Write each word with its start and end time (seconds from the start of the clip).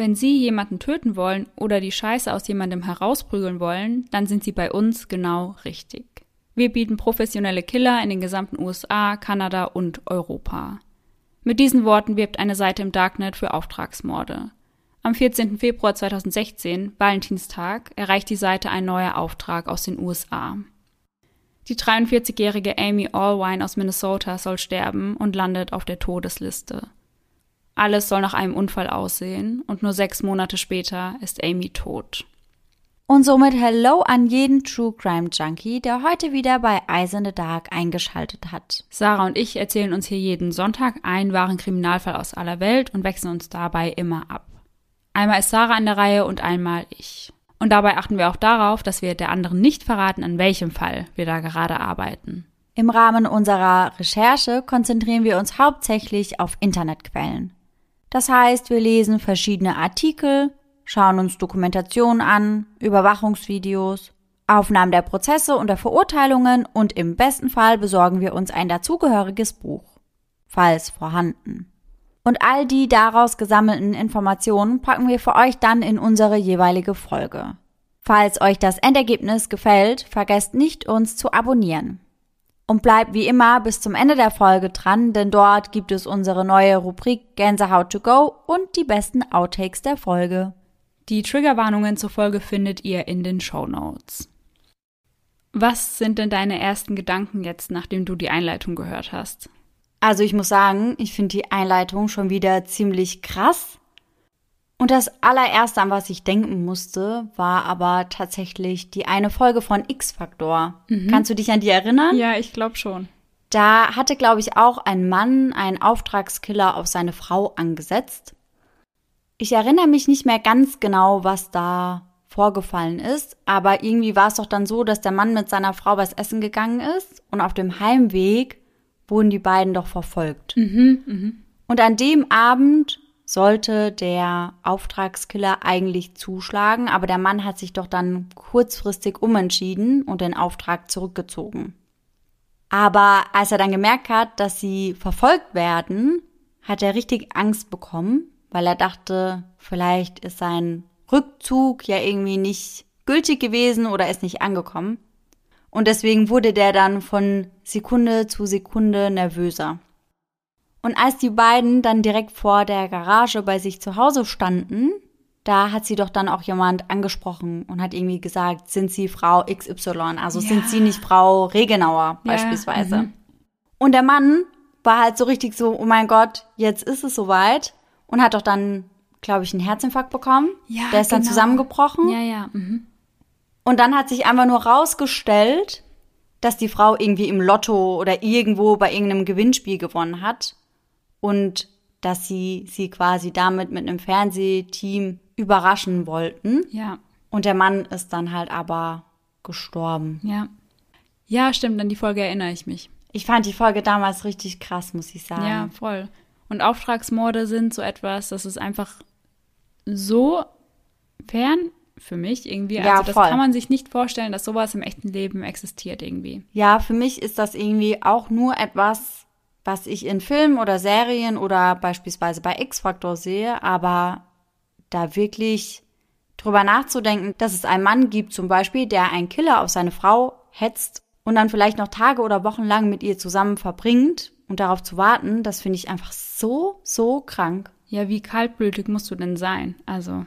Wenn 0.00 0.14
Sie 0.14 0.38
jemanden 0.38 0.78
töten 0.78 1.14
wollen 1.14 1.46
oder 1.56 1.78
die 1.78 1.92
Scheiße 1.92 2.32
aus 2.32 2.48
jemandem 2.48 2.84
herausprügeln 2.84 3.60
wollen, 3.60 4.06
dann 4.10 4.26
sind 4.26 4.42
Sie 4.42 4.52
bei 4.52 4.72
uns 4.72 5.08
genau 5.08 5.56
richtig. 5.66 6.06
Wir 6.54 6.72
bieten 6.72 6.96
professionelle 6.96 7.62
Killer 7.62 8.02
in 8.02 8.08
den 8.08 8.22
gesamten 8.22 8.58
USA, 8.58 9.18
Kanada 9.18 9.64
und 9.64 10.00
Europa. 10.06 10.78
Mit 11.44 11.60
diesen 11.60 11.84
Worten 11.84 12.16
wirbt 12.16 12.38
eine 12.38 12.54
Seite 12.54 12.80
im 12.80 12.92
Darknet 12.92 13.36
für 13.36 13.52
Auftragsmorde. 13.52 14.52
Am 15.02 15.14
14. 15.14 15.58
Februar 15.58 15.94
2016, 15.94 16.94
Valentinstag, 16.96 17.90
erreicht 17.96 18.30
die 18.30 18.36
Seite 18.36 18.70
ein 18.70 18.86
neuer 18.86 19.18
Auftrag 19.18 19.68
aus 19.68 19.82
den 19.82 19.98
USA. 19.98 20.56
Die 21.68 21.76
43-jährige 21.76 22.78
Amy 22.78 23.10
Allwine 23.12 23.62
aus 23.62 23.76
Minnesota 23.76 24.38
soll 24.38 24.56
sterben 24.56 25.18
und 25.18 25.36
landet 25.36 25.74
auf 25.74 25.84
der 25.84 25.98
Todesliste. 25.98 26.88
Alles 27.80 28.10
soll 28.10 28.20
nach 28.20 28.34
einem 28.34 28.54
Unfall 28.54 28.88
aussehen 28.88 29.64
und 29.66 29.82
nur 29.82 29.94
sechs 29.94 30.22
Monate 30.22 30.58
später 30.58 31.14
ist 31.22 31.42
Amy 31.42 31.70
tot. 31.70 32.26
Und 33.06 33.24
somit 33.24 33.54
Hello 33.54 34.02
an 34.02 34.26
jeden 34.26 34.64
True 34.64 34.92
Crime 34.92 35.30
Junkie, 35.32 35.80
der 35.80 36.02
heute 36.02 36.30
wieder 36.30 36.58
bei 36.58 36.82
Eyes 36.88 37.14
in 37.14 37.24
the 37.24 37.32
Dark 37.32 37.72
eingeschaltet 37.72 38.52
hat. 38.52 38.84
Sarah 38.90 39.24
und 39.24 39.38
ich 39.38 39.56
erzählen 39.56 39.94
uns 39.94 40.06
hier 40.06 40.18
jeden 40.18 40.52
Sonntag 40.52 40.96
einen 41.04 41.32
wahren 41.32 41.56
Kriminalfall 41.56 42.16
aus 42.16 42.34
aller 42.34 42.60
Welt 42.60 42.92
und 42.92 43.02
wechseln 43.02 43.32
uns 43.32 43.48
dabei 43.48 43.88
immer 43.88 44.30
ab. 44.30 44.44
Einmal 45.14 45.38
ist 45.38 45.48
Sarah 45.48 45.76
an 45.76 45.86
der 45.86 45.96
Reihe 45.96 46.26
und 46.26 46.42
einmal 46.42 46.84
ich. 46.90 47.32
Und 47.60 47.70
dabei 47.70 47.96
achten 47.96 48.18
wir 48.18 48.28
auch 48.28 48.36
darauf, 48.36 48.82
dass 48.82 49.00
wir 49.00 49.14
der 49.14 49.30
anderen 49.30 49.62
nicht 49.62 49.84
verraten, 49.84 50.22
an 50.22 50.36
welchem 50.36 50.70
Fall 50.70 51.06
wir 51.14 51.24
da 51.24 51.40
gerade 51.40 51.80
arbeiten. 51.80 52.44
Im 52.74 52.90
Rahmen 52.90 53.26
unserer 53.26 53.98
Recherche 53.98 54.60
konzentrieren 54.66 55.24
wir 55.24 55.38
uns 55.38 55.56
hauptsächlich 55.56 56.40
auf 56.40 56.58
Internetquellen. 56.60 57.54
Das 58.10 58.28
heißt, 58.28 58.70
wir 58.70 58.80
lesen 58.80 59.20
verschiedene 59.20 59.76
Artikel, 59.76 60.52
schauen 60.84 61.20
uns 61.20 61.38
Dokumentationen 61.38 62.20
an, 62.20 62.66
Überwachungsvideos, 62.80 64.12
Aufnahmen 64.48 64.90
der 64.90 65.02
Prozesse 65.02 65.56
und 65.56 65.68
der 65.68 65.76
Verurteilungen 65.76 66.66
und 66.72 66.92
im 66.92 67.14
besten 67.14 67.50
Fall 67.50 67.78
besorgen 67.78 68.20
wir 68.20 68.34
uns 68.34 68.50
ein 68.50 68.68
dazugehöriges 68.68 69.52
Buch, 69.52 70.00
falls 70.48 70.90
vorhanden. 70.90 71.72
Und 72.24 72.42
all 72.42 72.66
die 72.66 72.88
daraus 72.88 73.38
gesammelten 73.38 73.94
Informationen 73.94 74.82
packen 74.82 75.06
wir 75.06 75.20
für 75.20 75.36
euch 75.36 75.58
dann 75.58 75.82
in 75.82 75.98
unsere 75.98 76.36
jeweilige 76.36 76.94
Folge. 76.94 77.56
Falls 78.00 78.40
euch 78.40 78.58
das 78.58 78.78
Endergebnis 78.78 79.48
gefällt, 79.48 80.02
vergesst 80.10 80.54
nicht, 80.54 80.88
uns 80.88 81.16
zu 81.16 81.32
abonnieren. 81.32 82.00
Und 82.70 82.82
bleibt 82.82 83.14
wie 83.14 83.26
immer 83.26 83.58
bis 83.58 83.80
zum 83.80 83.96
Ende 83.96 84.14
der 84.14 84.30
Folge 84.30 84.70
dran, 84.70 85.12
denn 85.12 85.32
dort 85.32 85.72
gibt 85.72 85.90
es 85.90 86.06
unsere 86.06 86.44
neue 86.44 86.76
Rubrik 86.76 87.34
Gänsehaut 87.34 87.90
to 87.90 87.98
go 87.98 88.32
und 88.46 88.76
die 88.76 88.84
besten 88.84 89.24
Outtakes 89.32 89.82
der 89.82 89.96
Folge. 89.96 90.52
Die 91.08 91.22
Triggerwarnungen 91.22 91.96
zur 91.96 92.10
Folge 92.10 92.38
findet 92.38 92.84
ihr 92.84 93.08
in 93.08 93.24
den 93.24 93.40
Show 93.40 93.66
Notes. 93.66 94.28
Was 95.52 95.98
sind 95.98 96.20
denn 96.20 96.30
deine 96.30 96.60
ersten 96.60 96.94
Gedanken 96.94 97.42
jetzt, 97.42 97.72
nachdem 97.72 98.04
du 98.04 98.14
die 98.14 98.30
Einleitung 98.30 98.76
gehört 98.76 99.10
hast? 99.10 99.50
Also 99.98 100.22
ich 100.22 100.32
muss 100.32 100.48
sagen, 100.48 100.94
ich 100.98 101.12
finde 101.12 101.38
die 101.38 101.50
Einleitung 101.50 102.06
schon 102.06 102.30
wieder 102.30 102.64
ziemlich 102.66 103.20
krass. 103.20 103.79
Und 104.80 104.90
das 104.90 105.10
allererste, 105.22 105.82
an 105.82 105.90
was 105.90 106.08
ich 106.08 106.24
denken 106.24 106.64
musste, 106.64 107.28
war 107.36 107.66
aber 107.66 108.06
tatsächlich 108.08 108.90
die 108.90 109.04
eine 109.04 109.28
Folge 109.28 109.60
von 109.60 109.84
X-Factor. 109.86 110.80
Mhm. 110.88 111.06
Kannst 111.08 111.28
du 111.28 111.34
dich 111.34 111.52
an 111.52 111.60
die 111.60 111.68
erinnern? 111.68 112.16
Ja, 112.16 112.38
ich 112.38 112.54
glaube 112.54 112.76
schon. 112.76 113.06
Da 113.50 113.94
hatte, 113.94 114.16
glaube 114.16 114.40
ich, 114.40 114.56
auch 114.56 114.78
ein 114.78 115.06
Mann 115.06 115.52
einen 115.52 115.82
Auftragskiller 115.82 116.78
auf 116.78 116.86
seine 116.86 117.12
Frau 117.12 117.52
angesetzt. 117.56 118.34
Ich 119.36 119.52
erinnere 119.52 119.86
mich 119.86 120.08
nicht 120.08 120.24
mehr 120.24 120.38
ganz 120.38 120.80
genau, 120.80 121.24
was 121.24 121.50
da 121.50 122.06
vorgefallen 122.26 123.00
ist, 123.00 123.36
aber 123.44 123.84
irgendwie 123.84 124.16
war 124.16 124.28
es 124.28 124.34
doch 124.36 124.46
dann 124.46 124.64
so, 124.64 124.82
dass 124.82 125.02
der 125.02 125.12
Mann 125.12 125.34
mit 125.34 125.50
seiner 125.50 125.74
Frau 125.74 125.98
was 125.98 126.14
essen 126.14 126.40
gegangen 126.40 126.80
ist 126.96 127.22
und 127.30 127.42
auf 127.42 127.52
dem 127.52 127.80
Heimweg 127.80 128.62
wurden 129.08 129.28
die 129.28 129.38
beiden 129.38 129.74
doch 129.74 129.88
verfolgt. 129.88 130.56
Mhm, 130.56 131.02
mh. 131.04 131.32
Und 131.66 131.80
an 131.82 131.96
dem 131.96 132.30
Abend 132.30 132.98
sollte 133.30 133.92
der 133.92 134.54
Auftragskiller 134.64 135.58
eigentlich 135.62 136.16
zuschlagen, 136.16 136.88
aber 136.88 137.06
der 137.06 137.18
Mann 137.18 137.44
hat 137.44 137.58
sich 137.58 137.72
doch 137.72 137.86
dann 137.86 138.28
kurzfristig 138.34 139.22
umentschieden 139.22 140.02
und 140.02 140.20
den 140.20 140.36
Auftrag 140.36 140.90
zurückgezogen. 140.90 141.74
Aber 142.70 143.22
als 143.32 143.52
er 143.52 143.58
dann 143.58 143.70
gemerkt 143.70 144.08
hat, 144.08 144.40
dass 144.40 144.58
sie 144.58 144.94
verfolgt 144.94 145.54
werden, 145.54 146.22
hat 146.62 146.82
er 146.82 146.96
richtig 146.96 147.28
Angst 147.36 147.70
bekommen, 147.70 148.24
weil 148.50 148.66
er 148.66 148.74
dachte, 148.74 149.44
vielleicht 149.58 150.18
ist 150.24 150.38
sein 150.38 150.82
Rückzug 151.12 151.86
ja 151.86 151.98
irgendwie 151.98 152.36
nicht 152.36 152.84
gültig 153.06 153.38
gewesen 153.38 153.86
oder 153.86 154.10
ist 154.10 154.24
nicht 154.24 154.42
angekommen. 154.42 154.98
Und 155.70 155.86
deswegen 155.86 156.30
wurde 156.30 156.52
der 156.52 156.72
dann 156.72 157.00
von 157.00 157.46
Sekunde 157.62 158.26
zu 158.26 158.44
Sekunde 158.44 159.08
nervöser. 159.08 159.78
Und 160.82 160.96
als 160.96 161.18
die 161.18 161.30
beiden 161.30 161.82
dann 161.82 162.02
direkt 162.02 162.32
vor 162.32 162.64
der 162.64 162.88
Garage 162.88 163.42
bei 163.42 163.58
sich 163.58 163.80
zu 163.80 163.96
Hause 163.96 164.24
standen, 164.24 164.92
da 165.44 165.72
hat 165.72 165.84
sie 165.86 165.94
doch 165.94 166.10
dann 166.10 166.28
auch 166.28 166.42
jemand 166.42 166.90
angesprochen 166.90 167.64
und 167.64 167.80
hat 167.80 167.94
irgendwie 167.94 168.20
gesagt, 168.20 168.70
sind 168.70 168.90
Sie 168.90 169.08
Frau 169.08 169.44
XY? 169.44 170.18
Also 170.22 170.40
ja. 170.40 170.48
sind 170.48 170.68
Sie 170.68 170.80
nicht 170.80 171.02
Frau 171.02 171.46
Regenauer 171.46 172.20
beispielsweise? 172.24 172.94
Ja, 172.94 173.02
mhm. 173.02 173.12
Und 173.78 173.92
der 173.92 174.02
Mann 174.02 174.44
war 174.84 175.02
halt 175.02 175.18
so 175.18 175.24
richtig 175.24 175.54
so, 175.54 175.78
oh 175.78 175.84
mein 175.84 176.08
Gott, 176.08 176.46
jetzt 176.56 176.82
ist 176.82 177.04
es 177.04 177.14
soweit 177.14 177.74
und 178.06 178.22
hat 178.22 178.34
doch 178.34 178.42
dann, 178.42 178.84
glaube 179.20 179.44
ich, 179.44 179.54
einen 179.54 179.62
Herzinfarkt 179.62 180.10
bekommen. 180.10 180.50
Ja, 180.66 180.84
der 180.92 181.00
ist 181.00 181.10
genau. 181.10 181.20
dann 181.20 181.28
zusammengebrochen. 181.28 182.08
Ja, 182.08 182.20
ja. 182.20 182.50
Mhm. 182.52 182.86
Und 183.64 183.80
dann 183.80 183.94
hat 183.94 184.08
sich 184.08 184.26
einfach 184.26 184.46
nur 184.46 184.64
rausgestellt, 184.64 185.84
dass 186.40 186.56
die 186.56 186.68
Frau 186.68 186.96
irgendwie 186.98 187.28
im 187.28 187.40
Lotto 187.40 187.98
oder 187.98 188.22
irgendwo 188.22 188.76
bei 188.76 188.92
irgendeinem 188.92 189.26
Gewinnspiel 189.26 189.78
gewonnen 189.78 190.22
hat 190.22 190.56
und 191.20 191.68
dass 192.00 192.26
sie 192.26 192.64
sie 192.68 192.88
quasi 192.90 193.30
damit 193.30 193.70
mit 193.70 193.86
einem 193.86 193.98
Fernsehteam 193.98 195.18
überraschen 195.36 196.06
wollten. 196.06 196.64
Ja. 196.70 196.98
Und 197.30 197.44
der 197.44 197.54
Mann 197.54 197.84
ist 197.86 198.12
dann 198.12 198.32
halt 198.32 198.50
aber 198.50 199.04
gestorben. 199.42 200.20
Ja. 200.22 200.48
Ja, 201.26 201.52
stimmt, 201.52 201.80
an 201.80 201.88
die 201.88 201.96
Folge 201.96 202.22
erinnere 202.22 202.50
ich 202.50 202.66
mich. 202.66 202.90
Ich 203.12 203.26
fand 203.26 203.46
die 203.46 203.52
Folge 203.52 203.82
damals 203.82 204.24
richtig 204.24 204.60
krass, 204.60 204.94
muss 204.94 205.14
ich 205.14 205.24
sagen. 205.24 205.46
Ja, 205.46 205.68
voll. 205.72 206.08
Und 206.48 206.60
Auftragsmorde 206.60 207.46
sind 207.46 207.72
so 207.72 207.82
etwas, 207.82 208.30
das 208.30 208.44
ist 208.44 208.58
einfach 208.58 208.94
so 209.84 210.44
fern 211.28 211.70
für 211.96 212.16
mich 212.16 212.50
irgendwie. 212.50 212.76
Ja, 212.76 212.92
also 212.92 213.04
das 213.04 213.14
voll. 213.14 213.28
kann 213.28 213.38
man 213.38 213.52
sich 213.52 213.68
nicht 213.68 213.88
vorstellen, 213.88 214.32
dass 214.32 214.44
sowas 214.44 214.74
im 214.74 214.82
echten 214.82 215.08
Leben 215.08 215.42
existiert 215.42 216.02
irgendwie. 216.02 216.42
Ja, 216.52 216.80
für 216.80 216.94
mich 216.94 217.22
ist 217.22 217.38
das 217.38 217.54
irgendwie 217.54 218.02
auch 218.02 218.30
nur 218.30 218.56
etwas, 218.56 219.19
was 219.64 219.86
ich 219.86 220.06
in 220.06 220.20
Filmen 220.20 220.58
oder 220.58 220.78
Serien 220.78 221.36
oder 221.36 221.74
beispielsweise 221.74 222.40
bei 222.40 222.56
X-Factor 222.58 223.16
sehe, 223.16 223.62
aber 223.62 224.24
da 224.88 225.14
wirklich 225.16 225.82
drüber 226.36 226.64
nachzudenken, 226.64 227.34
dass 227.38 227.54
es 227.54 227.64
einen 227.64 227.82
Mann 227.82 228.10
gibt 228.10 228.32
zum 228.32 228.48
Beispiel, 228.48 228.86
der 228.86 229.12
einen 229.12 229.28
Killer 229.28 229.62
auf 229.62 229.68
seine 229.68 229.90
Frau 229.90 230.34
hetzt 230.50 231.02
und 231.24 231.34
dann 231.34 231.50
vielleicht 231.50 231.78
noch 231.78 231.88
Tage 231.88 232.22
oder 232.22 232.44
Wochen 232.44 232.64
lang 232.64 232.88
mit 232.88 233.02
ihr 233.02 233.18
zusammen 233.18 233.56
verbringt 233.56 234.32
und 234.48 234.60
darauf 234.60 234.82
zu 234.82 234.96
warten, 234.96 235.42
das 235.42 235.60
finde 235.60 235.76
ich 235.76 235.88
einfach 235.88 236.12
so, 236.12 236.80
so 236.82 237.20
krank. 237.20 237.70
Ja, 237.86 238.08
wie 238.08 238.20
kaltblütig 238.20 238.88
musst 238.88 239.10
du 239.10 239.14
denn 239.14 239.36
sein? 239.36 239.76
Also. 239.84 240.26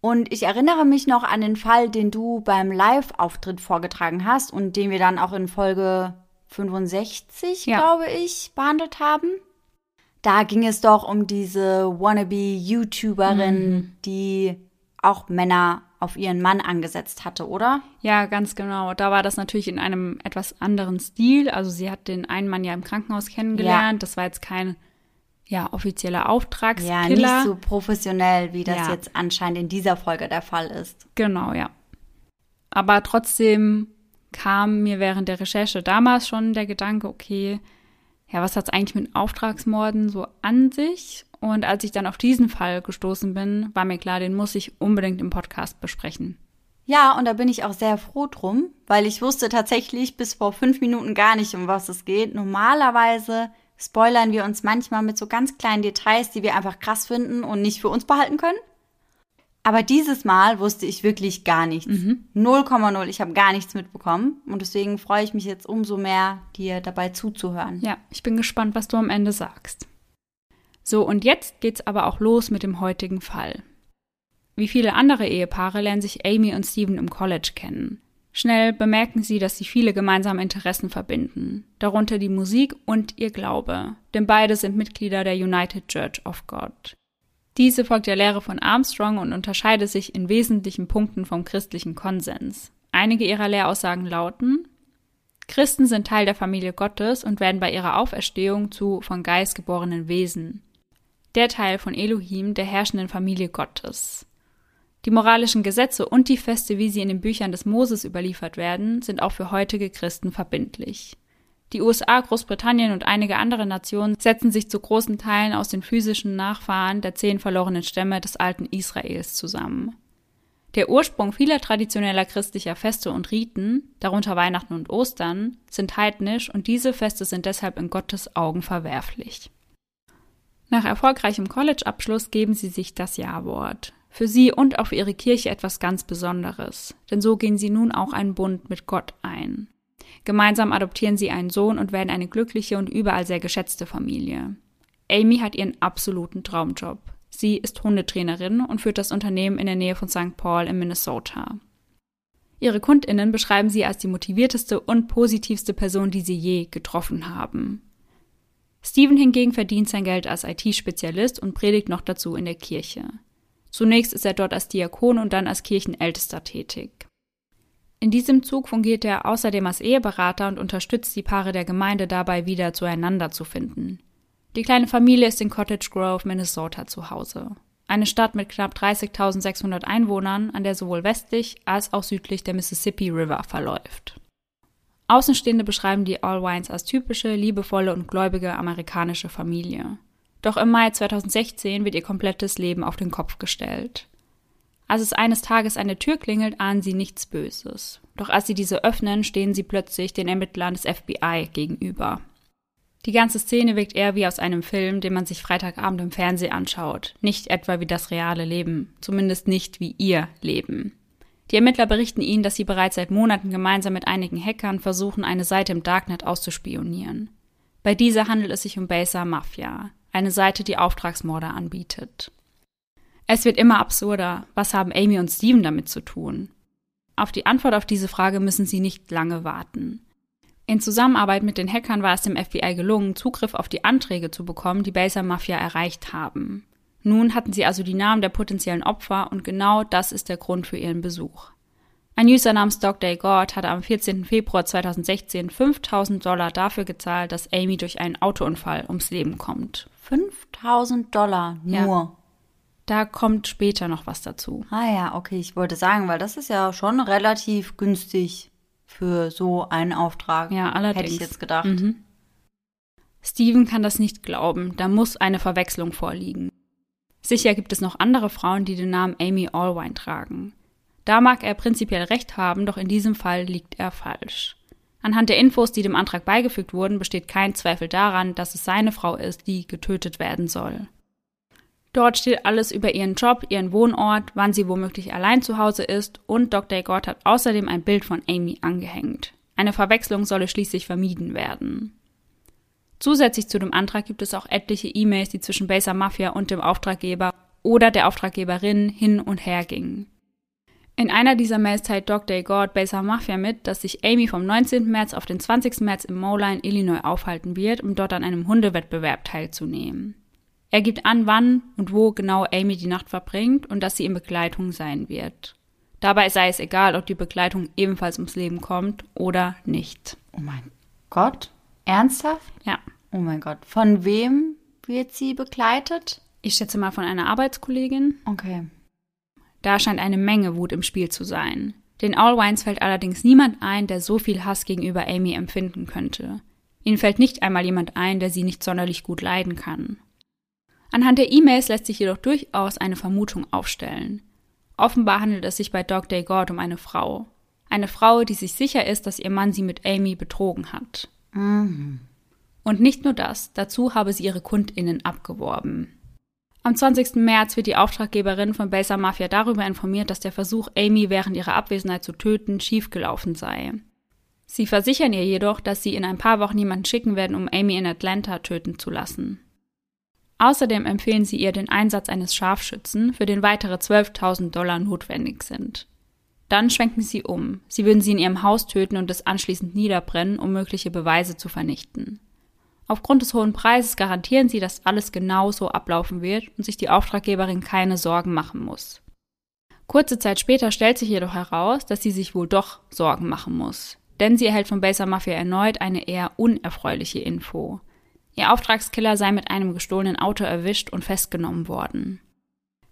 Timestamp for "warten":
229.44-230.00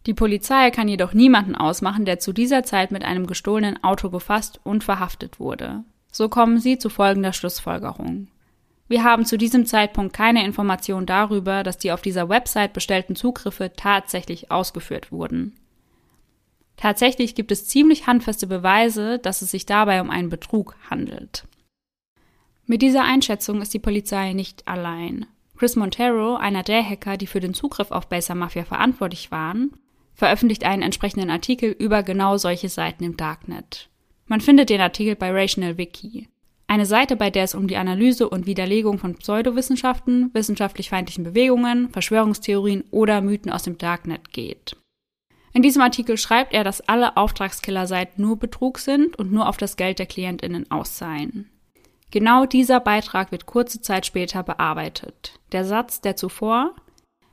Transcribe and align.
Die 0.07 0.15
Polizei 0.15 0.71
kann 0.71 0.89
jedoch 0.89 1.13
niemanden 1.13 1.55
ausmachen, 1.55 2.05
der 2.05 2.19
zu 2.19 2.33
dieser 2.33 2.65
Zeit 2.65 2.91
mit 2.91 3.05
einem 3.05 3.27
gestohlenen 3.27 3.83
Auto 3.85 4.11
gefasst 4.11 4.61
und 4.65 4.83
verhaftet 4.83 5.39
wurde. 5.39 5.85
So 6.11 6.29
kommen 6.29 6.59
sie 6.59 6.79
zu 6.79 6.91
folgender 6.91 7.33
Schlussfolgerung. 7.33 8.29
Wir 8.89 9.05
haben 9.05 9.25
zu 9.25 9.39
diesem 9.39 9.65
Zeitpunkt 9.65 10.13
keine 10.13 10.45
Information 10.45 11.07
darüber, 11.07 11.63
dass 11.63 11.79
die 11.79 11.93
auf 11.93 12.03
dieser 12.03 12.29
Website 12.29 12.73
bestellten 12.73 13.17
Zugriffe 13.17 13.73
tatsächlich 13.75 14.51
ausgeführt 14.51 15.11
wurden. 15.11 15.55
Tatsächlich 16.77 17.35
gibt 17.35 17.53
es 17.53 17.69
ziemlich 17.69 18.07
handfeste 18.07 18.47
Beweise, 18.47 19.19
dass 19.19 19.41
es 19.41 19.51
sich 19.51 19.67
dabei 19.67 20.01
um 20.01 20.11
einen 20.11 20.31
Betrug 20.31 20.75
handelt. 20.91 21.45
Mit 22.67 22.83
dieser 22.83 23.05
Einschätzung 23.05 23.63
ist 23.63 23.73
die 23.73 23.79
Polizei 23.79 24.33
nicht 24.33 24.67
allein. 24.69 25.27
Chris 25.63 25.77
Montero, 25.77 26.35
einer 26.35 26.65
der 26.65 26.83
Hacker, 26.85 27.17
die 27.17 27.29
für 27.29 27.39
den 27.39 27.55
Zugriff 27.55 27.93
auf 27.93 28.09
Baser 28.09 28.35
Mafia 28.35 28.65
verantwortlich 28.65 29.31
waren, 29.31 29.71
veröffentlicht 30.13 30.65
einen 30.65 30.83
entsprechenden 30.83 31.31
Artikel 31.31 31.71
über 31.71 32.03
genau 32.03 32.37
solche 32.37 32.69
Seiten 32.69 33.05
im 33.05 33.17
Darknet. 33.17 33.89
Man 34.27 34.41
findet 34.41 34.71
den 34.71 34.81
Artikel 34.81 35.15
bei 35.15 35.31
Rational 35.31 35.79
Wiki. 35.79 36.29
Eine 36.67 36.85
Seite, 36.85 37.15
bei 37.15 37.31
der 37.31 37.45
es 37.45 37.55
um 37.55 37.69
die 37.69 37.77
Analyse 37.77 38.29
und 38.29 38.47
Widerlegung 38.47 38.99
von 38.99 39.15
Pseudowissenschaften, 39.15 40.31
wissenschaftlich 40.35 40.91
feindlichen 40.91 41.23
Bewegungen, 41.23 41.91
Verschwörungstheorien 41.91 42.83
oder 42.91 43.21
Mythen 43.21 43.53
aus 43.53 43.63
dem 43.63 43.79
Darknet 43.79 44.33
geht. 44.33 44.77
In 45.53 45.63
diesem 45.63 45.83
Artikel 45.83 46.17
schreibt 46.17 46.55
er, 46.55 46.65
dass 46.65 46.81
alle 46.89 47.17
Auftragskiller-Seiten 47.17 48.21
nur 48.21 48.37
Betrug 48.37 48.81
sind 48.81 49.17
und 49.17 49.31
nur 49.31 49.49
auf 49.49 49.59
das 49.59 49.77
Geld 49.77 50.01
der 50.01 50.07
KlientInnen 50.07 50.73
ausseien. 50.73 51.53
Genau 52.13 52.47
dieser 52.47 52.79
Beitrag 52.79 53.33
wird 53.33 53.47
kurze 53.47 53.81
Zeit 53.81 54.07
später 54.07 54.45
bearbeitet. 54.45 55.33
Der 55.51 55.65
Satz, 55.65 56.01
der 56.01 56.15
zuvor, 56.15 56.77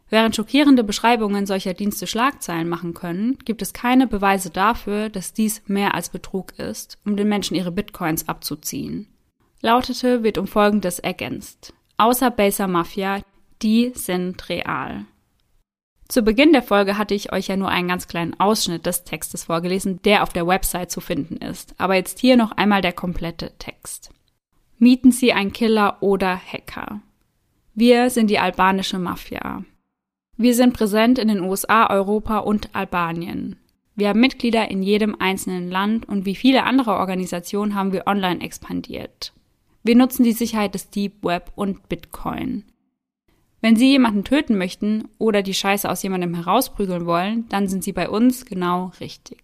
während 0.10 0.36
schockierende 0.36 0.84
Beschreibungen 0.84 1.46
solcher 1.46 1.76
Dienste 1.76 2.08
Schlagzeilen 2.08 2.68
machen 2.68 2.96
können, 2.96 3.38
gibt 3.46 3.62
es 3.62 3.74
keine 3.74 4.08
Beweise 4.08 4.50
dafür, 4.50 5.10
dass 5.10 5.34
dies 5.34 5.62
mehr 5.68 5.94
als 5.94 6.10
Betrug 6.10 6.58
ist, 6.58 6.98
um 7.06 7.16
den 7.16 7.30
Menschen 7.30 7.56
ihre 7.56 7.72
Bitcoins 7.72 8.28
abzuziehen 8.28 9.08
lautete, 9.62 10.24
wird 10.24 10.38
um 10.38 10.48
Folgendes 10.48 11.00
ergänzt. 11.00 11.74
Außer 11.98 12.32
Baser 12.32 12.68
Mafia, 12.68 13.22
die 13.62 13.92
sind 13.94 14.48
real. 14.50 15.06
Zu 16.08 16.24
Beginn 16.24 16.54
der 16.54 16.64
Folge 16.64 16.98
hatte 16.98 17.14
ich 17.14 17.32
euch 17.32 17.48
ja 17.48 17.58
nur 17.58 17.70
einen 17.70 17.88
ganz 17.88 18.08
kleinen 18.08 18.40
Ausschnitt 18.40 18.86
des 18.86 19.04
Textes 19.04 19.44
vorgelesen, 19.44 20.02
der 20.02 20.24
auf 20.24 20.34
der 20.34 20.48
Website 20.48 20.90
zu 20.90 21.02
finden 21.02 21.38
ist. 21.38 21.76
Aber 21.78 21.96
jetzt 21.96 22.20
hier 22.20 22.36
noch 22.36 22.52
einmal 22.54 22.82
der 22.82 22.94
komplette 22.94 23.52
Text. 23.60 24.10
Mieten 24.82 25.12
Sie 25.12 25.34
einen 25.34 25.52
Killer 25.52 25.98
oder 26.00 26.38
Hacker. 26.38 27.02
Wir 27.76 28.10
sind 28.10 28.30
die 28.30 28.40
albanische 28.40 28.98
Mafia. 28.98 29.66
Wir 30.38 30.56
sind 30.56 30.74
präsent 30.74 31.20
in 31.20 31.28
den 31.28 31.42
USA, 31.42 31.90
Europa 31.90 32.38
und 32.38 32.74
Albanien. 32.74 33.58
Wir 33.96 34.08
haben 34.08 34.22
Mitglieder 34.22 34.72
in 34.72 34.82
jedem 34.82 35.18
einzelnen 35.20 35.70
Land 35.70 36.08
und 36.08 36.26
wie 36.26 36.36
viele 36.36 36.64
andere 36.64 36.92
Organisationen 36.94 37.76
haben 37.76 37.92
wir 37.92 38.08
online 38.08 38.40
expandiert. 38.40 39.34
Wir 39.84 39.98
nutzen 39.98 40.24
die 40.24 40.32
Sicherheit 40.32 40.74
des 40.74 40.90
Deep 40.90 41.26
Web 41.26 41.52
und 41.56 41.90
Bitcoin. 41.90 42.64
Wenn 43.60 43.76
Sie 43.76 43.92
jemanden 43.92 44.24
töten 44.24 44.58
möchten 44.58 45.10
oder 45.18 45.42
die 45.42 45.54
Scheiße 45.54 45.90
aus 45.90 46.04
jemandem 46.04 46.36
herausprügeln 46.36 47.06
wollen, 47.06 47.50
dann 47.50 47.68
sind 47.68 47.84
Sie 47.84 47.92
bei 47.92 48.10
uns 48.10 48.46
genau 48.46 48.94
richtig. 49.02 49.44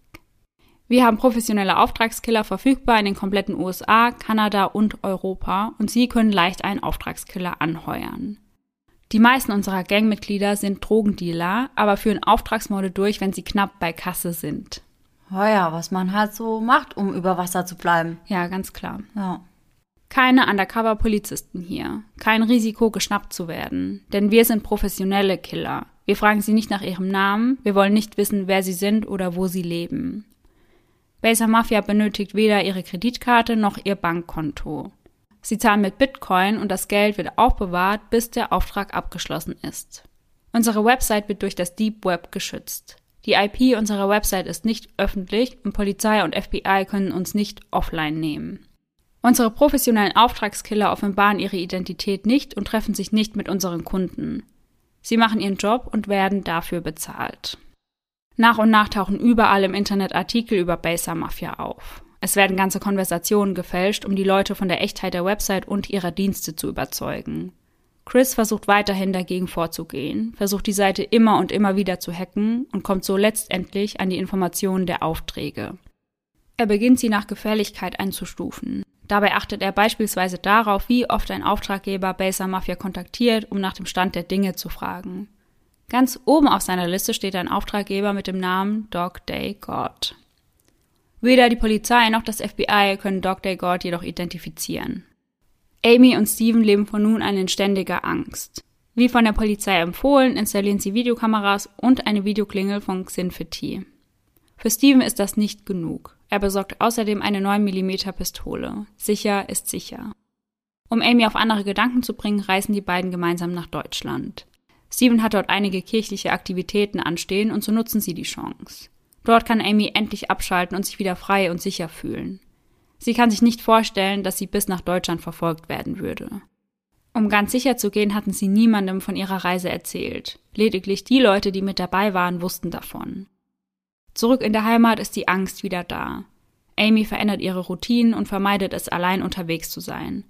Wir 0.88 1.04
haben 1.04 1.18
professionelle 1.18 1.78
Auftragskiller 1.78 2.44
verfügbar 2.44 2.98
in 2.98 3.06
den 3.06 3.16
kompletten 3.16 3.56
USA, 3.56 4.12
Kanada 4.12 4.64
und 4.64 5.02
Europa 5.02 5.72
und 5.78 5.90
Sie 5.90 6.08
können 6.08 6.30
leicht 6.30 6.64
einen 6.64 6.82
Auftragskiller 6.82 7.60
anheuern. 7.60 8.38
Die 9.12 9.18
meisten 9.20 9.52
unserer 9.52 9.84
Gangmitglieder 9.84 10.56
sind 10.56 10.86
Drogendealer, 10.86 11.70
aber 11.76 11.96
führen 11.96 12.22
Auftragsmorde 12.22 12.90
durch, 12.90 13.20
wenn 13.20 13.32
sie 13.32 13.42
knapp 13.42 13.78
bei 13.78 13.92
Kasse 13.92 14.32
sind. 14.32 14.82
Oh 15.30 15.44
ja, 15.44 15.72
was 15.72 15.90
man 15.90 16.12
halt 16.12 16.34
so 16.34 16.60
macht, 16.60 16.96
um 16.96 17.14
über 17.14 17.38
Wasser 17.38 17.66
zu 17.66 17.76
bleiben. 17.76 18.18
Ja, 18.26 18.46
ganz 18.48 18.72
klar. 18.72 19.00
Ja. 19.14 19.40
Keine 20.08 20.46
Undercover-Polizisten 20.48 21.60
hier. 21.62 22.02
Kein 22.18 22.42
Risiko, 22.42 22.90
geschnappt 22.90 23.32
zu 23.32 23.48
werden. 23.48 24.04
Denn 24.12 24.30
wir 24.30 24.44
sind 24.44 24.62
professionelle 24.62 25.38
Killer. 25.38 25.86
Wir 26.04 26.16
fragen 26.16 26.40
sie 26.40 26.52
nicht 26.52 26.70
nach 26.70 26.82
ihrem 26.82 27.08
Namen. 27.08 27.58
Wir 27.64 27.74
wollen 27.74 27.92
nicht 27.92 28.16
wissen, 28.16 28.46
wer 28.46 28.62
sie 28.62 28.72
sind 28.72 29.08
oder 29.08 29.34
wo 29.34 29.48
sie 29.48 29.62
leben. 29.62 30.24
Baser 31.26 31.48
Mafia 31.48 31.80
benötigt 31.80 32.36
weder 32.36 32.62
ihre 32.62 32.84
Kreditkarte 32.84 33.56
noch 33.56 33.78
ihr 33.82 33.96
Bankkonto. 33.96 34.92
Sie 35.42 35.58
zahlen 35.58 35.80
mit 35.80 35.98
Bitcoin 35.98 36.56
und 36.56 36.68
das 36.70 36.86
Geld 36.86 37.18
wird 37.18 37.36
aufbewahrt, 37.36 38.10
bis 38.10 38.30
der 38.30 38.52
Auftrag 38.52 38.94
abgeschlossen 38.94 39.56
ist. 39.60 40.04
Unsere 40.52 40.84
Website 40.84 41.28
wird 41.28 41.42
durch 41.42 41.56
das 41.56 41.74
Deep 41.74 42.04
Web 42.04 42.30
geschützt. 42.30 42.94
Die 43.24 43.32
IP 43.32 43.76
unserer 43.76 44.08
Website 44.08 44.46
ist 44.46 44.64
nicht 44.64 44.88
öffentlich 44.98 45.58
und 45.64 45.72
Polizei 45.72 46.22
und 46.22 46.36
FBI 46.36 46.86
können 46.88 47.10
uns 47.10 47.34
nicht 47.34 47.60
offline 47.72 48.20
nehmen. 48.20 48.64
Unsere 49.20 49.50
professionellen 49.50 50.14
Auftragskiller 50.14 50.92
offenbaren 50.92 51.40
ihre 51.40 51.56
Identität 51.56 52.24
nicht 52.24 52.56
und 52.56 52.68
treffen 52.68 52.94
sich 52.94 53.10
nicht 53.10 53.34
mit 53.34 53.48
unseren 53.48 53.82
Kunden. 53.82 54.44
Sie 55.02 55.16
machen 55.16 55.40
ihren 55.40 55.56
Job 55.56 55.88
und 55.92 56.06
werden 56.06 56.44
dafür 56.44 56.80
bezahlt. 56.82 57.58
Nach 58.36 58.58
und 58.58 58.70
nach 58.70 58.88
tauchen 58.88 59.18
überall 59.18 59.64
im 59.64 59.74
Internet 59.74 60.14
Artikel 60.14 60.58
über 60.58 60.76
Baser 60.76 61.14
Mafia 61.14 61.54
auf. 61.54 62.02
Es 62.20 62.36
werden 62.36 62.56
ganze 62.56 62.80
Konversationen 62.80 63.54
gefälscht, 63.54 64.04
um 64.04 64.16
die 64.16 64.24
Leute 64.24 64.54
von 64.54 64.68
der 64.68 64.82
Echtheit 64.82 65.14
der 65.14 65.24
Website 65.24 65.68
und 65.68 65.90
ihrer 65.90 66.10
Dienste 66.10 66.56
zu 66.56 66.68
überzeugen. 66.68 67.52
Chris 68.04 68.34
versucht 68.34 68.68
weiterhin 68.68 69.12
dagegen 69.12 69.48
vorzugehen, 69.48 70.32
versucht 70.36 70.66
die 70.66 70.72
Seite 70.72 71.02
immer 71.02 71.38
und 71.38 71.50
immer 71.50 71.76
wieder 71.76 71.98
zu 71.98 72.12
hacken 72.12 72.66
und 72.72 72.84
kommt 72.84 73.04
so 73.04 73.16
letztendlich 73.16 74.00
an 74.00 74.10
die 74.10 74.18
Informationen 74.18 74.86
der 74.86 75.02
Aufträge. 75.02 75.76
Er 76.56 76.66
beginnt 76.66 77.00
sie 77.00 77.08
nach 77.08 77.26
Gefährlichkeit 77.26 77.98
einzustufen. 77.98 78.82
Dabei 79.08 79.34
achtet 79.34 79.60
er 79.62 79.72
beispielsweise 79.72 80.38
darauf, 80.38 80.88
wie 80.88 81.08
oft 81.08 81.30
ein 81.30 81.42
Auftraggeber 81.42 82.14
Baser 82.14 82.46
Mafia 82.46 82.76
kontaktiert, 82.76 83.50
um 83.50 83.60
nach 83.60 83.74
dem 83.74 83.86
Stand 83.86 84.14
der 84.14 84.22
Dinge 84.22 84.54
zu 84.54 84.68
fragen. 84.68 85.28
Ganz 85.88 86.18
oben 86.24 86.48
auf 86.48 86.62
seiner 86.62 86.88
Liste 86.88 87.14
steht 87.14 87.36
ein 87.36 87.48
Auftraggeber 87.48 88.12
mit 88.12 88.26
dem 88.26 88.38
Namen 88.38 88.88
Dog 88.90 89.24
Day 89.26 89.56
God. 89.60 90.16
Weder 91.20 91.48
die 91.48 91.56
Polizei 91.56 92.08
noch 92.10 92.22
das 92.22 92.40
FBI 92.40 92.98
können 93.00 93.20
Dog 93.20 93.42
Day 93.42 93.56
God 93.56 93.84
jedoch 93.84 94.02
identifizieren. 94.02 95.04
Amy 95.84 96.16
und 96.16 96.26
Steven 96.26 96.62
leben 96.62 96.86
von 96.86 97.02
nun 97.02 97.22
an 97.22 97.36
in 97.36 97.48
ständiger 97.48 98.04
Angst. 98.04 98.64
Wie 98.94 99.08
von 99.08 99.24
der 99.24 99.32
Polizei 99.32 99.78
empfohlen, 99.78 100.36
installieren 100.36 100.80
sie 100.80 100.94
Videokameras 100.94 101.68
und 101.76 102.06
eine 102.06 102.24
Videoklingel 102.24 102.80
von 102.80 103.04
Xinfity. 103.04 103.86
Für 104.56 104.70
Steven 104.70 105.02
ist 105.02 105.18
das 105.18 105.36
nicht 105.36 105.66
genug. 105.66 106.16
Er 106.28 106.40
besorgt 106.40 106.80
außerdem 106.80 107.22
eine 107.22 107.38
9mm 107.38 108.12
Pistole. 108.12 108.86
Sicher 108.96 109.48
ist 109.48 109.68
sicher. 109.68 110.12
Um 110.88 111.02
Amy 111.02 111.26
auf 111.26 111.36
andere 111.36 111.62
Gedanken 111.62 112.02
zu 112.02 112.14
bringen, 112.14 112.40
reisen 112.40 112.72
die 112.72 112.80
beiden 112.80 113.10
gemeinsam 113.10 113.52
nach 113.52 113.66
Deutschland. 113.66 114.46
Steven 114.92 115.22
hat 115.22 115.34
dort 115.34 115.50
einige 115.50 115.82
kirchliche 115.82 116.32
Aktivitäten 116.32 117.00
anstehen 117.00 117.50
und 117.50 117.64
so 117.64 117.72
nutzen 117.72 118.00
sie 118.00 118.14
die 118.14 118.22
Chance. 118.22 118.88
Dort 119.24 119.44
kann 119.44 119.60
Amy 119.60 119.90
endlich 119.94 120.30
abschalten 120.30 120.76
und 120.76 120.86
sich 120.86 120.98
wieder 120.98 121.16
frei 121.16 121.50
und 121.50 121.60
sicher 121.60 121.88
fühlen. 121.88 122.40
Sie 122.98 123.12
kann 123.12 123.30
sich 123.30 123.42
nicht 123.42 123.60
vorstellen, 123.60 124.22
dass 124.22 124.38
sie 124.38 124.46
bis 124.46 124.68
nach 124.68 124.80
Deutschland 124.80 125.20
verfolgt 125.20 125.68
werden 125.68 125.98
würde. 125.98 126.42
Um 127.12 127.28
ganz 127.28 127.52
sicher 127.52 127.76
zu 127.76 127.90
gehen, 127.90 128.14
hatten 128.14 128.32
sie 128.32 128.46
niemandem 128.46 129.00
von 129.00 129.16
ihrer 129.16 129.44
Reise 129.44 129.70
erzählt. 129.70 130.38
Lediglich 130.54 131.02
die 131.02 131.18
Leute, 131.18 131.50
die 131.50 131.62
mit 131.62 131.78
dabei 131.78 132.14
waren, 132.14 132.42
wussten 132.42 132.70
davon. 132.70 133.26
Zurück 134.14 134.42
in 134.42 134.52
der 134.52 134.64
Heimat 134.64 135.00
ist 135.00 135.16
die 135.16 135.26
Angst 135.28 135.62
wieder 135.62 135.82
da. 135.82 136.24
Amy 136.78 137.04
verändert 137.04 137.40
ihre 137.40 137.60
Routinen 137.60 138.14
und 138.14 138.28
vermeidet 138.28 138.74
es, 138.74 138.88
allein 138.88 139.22
unterwegs 139.22 139.70
zu 139.70 139.80
sein. 139.80 140.24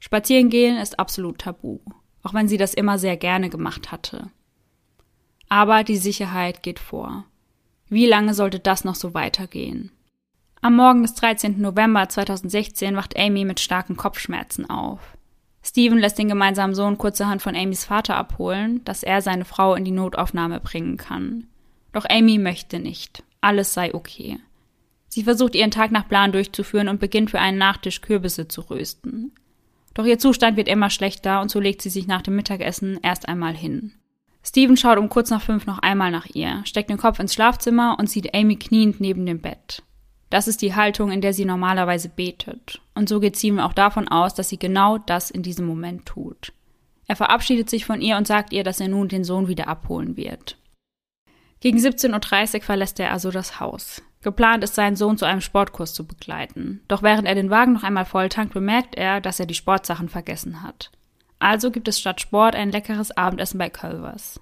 Spazieren 0.00 0.48
gehen 0.48 0.76
ist 0.76 0.98
absolut 0.98 1.38
tabu, 1.38 1.80
auch 2.22 2.34
wenn 2.34 2.48
sie 2.48 2.56
das 2.56 2.74
immer 2.74 2.98
sehr 2.98 3.16
gerne 3.16 3.50
gemacht 3.50 3.92
hatte. 3.92 4.30
Aber 5.48 5.84
die 5.84 5.96
Sicherheit 5.96 6.62
geht 6.62 6.78
vor. 6.78 7.24
Wie 7.88 8.06
lange 8.06 8.34
sollte 8.34 8.58
das 8.58 8.84
noch 8.84 8.94
so 8.94 9.12
weitergehen? 9.12 9.90
Am 10.62 10.76
Morgen 10.76 11.02
des 11.02 11.14
13. 11.14 11.60
November 11.60 12.08
2016 12.08 12.96
wacht 12.96 13.18
Amy 13.18 13.44
mit 13.44 13.60
starken 13.60 13.96
Kopfschmerzen 13.96 14.70
auf. 14.70 15.00
Steven 15.62 15.98
lässt 15.98 16.18
den 16.18 16.28
gemeinsamen 16.28 16.74
Sohn 16.74 16.98
kurzerhand 16.98 17.42
von 17.42 17.54
Amys 17.54 17.84
Vater 17.84 18.16
abholen, 18.16 18.84
dass 18.84 19.02
er 19.02 19.22
seine 19.22 19.44
Frau 19.44 19.74
in 19.74 19.84
die 19.84 19.90
Notaufnahme 19.90 20.60
bringen 20.60 20.96
kann. 20.96 21.48
Doch 21.92 22.04
Amy 22.08 22.38
möchte 22.38 22.78
nicht. 22.78 23.22
Alles 23.40 23.74
sei 23.74 23.94
okay. 23.94 24.38
Sie 25.08 25.24
versucht 25.24 25.54
ihren 25.54 25.70
Tag 25.70 25.90
nach 25.90 26.08
Plan 26.08 26.32
durchzuführen 26.32 26.88
und 26.88 27.00
beginnt 27.00 27.30
für 27.30 27.40
einen 27.40 27.58
Nachtisch 27.58 28.00
Kürbisse 28.00 28.48
zu 28.48 28.62
rösten. 28.62 29.32
Doch 29.94 30.04
ihr 30.06 30.18
Zustand 30.18 30.56
wird 30.56 30.68
immer 30.68 30.90
schlechter 30.90 31.40
und 31.40 31.50
so 31.50 31.60
legt 31.60 31.82
sie 31.82 31.90
sich 31.90 32.06
nach 32.06 32.22
dem 32.22 32.36
Mittagessen 32.36 32.98
erst 33.02 33.28
einmal 33.28 33.54
hin. 33.54 33.92
Steven 34.44 34.76
schaut 34.76 34.98
um 34.98 35.08
kurz 35.08 35.30
nach 35.30 35.42
fünf 35.42 35.66
noch 35.66 35.78
einmal 35.78 36.10
nach 36.10 36.26
ihr, 36.26 36.62
steckt 36.64 36.90
den 36.90 36.98
Kopf 36.98 37.18
ins 37.18 37.34
Schlafzimmer 37.34 37.96
und 37.98 38.10
sieht 38.10 38.34
Amy 38.34 38.56
kniend 38.56 39.00
neben 39.00 39.24
dem 39.24 39.40
Bett. 39.40 39.82
Das 40.30 40.48
ist 40.48 40.62
die 40.62 40.74
Haltung, 40.74 41.12
in 41.12 41.20
der 41.20 41.34
sie 41.34 41.44
normalerweise 41.44 42.08
betet. 42.08 42.80
Und 42.94 43.08
so 43.08 43.20
geht 43.20 43.36
Steven 43.36 43.60
auch 43.60 43.74
davon 43.74 44.08
aus, 44.08 44.34
dass 44.34 44.48
sie 44.48 44.58
genau 44.58 44.96
das 44.96 45.30
in 45.30 45.42
diesem 45.42 45.66
Moment 45.66 46.06
tut. 46.06 46.52
Er 47.06 47.16
verabschiedet 47.16 47.68
sich 47.68 47.84
von 47.84 48.00
ihr 48.00 48.16
und 48.16 48.26
sagt 48.26 48.52
ihr, 48.52 48.64
dass 48.64 48.80
er 48.80 48.88
nun 48.88 49.08
den 49.08 49.24
Sohn 49.24 49.46
wieder 49.46 49.68
abholen 49.68 50.16
wird. 50.16 50.56
Gegen 51.60 51.78
17.30 51.78 52.54
Uhr 52.54 52.60
verlässt 52.62 52.98
er 52.98 53.12
also 53.12 53.30
das 53.30 53.60
Haus. 53.60 54.02
Geplant 54.22 54.62
ist, 54.62 54.74
seinen 54.74 54.96
Sohn 54.96 55.18
zu 55.18 55.24
einem 55.24 55.40
Sportkurs 55.40 55.94
zu 55.94 56.06
begleiten. 56.06 56.80
Doch 56.88 57.02
während 57.02 57.26
er 57.26 57.34
den 57.34 57.50
Wagen 57.50 57.72
noch 57.72 57.82
einmal 57.82 58.04
volltankt, 58.04 58.54
bemerkt 58.54 58.94
er, 58.94 59.20
dass 59.20 59.40
er 59.40 59.46
die 59.46 59.54
Sportsachen 59.54 60.08
vergessen 60.08 60.62
hat. 60.62 60.90
Also 61.38 61.70
gibt 61.72 61.88
es 61.88 61.98
statt 61.98 62.20
Sport 62.20 62.54
ein 62.54 62.70
leckeres 62.70 63.16
Abendessen 63.16 63.58
bei 63.58 63.68
Culvers. 63.68 64.40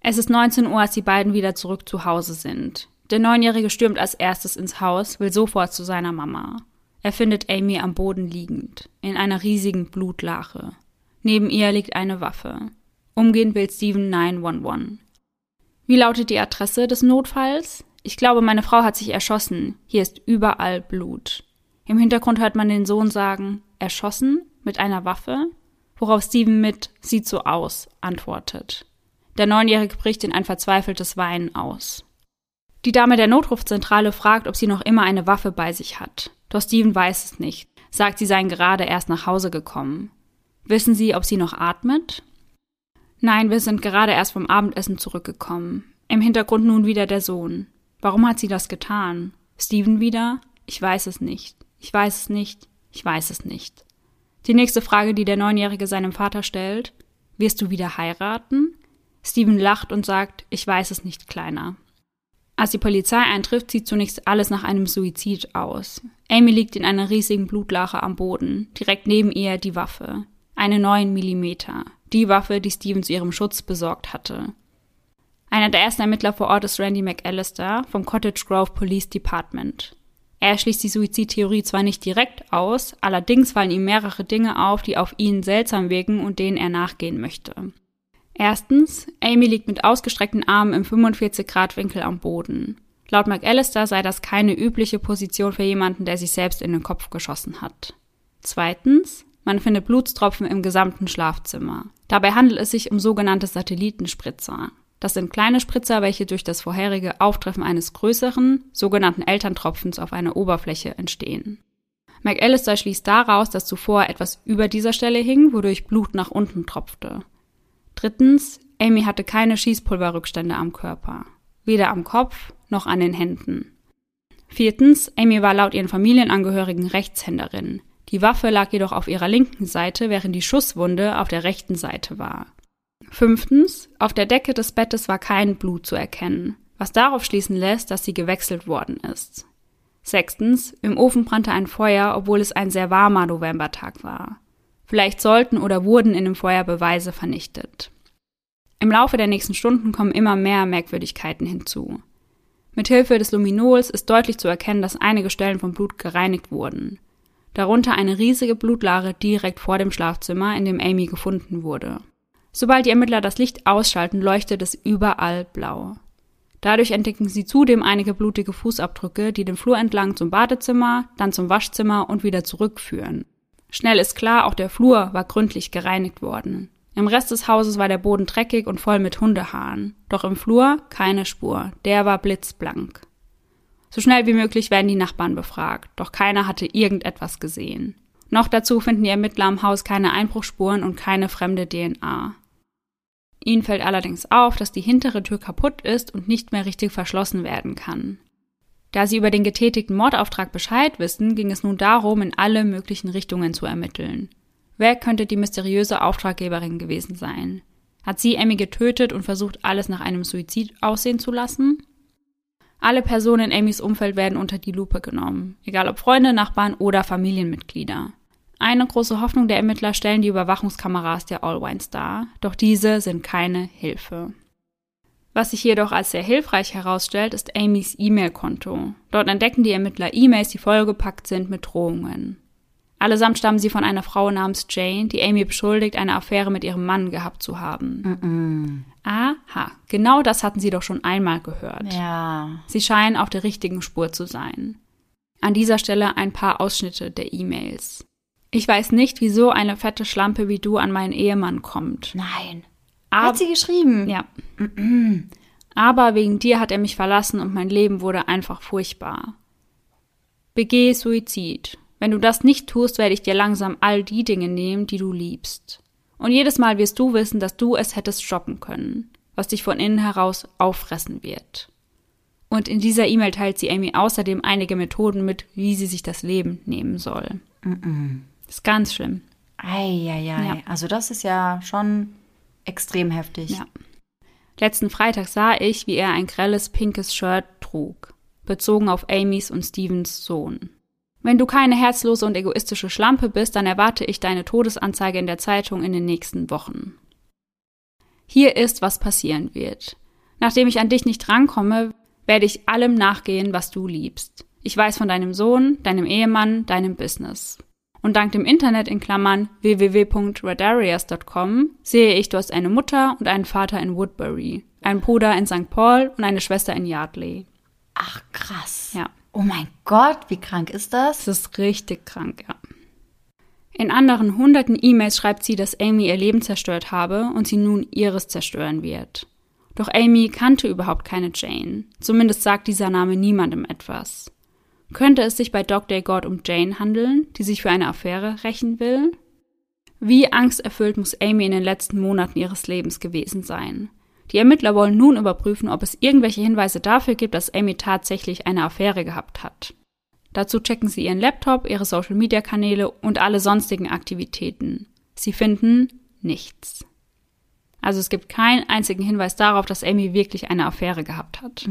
Es 0.00 0.16
ist 0.16 0.30
19 0.30 0.66
Uhr, 0.66 0.80
als 0.80 0.92
die 0.92 1.02
beiden 1.02 1.34
wieder 1.34 1.54
zurück 1.54 1.86
zu 1.86 2.06
Hause 2.06 2.32
sind. 2.32 2.88
Der 3.10 3.18
Neunjährige 3.18 3.68
stürmt 3.68 3.98
als 3.98 4.14
erstes 4.14 4.56
ins 4.56 4.80
Haus, 4.80 5.20
will 5.20 5.32
sofort 5.32 5.74
zu 5.74 5.84
seiner 5.84 6.12
Mama. 6.12 6.56
Er 7.02 7.12
findet 7.12 7.50
Amy 7.50 7.78
am 7.78 7.94
Boden 7.94 8.28
liegend, 8.28 8.88
in 9.02 9.16
einer 9.16 9.42
riesigen 9.42 9.90
Blutlache. 9.90 10.72
Neben 11.22 11.50
ihr 11.50 11.70
liegt 11.72 11.96
eine 11.96 12.20
Waffe. 12.20 12.70
Umgehend 13.14 13.54
will 13.54 13.68
Steven 13.68 14.08
911. 14.08 14.98
Wie 15.86 15.96
lautet 15.96 16.30
die 16.30 16.38
Adresse 16.38 16.86
des 16.86 17.02
Notfalls? 17.02 17.84
Ich 18.02 18.16
glaube, 18.16 18.40
meine 18.40 18.62
Frau 18.62 18.82
hat 18.82 18.96
sich 18.96 19.10
erschossen. 19.10 19.78
Hier 19.86 20.02
ist 20.02 20.20
überall 20.26 20.80
Blut. 20.80 21.44
Im 21.84 21.98
Hintergrund 21.98 22.38
hört 22.38 22.56
man 22.56 22.68
den 22.68 22.86
Sohn 22.86 23.10
sagen, 23.10 23.62
erschossen? 23.78 24.46
Mit 24.62 24.78
einer 24.78 25.04
Waffe? 25.04 25.46
Worauf 25.96 26.22
Steven 26.22 26.60
mit, 26.60 26.90
sieht 27.00 27.26
so 27.26 27.40
aus, 27.44 27.88
antwortet. 28.00 28.86
Der 29.36 29.46
Neunjährige 29.46 29.96
bricht 29.96 30.24
in 30.24 30.32
ein 30.32 30.44
verzweifeltes 30.44 31.16
Weinen 31.16 31.54
aus. 31.54 32.04
Die 32.84 32.92
Dame 32.92 33.16
der 33.16 33.26
Notrufzentrale 33.26 34.12
fragt, 34.12 34.48
ob 34.48 34.56
sie 34.56 34.66
noch 34.66 34.80
immer 34.80 35.02
eine 35.02 35.26
Waffe 35.26 35.52
bei 35.52 35.72
sich 35.72 36.00
hat. 36.00 36.30
Doch 36.48 36.62
Steven 36.62 36.94
weiß 36.94 37.24
es 37.24 37.38
nicht, 37.38 37.68
sagt, 37.90 38.18
sie 38.18 38.26
seien 38.26 38.48
gerade 38.48 38.84
erst 38.84 39.08
nach 39.08 39.26
Hause 39.26 39.50
gekommen. 39.50 40.10
Wissen 40.64 40.94
Sie, 40.94 41.14
ob 41.14 41.24
sie 41.24 41.36
noch 41.36 41.52
atmet? 41.52 42.22
Nein, 43.20 43.50
wir 43.50 43.60
sind 43.60 43.82
gerade 43.82 44.12
erst 44.12 44.32
vom 44.32 44.46
Abendessen 44.46 44.98
zurückgekommen. 44.98 45.84
Im 46.08 46.20
Hintergrund 46.20 46.64
nun 46.64 46.86
wieder 46.86 47.06
der 47.06 47.20
Sohn. 47.20 47.66
Warum 48.00 48.26
hat 48.26 48.38
sie 48.38 48.48
das 48.48 48.68
getan? 48.68 49.32
Steven 49.58 50.00
wieder? 50.00 50.40
Ich 50.66 50.80
weiß 50.80 51.06
es 51.06 51.20
nicht. 51.20 51.56
Ich 51.78 51.92
weiß 51.92 52.22
es 52.22 52.28
nicht. 52.28 52.68
Ich 52.90 53.04
weiß 53.04 53.30
es 53.30 53.44
nicht. 53.44 53.84
Die 54.46 54.54
nächste 54.54 54.80
Frage, 54.80 55.14
die 55.14 55.24
der 55.24 55.36
Neunjährige 55.36 55.86
seinem 55.86 56.12
Vater 56.12 56.42
stellt, 56.42 56.92
wirst 57.36 57.60
du 57.60 57.70
wieder 57.70 57.96
heiraten? 57.96 58.74
Steven 59.22 59.58
lacht 59.58 59.92
und 59.92 60.06
sagt, 60.06 60.46
ich 60.50 60.66
weiß 60.66 60.90
es 60.90 61.04
nicht, 61.04 61.28
Kleiner. 61.28 61.76
Als 62.56 62.70
die 62.70 62.78
Polizei 62.78 63.18
eintrifft, 63.18 63.70
sieht 63.70 63.86
zunächst 63.86 64.26
alles 64.26 64.50
nach 64.50 64.64
einem 64.64 64.86
Suizid 64.86 65.54
aus. 65.54 66.02
Amy 66.30 66.50
liegt 66.50 66.76
in 66.76 66.84
einer 66.84 67.10
riesigen 67.10 67.46
Blutlache 67.46 68.02
am 68.02 68.16
Boden, 68.16 68.68
direkt 68.78 69.06
neben 69.06 69.32
ihr 69.32 69.58
die 69.58 69.74
Waffe. 69.74 70.24
Eine 70.54 70.78
9 70.78 71.12
Millimeter 71.12 71.84
die 72.12 72.28
Waffe, 72.28 72.60
die 72.60 72.70
Steven 72.70 73.02
zu 73.02 73.12
ihrem 73.12 73.32
Schutz 73.32 73.62
besorgt 73.62 74.12
hatte. 74.12 74.52
Einer 75.50 75.68
der 75.68 75.80
ersten 75.80 76.02
Ermittler 76.02 76.32
vor 76.32 76.46
Ort 76.46 76.64
ist 76.64 76.78
Randy 76.78 77.02
McAllister 77.02 77.84
vom 77.90 78.04
Cottage 78.04 78.44
Grove 78.46 78.72
Police 78.72 79.08
Department. 79.08 79.96
Er 80.38 80.56
schließt 80.56 80.82
die 80.82 80.88
Suizidtheorie 80.88 81.64
zwar 81.64 81.82
nicht 81.82 82.04
direkt 82.04 82.50
aus, 82.52 82.96
allerdings 83.00 83.52
fallen 83.52 83.72
ihm 83.72 83.84
mehrere 83.84 84.24
Dinge 84.24 84.64
auf, 84.64 84.82
die 84.82 84.96
auf 84.96 85.12
ihn 85.18 85.42
seltsam 85.42 85.90
wirken 85.90 86.20
und 86.20 86.38
denen 86.38 86.56
er 86.56 86.70
nachgehen 86.70 87.20
möchte. 87.20 87.52
Erstens, 88.32 89.06
Amy 89.22 89.46
liegt 89.46 89.66
mit 89.66 89.84
ausgestreckten 89.84 90.48
Armen 90.48 90.72
im 90.72 90.84
45-Grad-Winkel 90.84 92.00
am 92.00 92.20
Boden. 92.20 92.80
Laut 93.10 93.26
McAllister 93.26 93.86
sei 93.86 94.02
das 94.02 94.22
keine 94.22 94.54
übliche 94.56 94.98
Position 94.98 95.52
für 95.52 95.64
jemanden, 95.64 96.04
der 96.04 96.16
sich 96.16 96.30
selbst 96.30 96.62
in 96.62 96.72
den 96.72 96.82
Kopf 96.82 97.10
geschossen 97.10 97.60
hat. 97.60 97.94
Zweitens, 98.40 99.26
man 99.44 99.58
findet 99.58 99.84
Blutstropfen 99.84 100.46
im 100.46 100.62
gesamten 100.62 101.08
Schlafzimmer. 101.08 101.86
Dabei 102.08 102.32
handelt 102.32 102.60
es 102.60 102.70
sich 102.70 102.90
um 102.92 103.00
sogenannte 103.00 103.46
Satellitenspritzer. 103.46 104.70
Das 105.00 105.14
sind 105.14 105.32
kleine 105.32 105.60
Spritzer, 105.60 106.02
welche 106.02 106.26
durch 106.26 106.44
das 106.44 106.60
vorherige 106.60 107.20
Auftreffen 107.20 107.62
eines 107.62 107.94
größeren, 107.94 108.64
sogenannten 108.72 109.22
Elterntropfens 109.22 109.98
auf 109.98 110.12
einer 110.12 110.36
Oberfläche 110.36 110.96
entstehen. 110.98 111.58
McAllister 112.22 112.76
schließt 112.76 113.06
daraus, 113.06 113.48
dass 113.48 113.64
zuvor 113.64 114.08
etwas 114.10 114.42
über 114.44 114.68
dieser 114.68 114.92
Stelle 114.92 115.18
hing, 115.18 115.54
wodurch 115.54 115.86
Blut 115.86 116.14
nach 116.14 116.30
unten 116.30 116.66
tropfte. 116.66 117.20
Drittens, 117.94 118.60
Amy 118.78 119.02
hatte 119.02 119.24
keine 119.24 119.56
Schießpulverrückstände 119.56 120.54
am 120.54 120.74
Körper. 120.74 121.24
Weder 121.64 121.88
am 121.88 122.04
Kopf 122.04 122.52
noch 122.68 122.86
an 122.86 123.00
den 123.00 123.14
Händen. 123.14 123.76
Viertens, 124.48 125.12
Amy 125.16 125.40
war 125.40 125.54
laut 125.54 125.74
ihren 125.74 125.88
Familienangehörigen 125.88 126.86
Rechtshänderin. 126.86 127.80
Die 128.08 128.20
Waffe 128.20 128.50
lag 128.50 128.72
jedoch 128.72 128.92
auf 128.92 129.08
ihrer 129.08 129.28
linken 129.28 129.64
Seite, 129.64 130.10
während 130.10 130.34
die 130.34 130.42
Schusswunde 130.42 131.18
auf 131.18 131.28
der 131.28 131.44
rechten 131.44 131.76
Seite 131.76 132.18
war. 132.18 132.46
Fünftens, 133.08 133.88
auf 133.98 134.12
der 134.12 134.26
Decke 134.26 134.54
des 134.54 134.72
Bettes 134.72 135.08
war 135.08 135.18
kein 135.18 135.56
Blut 135.56 135.86
zu 135.86 135.96
erkennen, 135.96 136.56
was 136.78 136.92
darauf 136.92 137.24
schließen 137.24 137.56
lässt, 137.56 137.90
dass 137.90 138.04
sie 138.04 138.14
gewechselt 138.14 138.66
worden 138.66 138.96
ist. 138.98 139.46
Sechstens, 140.02 140.72
im 140.82 140.96
Ofen 140.96 141.24
brannte 141.24 141.52
ein 141.52 141.66
Feuer, 141.66 142.14
obwohl 142.16 142.40
es 142.40 142.52
ein 142.52 142.70
sehr 142.70 142.90
warmer 142.90 143.26
Novembertag 143.26 144.02
war. 144.02 144.40
Vielleicht 144.86 145.20
sollten 145.20 145.58
oder 145.58 145.84
wurden 145.84 146.14
in 146.14 146.24
dem 146.24 146.34
Feuer 146.34 146.64
Beweise 146.64 147.12
vernichtet. 147.12 147.90
Im 148.80 148.90
Laufe 148.90 149.16
der 149.16 149.26
nächsten 149.26 149.54
Stunden 149.54 149.92
kommen 149.92 150.12
immer 150.12 150.36
mehr 150.36 150.66
Merkwürdigkeiten 150.66 151.46
hinzu. 151.46 152.02
Mithilfe 152.74 153.18
des 153.18 153.32
Luminols 153.32 153.90
ist 153.90 154.08
deutlich 154.08 154.38
zu 154.38 154.48
erkennen, 154.48 154.82
dass 154.82 154.96
einige 154.96 155.30
Stellen 155.30 155.58
vom 155.58 155.72
Blut 155.72 155.98
gereinigt 155.98 156.50
wurden 156.50 156.98
darunter 157.54 157.92
eine 157.94 158.18
riesige 158.18 158.54
Blutlache 158.54 159.14
direkt 159.14 159.60
vor 159.60 159.78
dem 159.78 159.90
Schlafzimmer, 159.90 160.56
in 160.56 160.64
dem 160.64 160.80
Amy 160.80 161.06
gefunden 161.06 161.62
wurde. 161.62 162.00
Sobald 162.52 162.86
die 162.86 162.90
Ermittler 162.90 163.20
das 163.20 163.38
Licht 163.38 163.66
ausschalten, 163.66 164.20
leuchtet 164.20 164.62
es 164.62 164.74
überall 164.74 165.44
blau. 165.44 165.96
Dadurch 166.60 166.90
entdecken 166.90 167.28
sie 167.28 167.44
zudem 167.44 167.82
einige 167.82 168.12
blutige 168.12 168.52
Fußabdrücke, 168.52 169.32
die 169.32 169.44
den 169.44 169.56
Flur 169.56 169.78
entlang 169.78 170.16
zum 170.16 170.30
Badezimmer, 170.30 171.08
dann 171.16 171.32
zum 171.32 171.48
Waschzimmer 171.48 172.10
und 172.10 172.22
wieder 172.22 172.44
zurückführen. 172.44 173.24
Schnell 173.70 173.98
ist 173.98 174.16
klar, 174.16 174.46
auch 174.46 174.54
der 174.54 174.68
Flur 174.68 175.10
war 175.12 175.24
gründlich 175.24 175.70
gereinigt 175.70 176.22
worden. 176.22 176.68
Im 176.94 177.06
Rest 177.06 177.30
des 177.30 177.48
Hauses 177.48 177.78
war 177.78 177.88
der 177.88 177.98
Boden 177.98 178.26
dreckig 178.26 178.66
und 178.66 178.80
voll 178.80 178.98
mit 178.98 179.20
Hundehaaren. 179.20 179.94
Doch 180.08 180.24
im 180.24 180.36
Flur 180.36 180.78
keine 180.90 181.24
Spur. 181.24 181.72
Der 181.84 182.04
war 182.04 182.18
blitzblank. 182.18 183.00
So 183.90 184.00
schnell 184.00 184.26
wie 184.26 184.34
möglich 184.34 184.70
werden 184.70 184.88
die 184.88 184.96
Nachbarn 184.96 185.34
befragt, 185.34 185.90
doch 185.96 186.12
keiner 186.12 186.46
hatte 186.46 186.66
irgendetwas 186.66 187.40
gesehen. 187.40 187.94
Noch 188.28 188.46
dazu 188.46 188.78
finden 188.78 189.02
die 189.02 189.10
Ermittler 189.10 189.46
am 189.46 189.62
Haus 189.62 189.82
keine 189.82 190.12
Einbruchspuren 190.12 190.84
und 190.84 190.96
keine 190.96 191.28
fremde 191.28 191.68
DNA. 191.68 192.36
Ihnen 193.44 193.62
fällt 193.62 193.84
allerdings 193.84 194.30
auf, 194.30 194.56
dass 194.56 194.72
die 194.72 194.80
hintere 194.80 195.22
Tür 195.22 195.38
kaputt 195.38 195.80
ist 195.82 196.14
und 196.14 196.28
nicht 196.28 196.52
mehr 196.52 196.66
richtig 196.66 196.92
verschlossen 196.92 197.42
werden 197.44 197.74
kann. 197.74 198.18
Da 198.92 199.06
sie 199.06 199.16
über 199.16 199.30
den 199.30 199.44
getätigten 199.44 199.96
Mordauftrag 199.96 200.52
Bescheid 200.52 200.98
wissen, 200.98 201.36
ging 201.36 201.50
es 201.50 201.62
nun 201.62 201.76
darum, 201.76 202.22
in 202.22 202.36
alle 202.36 202.64
möglichen 202.64 203.08
Richtungen 203.08 203.54
zu 203.54 203.66
ermitteln. 203.66 204.28
Wer 204.76 204.96
könnte 204.96 205.26
die 205.26 205.36
mysteriöse 205.36 206.02
Auftraggeberin 206.02 206.78
gewesen 206.78 207.14
sein? 207.14 207.62
Hat 208.02 208.18
sie 208.18 208.34
Emmy 208.34 208.56
getötet 208.56 209.12
und 209.12 209.22
versucht, 209.22 209.64
alles 209.64 209.88
nach 209.88 210.00
einem 210.00 210.24
Suizid 210.24 210.74
aussehen 210.80 211.18
zu 211.18 211.30
lassen? 211.30 211.82
Alle 212.80 213.02
Personen 213.02 213.50
in 213.50 213.58
Amys 213.58 213.80
Umfeld 213.80 214.16
werden 214.16 214.38
unter 214.38 214.58
die 214.58 214.72
Lupe 214.72 215.00
genommen, 215.00 215.58
egal 215.64 215.86
ob 215.86 215.98
Freunde, 215.98 216.32
Nachbarn 216.32 216.74
oder 216.74 217.04
Familienmitglieder. 217.04 218.12
Eine 218.60 218.86
große 218.86 219.20
Hoffnung 219.20 219.48
der 219.48 219.56
Ermittler 219.56 219.94
stellen 219.94 220.22
die 220.22 220.28
Überwachungskameras 220.28 221.26
der 221.26 221.42
Allwines 221.42 221.90
dar, 221.90 222.26
doch 222.40 222.54
diese 222.54 223.00
sind 223.00 223.24
keine 223.24 223.68
Hilfe. 223.74 224.32
Was 225.32 225.50
sich 225.52 225.64
jedoch 225.64 225.92
als 225.92 226.10
sehr 226.10 226.22
hilfreich 226.22 226.74
herausstellt, 226.74 227.34
ist 227.34 227.56
Amys 227.56 227.96
E-Mail-Konto. 227.98 228.94
Dort 229.10 229.28
entdecken 229.28 229.62
die 229.62 229.70
Ermittler 229.70 230.12
E-Mails, 230.12 230.50
die 230.50 230.58
vollgepackt 230.58 231.26
sind 231.26 231.48
mit 231.48 231.66
Drohungen. 231.66 232.36
Allesamt 232.98 233.38
stammen 233.38 233.58
sie 233.58 233.70
von 233.70 233.82
einer 233.82 234.02
Frau 234.02 234.30
namens 234.30 234.66
Jane, 234.68 235.08
die 235.08 235.22
Amy 235.22 235.46
beschuldigt, 235.46 235.96
eine 235.96 236.14
Affäre 236.14 236.50
mit 236.50 236.62
ihrem 236.62 236.84
Mann 236.84 237.10
gehabt 237.10 237.42
zu 237.42 237.58
haben. 237.58 238.02
Mm 238.02 238.26
-mm. 238.26 239.08
Aha, 239.08 239.70
Genau 239.88 240.22
das 240.22 240.44
hatten 240.44 240.60
sie 240.60 240.70
doch 240.70 240.82
schon 240.82 241.02
einmal 241.02 241.40
gehört. 241.40 241.92
Ja. 241.94 242.60
Sie 242.66 242.82
scheinen 242.82 243.16
auf 243.16 243.30
der 243.30 243.42
richtigen 243.42 243.80
Spur 243.80 244.12
zu 244.12 244.26
sein. 244.26 244.76
An 245.40 245.54
dieser 245.54 245.78
Stelle 245.78 246.18
ein 246.18 246.32
paar 246.32 246.60
Ausschnitte 246.60 247.10
der 247.10 247.32
E-Mails. 247.32 248.04
Ich 248.50 248.66
weiß 248.66 248.92
nicht, 248.92 249.20
wieso 249.20 249.50
eine 249.50 249.76
fette 249.76 250.04
Schlampe 250.04 250.48
wie 250.48 250.58
du 250.58 250.76
an 250.76 250.90
meinen 250.90 251.12
Ehemann 251.12 251.62
kommt. 251.62 252.14
Nein. 252.14 252.64
Aber, 253.10 253.28
Hat 253.28 253.38
sie 253.38 253.48
geschrieben? 253.48 254.08
ja. 254.08 254.24
Aber 255.74 256.14
wegen 256.14 256.38
dir 256.38 256.58
hat 256.60 256.72
er 256.72 256.78
mich 256.78 256.96
verlassen 256.96 257.40
und 257.40 257.54
mein 257.54 257.68
Leben 257.68 258.00
wurde 258.00 258.28
einfach 258.28 258.60
furchtbar. 258.62 259.34
Begeh 260.54 260.92
Suizid. 260.92 261.78
Wenn 262.00 262.10
du 262.10 262.18
das 262.18 262.44
nicht 262.44 262.66
tust, 262.68 262.98
werde 262.98 263.14
ich 263.14 263.22
dir 263.22 263.34
langsam 263.34 263.76
all 263.80 264.02
die 264.02 264.24
Dinge 264.24 264.48
nehmen, 264.48 264.86
die 264.86 264.96
du 264.96 265.12
liebst. 265.12 265.82
Und 266.18 266.32
jedes 266.32 266.58
Mal 266.58 266.76
wirst 266.78 266.98
du 266.98 267.12
wissen, 267.12 267.40
dass 267.40 267.56
du 267.56 267.76
es 267.76 267.94
hättest 267.94 268.22
stoppen 268.24 268.58
können, 268.60 269.10
was 269.36 269.48
dich 269.48 269.62
von 269.62 269.78
innen 269.78 269.98
heraus 269.98 270.48
auffressen 270.58 271.22
wird. 271.22 271.70
Und 272.48 272.68
in 272.68 272.80
dieser 272.80 273.06
E-Mail 273.06 273.30
teilt 273.30 273.58
sie 273.58 273.70
Amy 273.70 273.92
außerdem 273.94 274.40
einige 274.44 274.76
Methoden 274.76 275.24
mit, 275.24 275.46
wie 275.54 275.74
sie 275.76 275.86
sich 275.86 276.02
das 276.02 276.22
Leben 276.22 276.60
nehmen 276.64 276.98
soll. 276.98 277.40
Das 277.62 277.72
ist 278.50 278.64
ganz 278.64 278.92
schlimm. 278.92 279.22
Eieiei. 279.56 280.22
Ja. 280.22 280.58
Also 280.66 280.88
das 280.88 281.10
ist 281.10 281.22
ja 281.22 281.60
schon 281.62 282.14
extrem 282.64 283.10
heftig. 283.10 283.50
Ja. 283.50 283.66
Letzten 284.58 284.90
Freitag 284.90 285.28
sah 285.28 285.54
ich, 285.58 285.86
wie 285.86 285.94
er 285.94 286.10
ein 286.10 286.26
grelles 286.26 286.68
pinkes 286.68 287.14
Shirt 287.14 287.44
trug, 287.60 288.14
bezogen 288.44 288.88
auf 288.88 289.06
Amys 289.08 289.50
und 289.50 289.62
Stevens 289.62 290.24
Sohn. 290.24 290.70
Wenn 291.22 291.38
du 291.38 291.46
keine 291.46 291.76
herzlose 291.76 292.26
und 292.26 292.36
egoistische 292.36 292.90
Schlampe 292.90 293.28
bist, 293.28 293.56
dann 293.56 293.66
erwarte 293.66 294.04
ich 294.04 294.20
deine 294.20 294.44
Todesanzeige 294.44 295.18
in 295.18 295.26
der 295.26 295.38
Zeitung 295.38 295.82
in 295.82 295.92
den 295.92 296.04
nächsten 296.04 296.50
Wochen. 296.50 296.94
Hier 298.26 298.56
ist, 298.56 298.80
was 298.82 298.98
passieren 298.98 299.54
wird. 299.54 299.96
Nachdem 300.40 300.68
ich 300.68 300.80
an 300.80 300.88
dich 300.88 301.04
nicht 301.04 301.28
rankomme, 301.28 301.94
werde 302.26 302.46
ich 302.46 302.68
allem 302.68 302.94
nachgehen, 302.94 303.52
was 303.52 303.70
du 303.70 303.86
liebst. 303.86 304.46
Ich 304.62 304.76
weiß 304.76 304.98
von 304.98 305.08
deinem 305.08 305.34
Sohn, 305.34 305.78
deinem 305.82 306.06
Ehemann, 306.06 306.64
deinem 306.66 306.96
Business. 306.96 307.58
Und 308.02 308.16
dank 308.16 308.32
dem 308.32 308.44
Internet 308.44 308.88
in 308.88 309.00
Klammern 309.00 309.48
www.redarias.com 309.60 311.70
sehe 311.82 312.14
ich, 312.14 312.28
du 312.28 312.38
hast 312.38 312.52
eine 312.52 312.68
Mutter 312.68 313.16
und 313.20 313.28
einen 313.28 313.44
Vater 313.44 313.80
in 313.80 313.96
Woodbury, 313.96 314.64
einen 314.80 315.00
Bruder 315.00 315.36
in 315.36 315.46
St. 315.46 315.68
Paul 315.68 316.10
und 316.16 316.24
eine 316.24 316.40
Schwester 316.40 316.74
in 316.74 316.86
Yardley. 316.86 317.46
Ach, 317.94 318.22
krass. 318.32 318.92
Ja. 318.94 319.10
Oh 319.32 319.42
mein 319.42 319.68
Gott, 319.84 320.18
wie 320.28 320.38
krank 320.38 320.70
ist 320.70 320.92
das? 320.92 321.26
Das 321.26 321.38
ist 321.38 321.58
richtig 321.58 322.06
krank, 322.06 322.44
ja. 322.48 322.56
In 323.72 323.90
anderen 323.90 324.36
hunderten 324.36 324.78
E-Mails 324.80 325.16
schreibt 325.16 325.44
sie, 325.44 325.56
dass 325.56 325.78
Amy 325.78 326.08
ihr 326.08 326.16
Leben 326.16 326.42
zerstört 326.42 326.92
habe 326.92 327.30
und 327.34 327.46
sie 327.46 327.56
nun 327.56 327.86
ihres 327.90 328.28
zerstören 328.28 328.82
wird. 328.82 329.26
Doch 329.74 329.88
Amy 329.94 330.28
kannte 330.28 330.68
überhaupt 330.68 331.04
keine 331.04 331.30
Jane. 331.34 331.84
Zumindest 332.00 332.42
sagt 332.42 332.68
dieser 332.68 332.90
Name 332.90 333.16
niemandem 333.16 333.64
etwas. 333.64 334.30
Könnte 334.92 335.22
es 335.22 335.36
sich 335.36 335.52
bei 335.52 335.62
Dr. 335.62 336.00
God 336.02 336.26
um 336.26 336.40
Jane 336.44 336.78
handeln, 336.78 337.28
die 337.36 337.42
sich 337.42 337.62
für 337.62 337.70
eine 337.70 337.88
Affäre 337.88 338.42
rächen 338.42 338.80
will? 338.80 339.12
Wie 340.00 340.32
angsterfüllt 340.32 340.96
muss 340.96 341.20
Amy 341.20 341.44
in 341.44 341.52
den 341.52 341.62
letzten 341.62 342.00
Monaten 342.00 342.38
ihres 342.38 342.66
Lebens 342.66 343.00
gewesen 343.00 343.42
sein? 343.42 343.90
Die 344.32 344.38
Ermittler 344.38 344.74
wollen 344.74 344.96
nun 344.96 345.16
überprüfen, 345.16 345.68
ob 345.68 345.82
es 345.82 345.98
irgendwelche 346.00 346.40
Hinweise 346.40 346.80
dafür 346.80 347.14
gibt, 347.14 347.34
dass 347.34 347.52
Amy 347.52 347.74
tatsächlich 347.74 348.46
eine 348.46 348.64
Affäre 348.64 349.04
gehabt 349.04 349.42
hat. 349.42 349.74
Dazu 350.32 350.60
checken 350.60 350.88
sie 350.88 351.04
ihren 351.06 351.18
Laptop, 351.18 351.68
ihre 351.68 351.84
Social-Media-Kanäle 351.84 352.90
und 352.90 353.20
alle 353.20 353.40
sonstigen 353.40 353.88
Aktivitäten. 353.88 354.86
Sie 355.14 355.32
finden 355.32 355.88
nichts. 356.22 356.86
Also 357.80 357.98
es 357.98 358.08
gibt 358.08 358.28
keinen 358.28 358.68
einzigen 358.68 359.02
Hinweis 359.02 359.36
darauf, 359.36 359.66
dass 359.66 359.82
Amy 359.82 360.12
wirklich 360.12 360.50
eine 360.50 360.66
Affäre 360.66 361.02
gehabt 361.02 361.42
hat. 361.42 361.66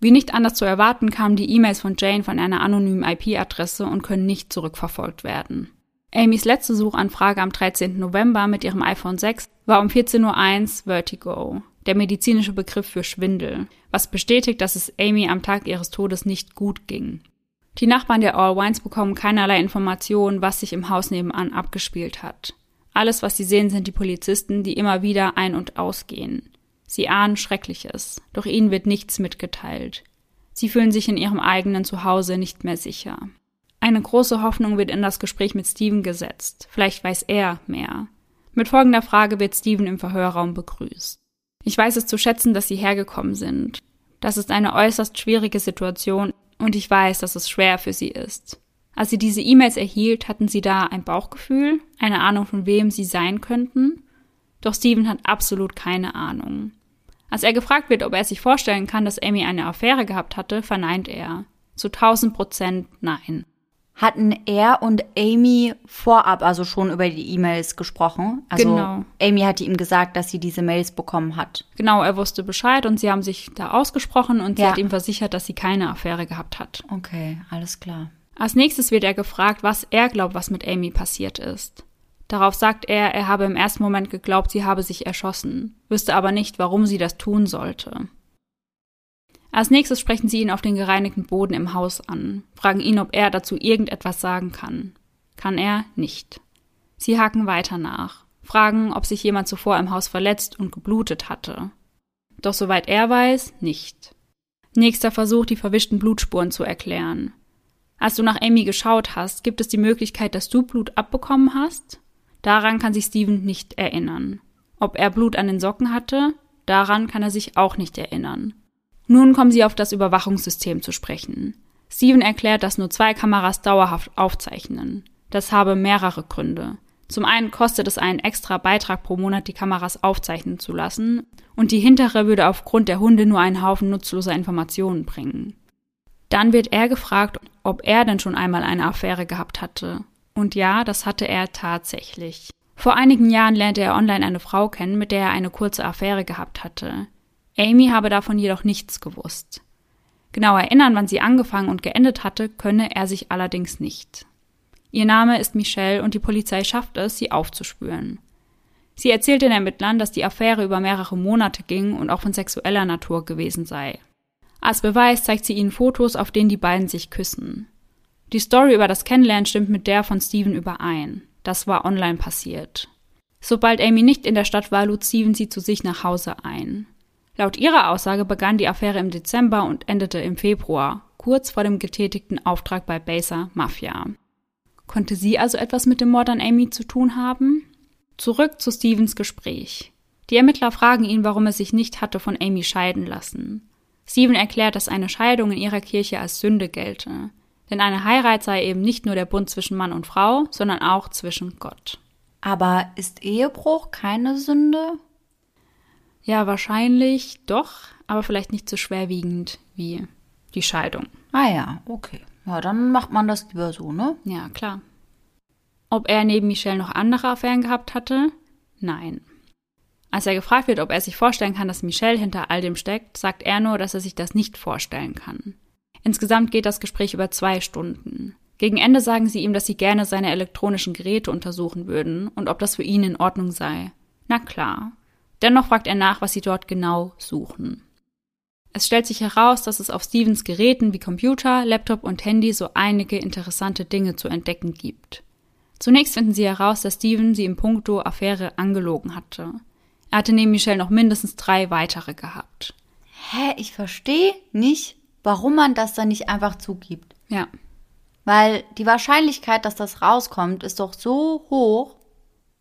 Wie 0.00 0.10
nicht 0.10 0.34
anders 0.34 0.54
zu 0.54 0.64
erwarten, 0.64 1.10
kamen 1.10 1.36
die 1.36 1.50
E-Mails 1.50 1.80
von 1.80 1.96
Jane 1.98 2.22
von 2.22 2.38
einer 2.38 2.60
anonymen 2.60 3.02
IP-Adresse 3.02 3.86
und 3.86 4.02
können 4.02 4.26
nicht 4.26 4.52
zurückverfolgt 4.52 5.24
werden. 5.24 5.70
Amys 6.14 6.44
letzte 6.44 6.74
Suchanfrage 6.74 7.42
am 7.42 7.50
13. 7.50 7.98
November 7.98 8.46
mit 8.46 8.64
ihrem 8.64 8.82
iPhone 8.82 9.18
6 9.18 9.50
war 9.66 9.80
um 9.80 9.88
14.01 9.88 10.22
Uhr 10.24 10.68
Vertigo, 10.84 11.62
der 11.86 11.94
medizinische 11.94 12.52
Begriff 12.52 12.86
für 12.86 13.04
Schwindel, 13.04 13.66
was 13.90 14.10
bestätigt, 14.10 14.60
dass 14.60 14.76
es 14.76 14.92
Amy 14.98 15.28
am 15.28 15.42
Tag 15.42 15.66
ihres 15.66 15.90
Todes 15.90 16.24
nicht 16.24 16.54
gut 16.54 16.86
ging. 16.86 17.20
Die 17.78 17.86
Nachbarn 17.86 18.22
der 18.22 18.38
Allwines 18.38 18.80
bekommen 18.80 19.14
keinerlei 19.14 19.60
Informationen, 19.60 20.40
was 20.40 20.60
sich 20.60 20.72
im 20.72 20.88
Haus 20.88 21.10
nebenan 21.10 21.52
abgespielt 21.52 22.22
hat. 22.22 22.54
Alles, 22.94 23.22
was 23.22 23.36
sie 23.36 23.44
sehen, 23.44 23.68
sind 23.68 23.86
die 23.86 23.92
Polizisten, 23.92 24.62
die 24.62 24.72
immer 24.72 25.02
wieder 25.02 25.36
ein- 25.36 25.54
und 25.54 25.78
ausgehen. 25.78 26.48
Sie 26.86 27.08
ahnen 27.08 27.36
Schreckliches, 27.36 28.22
doch 28.32 28.46
ihnen 28.46 28.70
wird 28.70 28.86
nichts 28.86 29.18
mitgeteilt. 29.18 30.04
Sie 30.52 30.68
fühlen 30.68 30.92
sich 30.92 31.08
in 31.08 31.16
ihrem 31.16 31.40
eigenen 31.40 31.84
Zuhause 31.84 32.38
nicht 32.38 32.64
mehr 32.64 32.76
sicher. 32.76 33.18
Eine 33.80 34.00
große 34.00 34.42
Hoffnung 34.42 34.78
wird 34.78 34.90
in 34.90 35.02
das 35.02 35.18
Gespräch 35.18 35.54
mit 35.54 35.66
Steven 35.66 36.02
gesetzt. 36.02 36.66
Vielleicht 36.70 37.04
weiß 37.04 37.22
er 37.24 37.60
mehr. 37.66 38.08
Mit 38.54 38.68
folgender 38.68 39.02
Frage 39.02 39.38
wird 39.38 39.54
Steven 39.54 39.86
im 39.86 39.98
Verhörraum 39.98 40.54
begrüßt. 40.54 41.20
Ich 41.62 41.76
weiß 41.76 41.96
es 41.96 42.06
zu 42.06 42.16
schätzen, 42.16 42.54
dass 42.54 42.68
Sie 42.68 42.76
hergekommen 42.76 43.34
sind. 43.34 43.80
Das 44.20 44.38
ist 44.38 44.50
eine 44.50 44.74
äußerst 44.74 45.18
schwierige 45.18 45.60
Situation 45.60 46.32
und 46.58 46.74
ich 46.74 46.88
weiß, 46.88 47.18
dass 47.18 47.36
es 47.36 47.50
schwer 47.50 47.76
für 47.76 47.92
Sie 47.92 48.08
ist. 48.08 48.60
Als 48.94 49.10
Sie 49.10 49.18
diese 49.18 49.42
E-Mails 49.42 49.76
erhielt, 49.76 50.26
hatten 50.26 50.48
Sie 50.48 50.62
da 50.62 50.84
ein 50.84 51.04
Bauchgefühl, 51.04 51.80
eine 51.98 52.20
Ahnung, 52.20 52.46
von 52.46 52.64
wem 52.64 52.90
Sie 52.90 53.04
sein 53.04 53.42
könnten? 53.42 54.04
Doch 54.62 54.74
Steven 54.74 55.08
hat 55.08 55.18
absolut 55.24 55.76
keine 55.76 56.14
Ahnung. 56.14 56.72
Als 57.30 57.42
er 57.42 57.52
gefragt 57.52 57.90
wird, 57.90 58.02
ob 58.02 58.14
er 58.14 58.24
sich 58.24 58.40
vorstellen 58.40 58.86
kann, 58.86 59.04
dass 59.04 59.18
Amy 59.18 59.44
eine 59.44 59.66
Affäre 59.66 60.06
gehabt 60.06 60.36
hatte, 60.36 60.62
verneint 60.62 61.08
er. 61.08 61.44
Zu 61.74 61.88
1000 61.88 62.34
Prozent 62.34 62.88
nein. 63.00 63.44
Hatten 63.94 64.32
er 64.44 64.82
und 64.82 65.04
Amy 65.16 65.72
vorab 65.86 66.42
also 66.42 66.64
schon 66.64 66.90
über 66.90 67.08
die 67.08 67.30
E-Mails 67.30 67.76
gesprochen? 67.76 68.42
Also 68.50 68.68
Genau. 68.74 69.04
Amy 69.22 69.40
hatte 69.40 69.64
ihm 69.64 69.78
gesagt, 69.78 70.16
dass 70.16 70.30
sie 70.30 70.38
diese 70.38 70.60
Mails 70.60 70.90
bekommen 70.92 71.36
hat. 71.36 71.64
Genau, 71.76 72.02
er 72.02 72.14
wusste 72.16 72.42
Bescheid 72.42 72.84
und 72.84 73.00
sie 73.00 73.10
haben 73.10 73.22
sich 73.22 73.48
da 73.54 73.70
ausgesprochen 73.70 74.40
und 74.42 74.56
sie 74.58 74.62
Ja. 74.64 74.70
hat 74.72 74.78
ihm 74.78 74.90
versichert, 74.90 75.32
dass 75.32 75.46
sie 75.46 75.54
keine 75.54 75.88
Affäre 75.88 76.26
gehabt 76.26 76.58
hat. 76.58 76.84
Okay, 76.90 77.40
alles 77.48 77.80
klar. 77.80 78.10
Als 78.38 78.54
nächstes 78.54 78.90
wird 78.90 79.02
er 79.02 79.14
gefragt, 79.14 79.62
was 79.62 79.86
er 79.90 80.10
glaubt, 80.10 80.34
was 80.34 80.50
mit 80.50 80.68
Amy 80.68 80.90
passiert 80.90 81.38
ist. 81.38 81.85
Darauf 82.28 82.54
sagt 82.54 82.88
er, 82.88 83.14
er 83.14 83.28
habe 83.28 83.44
im 83.44 83.56
ersten 83.56 83.82
Moment 83.82 84.10
geglaubt, 84.10 84.50
sie 84.50 84.64
habe 84.64 84.82
sich 84.82 85.06
erschossen, 85.06 85.76
wüsste 85.88 86.14
aber 86.14 86.32
nicht, 86.32 86.58
warum 86.58 86.86
sie 86.86 86.98
das 86.98 87.18
tun 87.18 87.46
sollte. 87.46 88.08
Als 89.52 89.70
nächstes 89.70 90.00
sprechen 90.00 90.28
sie 90.28 90.42
ihn 90.42 90.50
auf 90.50 90.60
den 90.60 90.74
gereinigten 90.74 91.24
Boden 91.24 91.54
im 91.54 91.72
Haus 91.72 92.06
an, 92.06 92.42
fragen 92.54 92.80
ihn, 92.80 92.98
ob 92.98 93.10
er 93.12 93.30
dazu 93.30 93.56
irgendetwas 93.58 94.20
sagen 94.20 94.52
kann. 94.52 94.92
Kann 95.36 95.56
er 95.56 95.84
nicht. 95.94 96.40
Sie 96.96 97.18
haken 97.18 97.46
weiter 97.46 97.78
nach, 97.78 98.24
fragen, 98.42 98.92
ob 98.92 99.06
sich 99.06 99.22
jemand 99.22 99.48
zuvor 99.48 99.78
im 99.78 99.90
Haus 99.90 100.08
verletzt 100.08 100.58
und 100.58 100.72
geblutet 100.72 101.28
hatte. 101.28 101.70
Doch 102.42 102.54
soweit 102.54 102.88
er 102.88 103.08
weiß, 103.08 103.54
nicht. 103.60 104.14
Nächster 104.74 105.10
Versuch, 105.10 105.46
die 105.46 105.56
verwischten 105.56 105.98
Blutspuren 105.98 106.50
zu 106.50 106.64
erklären. 106.64 107.32
Als 107.98 108.16
du 108.16 108.22
nach 108.22 108.40
Amy 108.42 108.64
geschaut 108.64 109.16
hast, 109.16 109.42
gibt 109.42 109.60
es 109.60 109.68
die 109.68 109.78
Möglichkeit, 109.78 110.34
dass 110.34 110.50
du 110.50 110.62
Blut 110.62 110.92
abbekommen 110.96 111.54
hast? 111.54 112.00
Daran 112.46 112.78
kann 112.78 112.94
sich 112.94 113.06
Steven 113.06 113.42
nicht 113.42 113.76
erinnern. 113.76 114.38
Ob 114.78 114.96
er 114.96 115.10
Blut 115.10 115.34
an 115.34 115.48
den 115.48 115.58
Socken 115.58 115.92
hatte? 115.92 116.32
Daran 116.64 117.08
kann 117.08 117.24
er 117.24 117.32
sich 117.32 117.56
auch 117.56 117.76
nicht 117.76 117.98
erinnern. 117.98 118.54
Nun 119.08 119.32
kommen 119.32 119.50
sie 119.50 119.64
auf 119.64 119.74
das 119.74 119.90
Überwachungssystem 119.90 120.80
zu 120.80 120.92
sprechen. 120.92 121.56
Steven 121.90 122.20
erklärt, 122.20 122.62
dass 122.62 122.78
nur 122.78 122.88
zwei 122.88 123.14
Kameras 123.14 123.62
dauerhaft 123.62 124.12
aufzeichnen. 124.14 125.02
Das 125.28 125.50
habe 125.50 125.74
mehrere 125.74 126.22
Gründe. 126.22 126.78
Zum 127.08 127.24
einen 127.24 127.50
kostet 127.50 127.88
es 127.88 127.98
einen 127.98 128.20
extra 128.20 128.58
Beitrag 128.58 129.02
pro 129.02 129.16
Monat, 129.16 129.48
die 129.48 129.52
Kameras 129.52 130.04
aufzeichnen 130.04 130.60
zu 130.60 130.72
lassen, 130.72 131.26
und 131.56 131.72
die 131.72 131.80
hintere 131.80 132.28
würde 132.28 132.46
aufgrund 132.46 132.88
der 132.88 133.00
Hunde 133.00 133.26
nur 133.26 133.40
einen 133.40 133.60
Haufen 133.60 133.90
nutzloser 133.90 134.32
Informationen 134.32 135.04
bringen. 135.04 135.56
Dann 136.28 136.52
wird 136.52 136.72
er 136.72 136.88
gefragt, 136.88 137.40
ob 137.64 137.80
er 137.82 138.04
denn 138.04 138.20
schon 138.20 138.36
einmal 138.36 138.62
eine 138.62 138.86
Affäre 138.86 139.26
gehabt 139.26 139.60
hatte. 139.60 140.04
Und 140.36 140.54
ja, 140.54 140.84
das 140.84 141.06
hatte 141.06 141.26
er 141.26 141.50
tatsächlich. 141.52 142.50
Vor 142.76 142.94
einigen 142.94 143.30
Jahren 143.30 143.54
lernte 143.54 143.80
er 143.80 143.96
online 143.96 144.24
eine 144.24 144.38
Frau 144.38 144.68
kennen, 144.68 144.98
mit 144.98 145.10
der 145.10 145.22
er 145.22 145.30
eine 145.30 145.48
kurze 145.48 145.82
Affäre 145.82 146.26
gehabt 146.26 146.62
hatte. 146.62 147.06
Amy 147.56 147.88
habe 147.88 148.10
davon 148.10 148.38
jedoch 148.38 148.62
nichts 148.62 149.00
gewusst. 149.00 149.62
Genau 150.32 150.58
erinnern, 150.58 150.94
wann 150.94 151.08
sie 151.08 151.22
angefangen 151.22 151.70
und 151.70 151.82
geendet 151.82 152.22
hatte, 152.22 152.50
könne 152.50 152.94
er 152.94 153.06
sich 153.06 153.32
allerdings 153.32 153.80
nicht. 153.80 154.26
Ihr 154.90 155.06
Name 155.06 155.40
ist 155.40 155.54
Michelle 155.54 156.02
und 156.02 156.12
die 156.12 156.18
Polizei 156.18 156.64
schafft 156.64 156.98
es, 156.98 157.16
sie 157.16 157.32
aufzuspüren. 157.32 158.18
Sie 158.94 159.10
erzählt 159.10 159.40
den 159.40 159.52
Ermittlern, 159.52 159.98
dass 159.98 160.12
die 160.12 160.24
Affäre 160.24 160.64
über 160.64 160.80
mehrere 160.80 161.16
Monate 161.16 161.62
ging 161.62 161.94
und 161.94 162.10
auch 162.10 162.20
von 162.20 162.34
sexueller 162.34 162.84
Natur 162.84 163.24
gewesen 163.24 163.64
sei. 163.64 163.98
Als 164.60 164.82
Beweis 164.82 165.24
zeigt 165.24 165.46
sie 165.46 165.54
ihnen 165.54 165.70
Fotos, 165.70 166.14
auf 166.14 166.30
denen 166.30 166.50
die 166.50 166.56
beiden 166.58 166.88
sich 166.88 167.08
küssen. 167.08 167.68
Die 168.32 168.40
Story 168.40 168.74
über 168.74 168.88
das 168.88 169.04
Kennenlernen 169.04 169.46
stimmt 169.46 169.68
mit 169.68 169.86
der 169.86 170.02
von 170.02 170.20
Steven 170.20 170.54
überein. 170.54 171.22
Das 171.42 171.66
war 171.66 171.84
online 171.84 172.16
passiert. 172.16 172.88
Sobald 173.40 173.80
Amy 173.80 174.02
nicht 174.02 174.26
in 174.26 174.34
der 174.34 174.44
Stadt 174.44 174.72
war, 174.72 174.86
lud 174.86 175.04
Steven 175.04 175.34
sie 175.34 175.48
zu 175.48 175.60
sich 175.60 175.84
nach 175.84 176.02
Hause 176.02 176.44
ein. 176.44 176.86
Laut 177.36 177.56
ihrer 177.56 177.90
Aussage 177.90 178.24
begann 178.24 178.58
die 178.58 178.66
Affäre 178.66 178.98
im 178.98 179.10
Dezember 179.10 179.64
und 179.64 179.88
endete 179.88 180.18
im 180.18 180.36
Februar, 180.36 181.04
kurz 181.18 181.50
vor 181.50 181.62
dem 181.62 181.78
getätigten 181.78 182.44
Auftrag 182.44 182.86
bei 182.86 182.98
Baser 182.98 183.50
Mafia. 183.54 184.06
Konnte 184.86 185.16
sie 185.16 185.38
also 185.38 185.58
etwas 185.58 185.86
mit 185.86 186.00
dem 186.00 186.10
Mord 186.10 186.30
an 186.30 186.40
Amy 186.40 186.70
zu 186.70 186.84
tun 186.84 187.16
haben? 187.16 187.64
Zurück 188.16 188.60
zu 188.60 188.70
Stevens 188.70 189.14
Gespräch. 189.14 189.92
Die 190.30 190.36
Ermittler 190.36 190.72
fragen 190.72 191.04
ihn, 191.04 191.22
warum 191.22 191.46
er 191.46 191.52
sich 191.52 191.72
nicht 191.72 192.00
hatte 192.00 192.18
von 192.18 192.36
Amy 192.40 192.64
scheiden 192.64 193.06
lassen. 193.06 193.68
Steven 194.06 194.34
erklärt, 194.34 194.74
dass 194.74 194.88
eine 194.88 195.08
Scheidung 195.08 195.52
in 195.52 195.58
ihrer 195.58 195.80
Kirche 195.80 196.18
als 196.18 196.40
Sünde 196.40 196.68
gelte. 196.68 197.30
Denn 197.70 197.80
eine 197.80 198.04
Heirat 198.04 198.42
sei 198.42 198.64
eben 198.64 198.80
nicht 198.80 199.06
nur 199.06 199.14
der 199.14 199.24
Bund 199.24 199.50
zwischen 199.50 199.76
Mann 199.76 199.92
und 199.92 200.06
Frau, 200.06 200.44
sondern 200.50 200.80
auch 200.80 201.08
zwischen 201.08 201.58
Gott. 201.58 201.98
Aber 202.40 202.90
ist 202.94 203.24
Ehebruch 203.24 203.90
keine 203.90 204.38
Sünde? 204.38 204.98
Ja, 206.22 206.46
wahrscheinlich 206.46 207.40
doch, 207.46 207.82
aber 208.06 208.22
vielleicht 208.22 208.52
nicht 208.52 208.68
so 208.68 208.76
schwerwiegend 208.76 209.58
wie 209.74 210.06
die 210.54 210.62
Scheidung. 210.62 211.06
Ah 211.32 211.48
ja, 211.48 211.82
okay. 211.86 212.20
Ja, 212.44 212.60
dann 212.60 212.92
macht 212.92 213.10
man 213.10 213.26
das 213.26 213.48
lieber 213.48 213.72
so, 213.72 213.92
ne? 213.92 214.16
Ja, 214.24 214.48
klar. 214.50 214.80
Ob 215.90 216.08
er 216.08 216.24
neben 216.24 216.46
Michelle 216.46 216.78
noch 216.78 216.90
andere 216.90 217.28
Affären 217.28 217.62
gehabt 217.62 217.94
hatte? 217.94 218.30
Nein. 218.78 219.20
Als 220.10 220.26
er 220.26 220.34
gefragt 220.34 220.68
wird, 220.68 220.80
ob 220.80 220.90
er 220.90 221.00
sich 221.00 221.16
vorstellen 221.16 221.54
kann, 221.54 221.68
dass 221.68 221.82
Michelle 221.82 222.18
hinter 222.18 222.50
all 222.50 222.60
dem 222.60 222.76
steckt, 222.76 223.16
sagt 223.16 223.42
er 223.42 223.60
nur, 223.60 223.78
dass 223.78 223.94
er 223.94 224.00
sich 224.00 224.14
das 224.14 224.34
nicht 224.34 224.56
vorstellen 224.56 225.14
kann. 225.14 225.54
Insgesamt 226.06 226.52
geht 226.52 226.66
das 226.66 226.78
Gespräch 226.78 227.14
über 227.14 227.32
zwei 227.32 227.60
Stunden. 227.60 228.36
Gegen 228.58 228.76
Ende 228.76 229.00
sagen 229.00 229.26
sie 229.28 229.40
ihm, 229.40 229.52
dass 229.52 229.66
sie 229.66 229.76
gerne 229.76 230.04
seine 230.04 230.30
elektronischen 230.30 230.92
Geräte 230.92 231.32
untersuchen 231.32 231.88
würden 231.88 232.28
und 232.28 232.48
ob 232.48 232.60
das 232.60 232.76
für 232.76 232.84
ihn 232.84 233.02
in 233.02 233.16
Ordnung 233.16 233.50
sei. 233.50 233.90
Na 234.28 234.38
klar. 234.38 234.92
Dennoch 235.42 235.66
fragt 235.66 235.88
er 235.88 235.96
nach, 235.96 236.20
was 236.20 236.32
sie 236.32 236.40
dort 236.40 236.68
genau 236.68 237.12
suchen. 237.18 237.82
Es 238.72 238.86
stellt 238.86 239.04
sich 239.04 239.20
heraus, 239.20 239.64
dass 239.64 239.80
es 239.80 239.90
auf 239.90 240.04
Stevens 240.04 240.44
Geräten 240.44 240.92
wie 240.92 241.00
Computer, 241.00 241.64
Laptop 241.64 242.04
und 242.04 242.24
Handy 242.24 242.52
so 242.52 242.68
einige 242.74 243.18
interessante 243.18 243.84
Dinge 243.84 244.14
zu 244.14 244.28
entdecken 244.28 244.74
gibt. 244.74 245.24
Zunächst 245.80 246.14
finden 246.14 246.34
sie 246.34 246.46
heraus, 246.46 246.82
dass 246.82 246.94
Steven 246.94 247.34
sie 247.34 247.46
im 247.46 247.56
Punkto 247.56 248.00
Affäre 248.00 248.56
angelogen 248.58 249.16
hatte. 249.16 249.54
Er 250.12 250.18
hatte 250.18 250.32
neben 250.32 250.52
Michelle 250.52 250.78
noch 250.78 250.88
mindestens 250.88 251.34
drei 251.34 251.68
weitere 251.70 252.14
gehabt. 252.14 252.74
Hä, 253.32 253.54
ich 253.56 253.72
verstehe 253.72 254.34
nicht, 254.52 254.96
warum 255.26 255.56
man 255.56 255.74
das 255.74 255.92
dann 255.92 256.06
nicht 256.06 256.28
einfach 256.28 256.54
zugibt. 256.54 257.16
Ja. 257.26 257.48
Weil 258.24 258.62
die 258.78 258.86
Wahrscheinlichkeit, 258.86 259.64
dass 259.64 259.74
das 259.74 260.00
rauskommt, 260.00 260.62
ist 260.62 260.78
doch 260.78 260.94
so 260.94 261.44
hoch. 261.50 261.96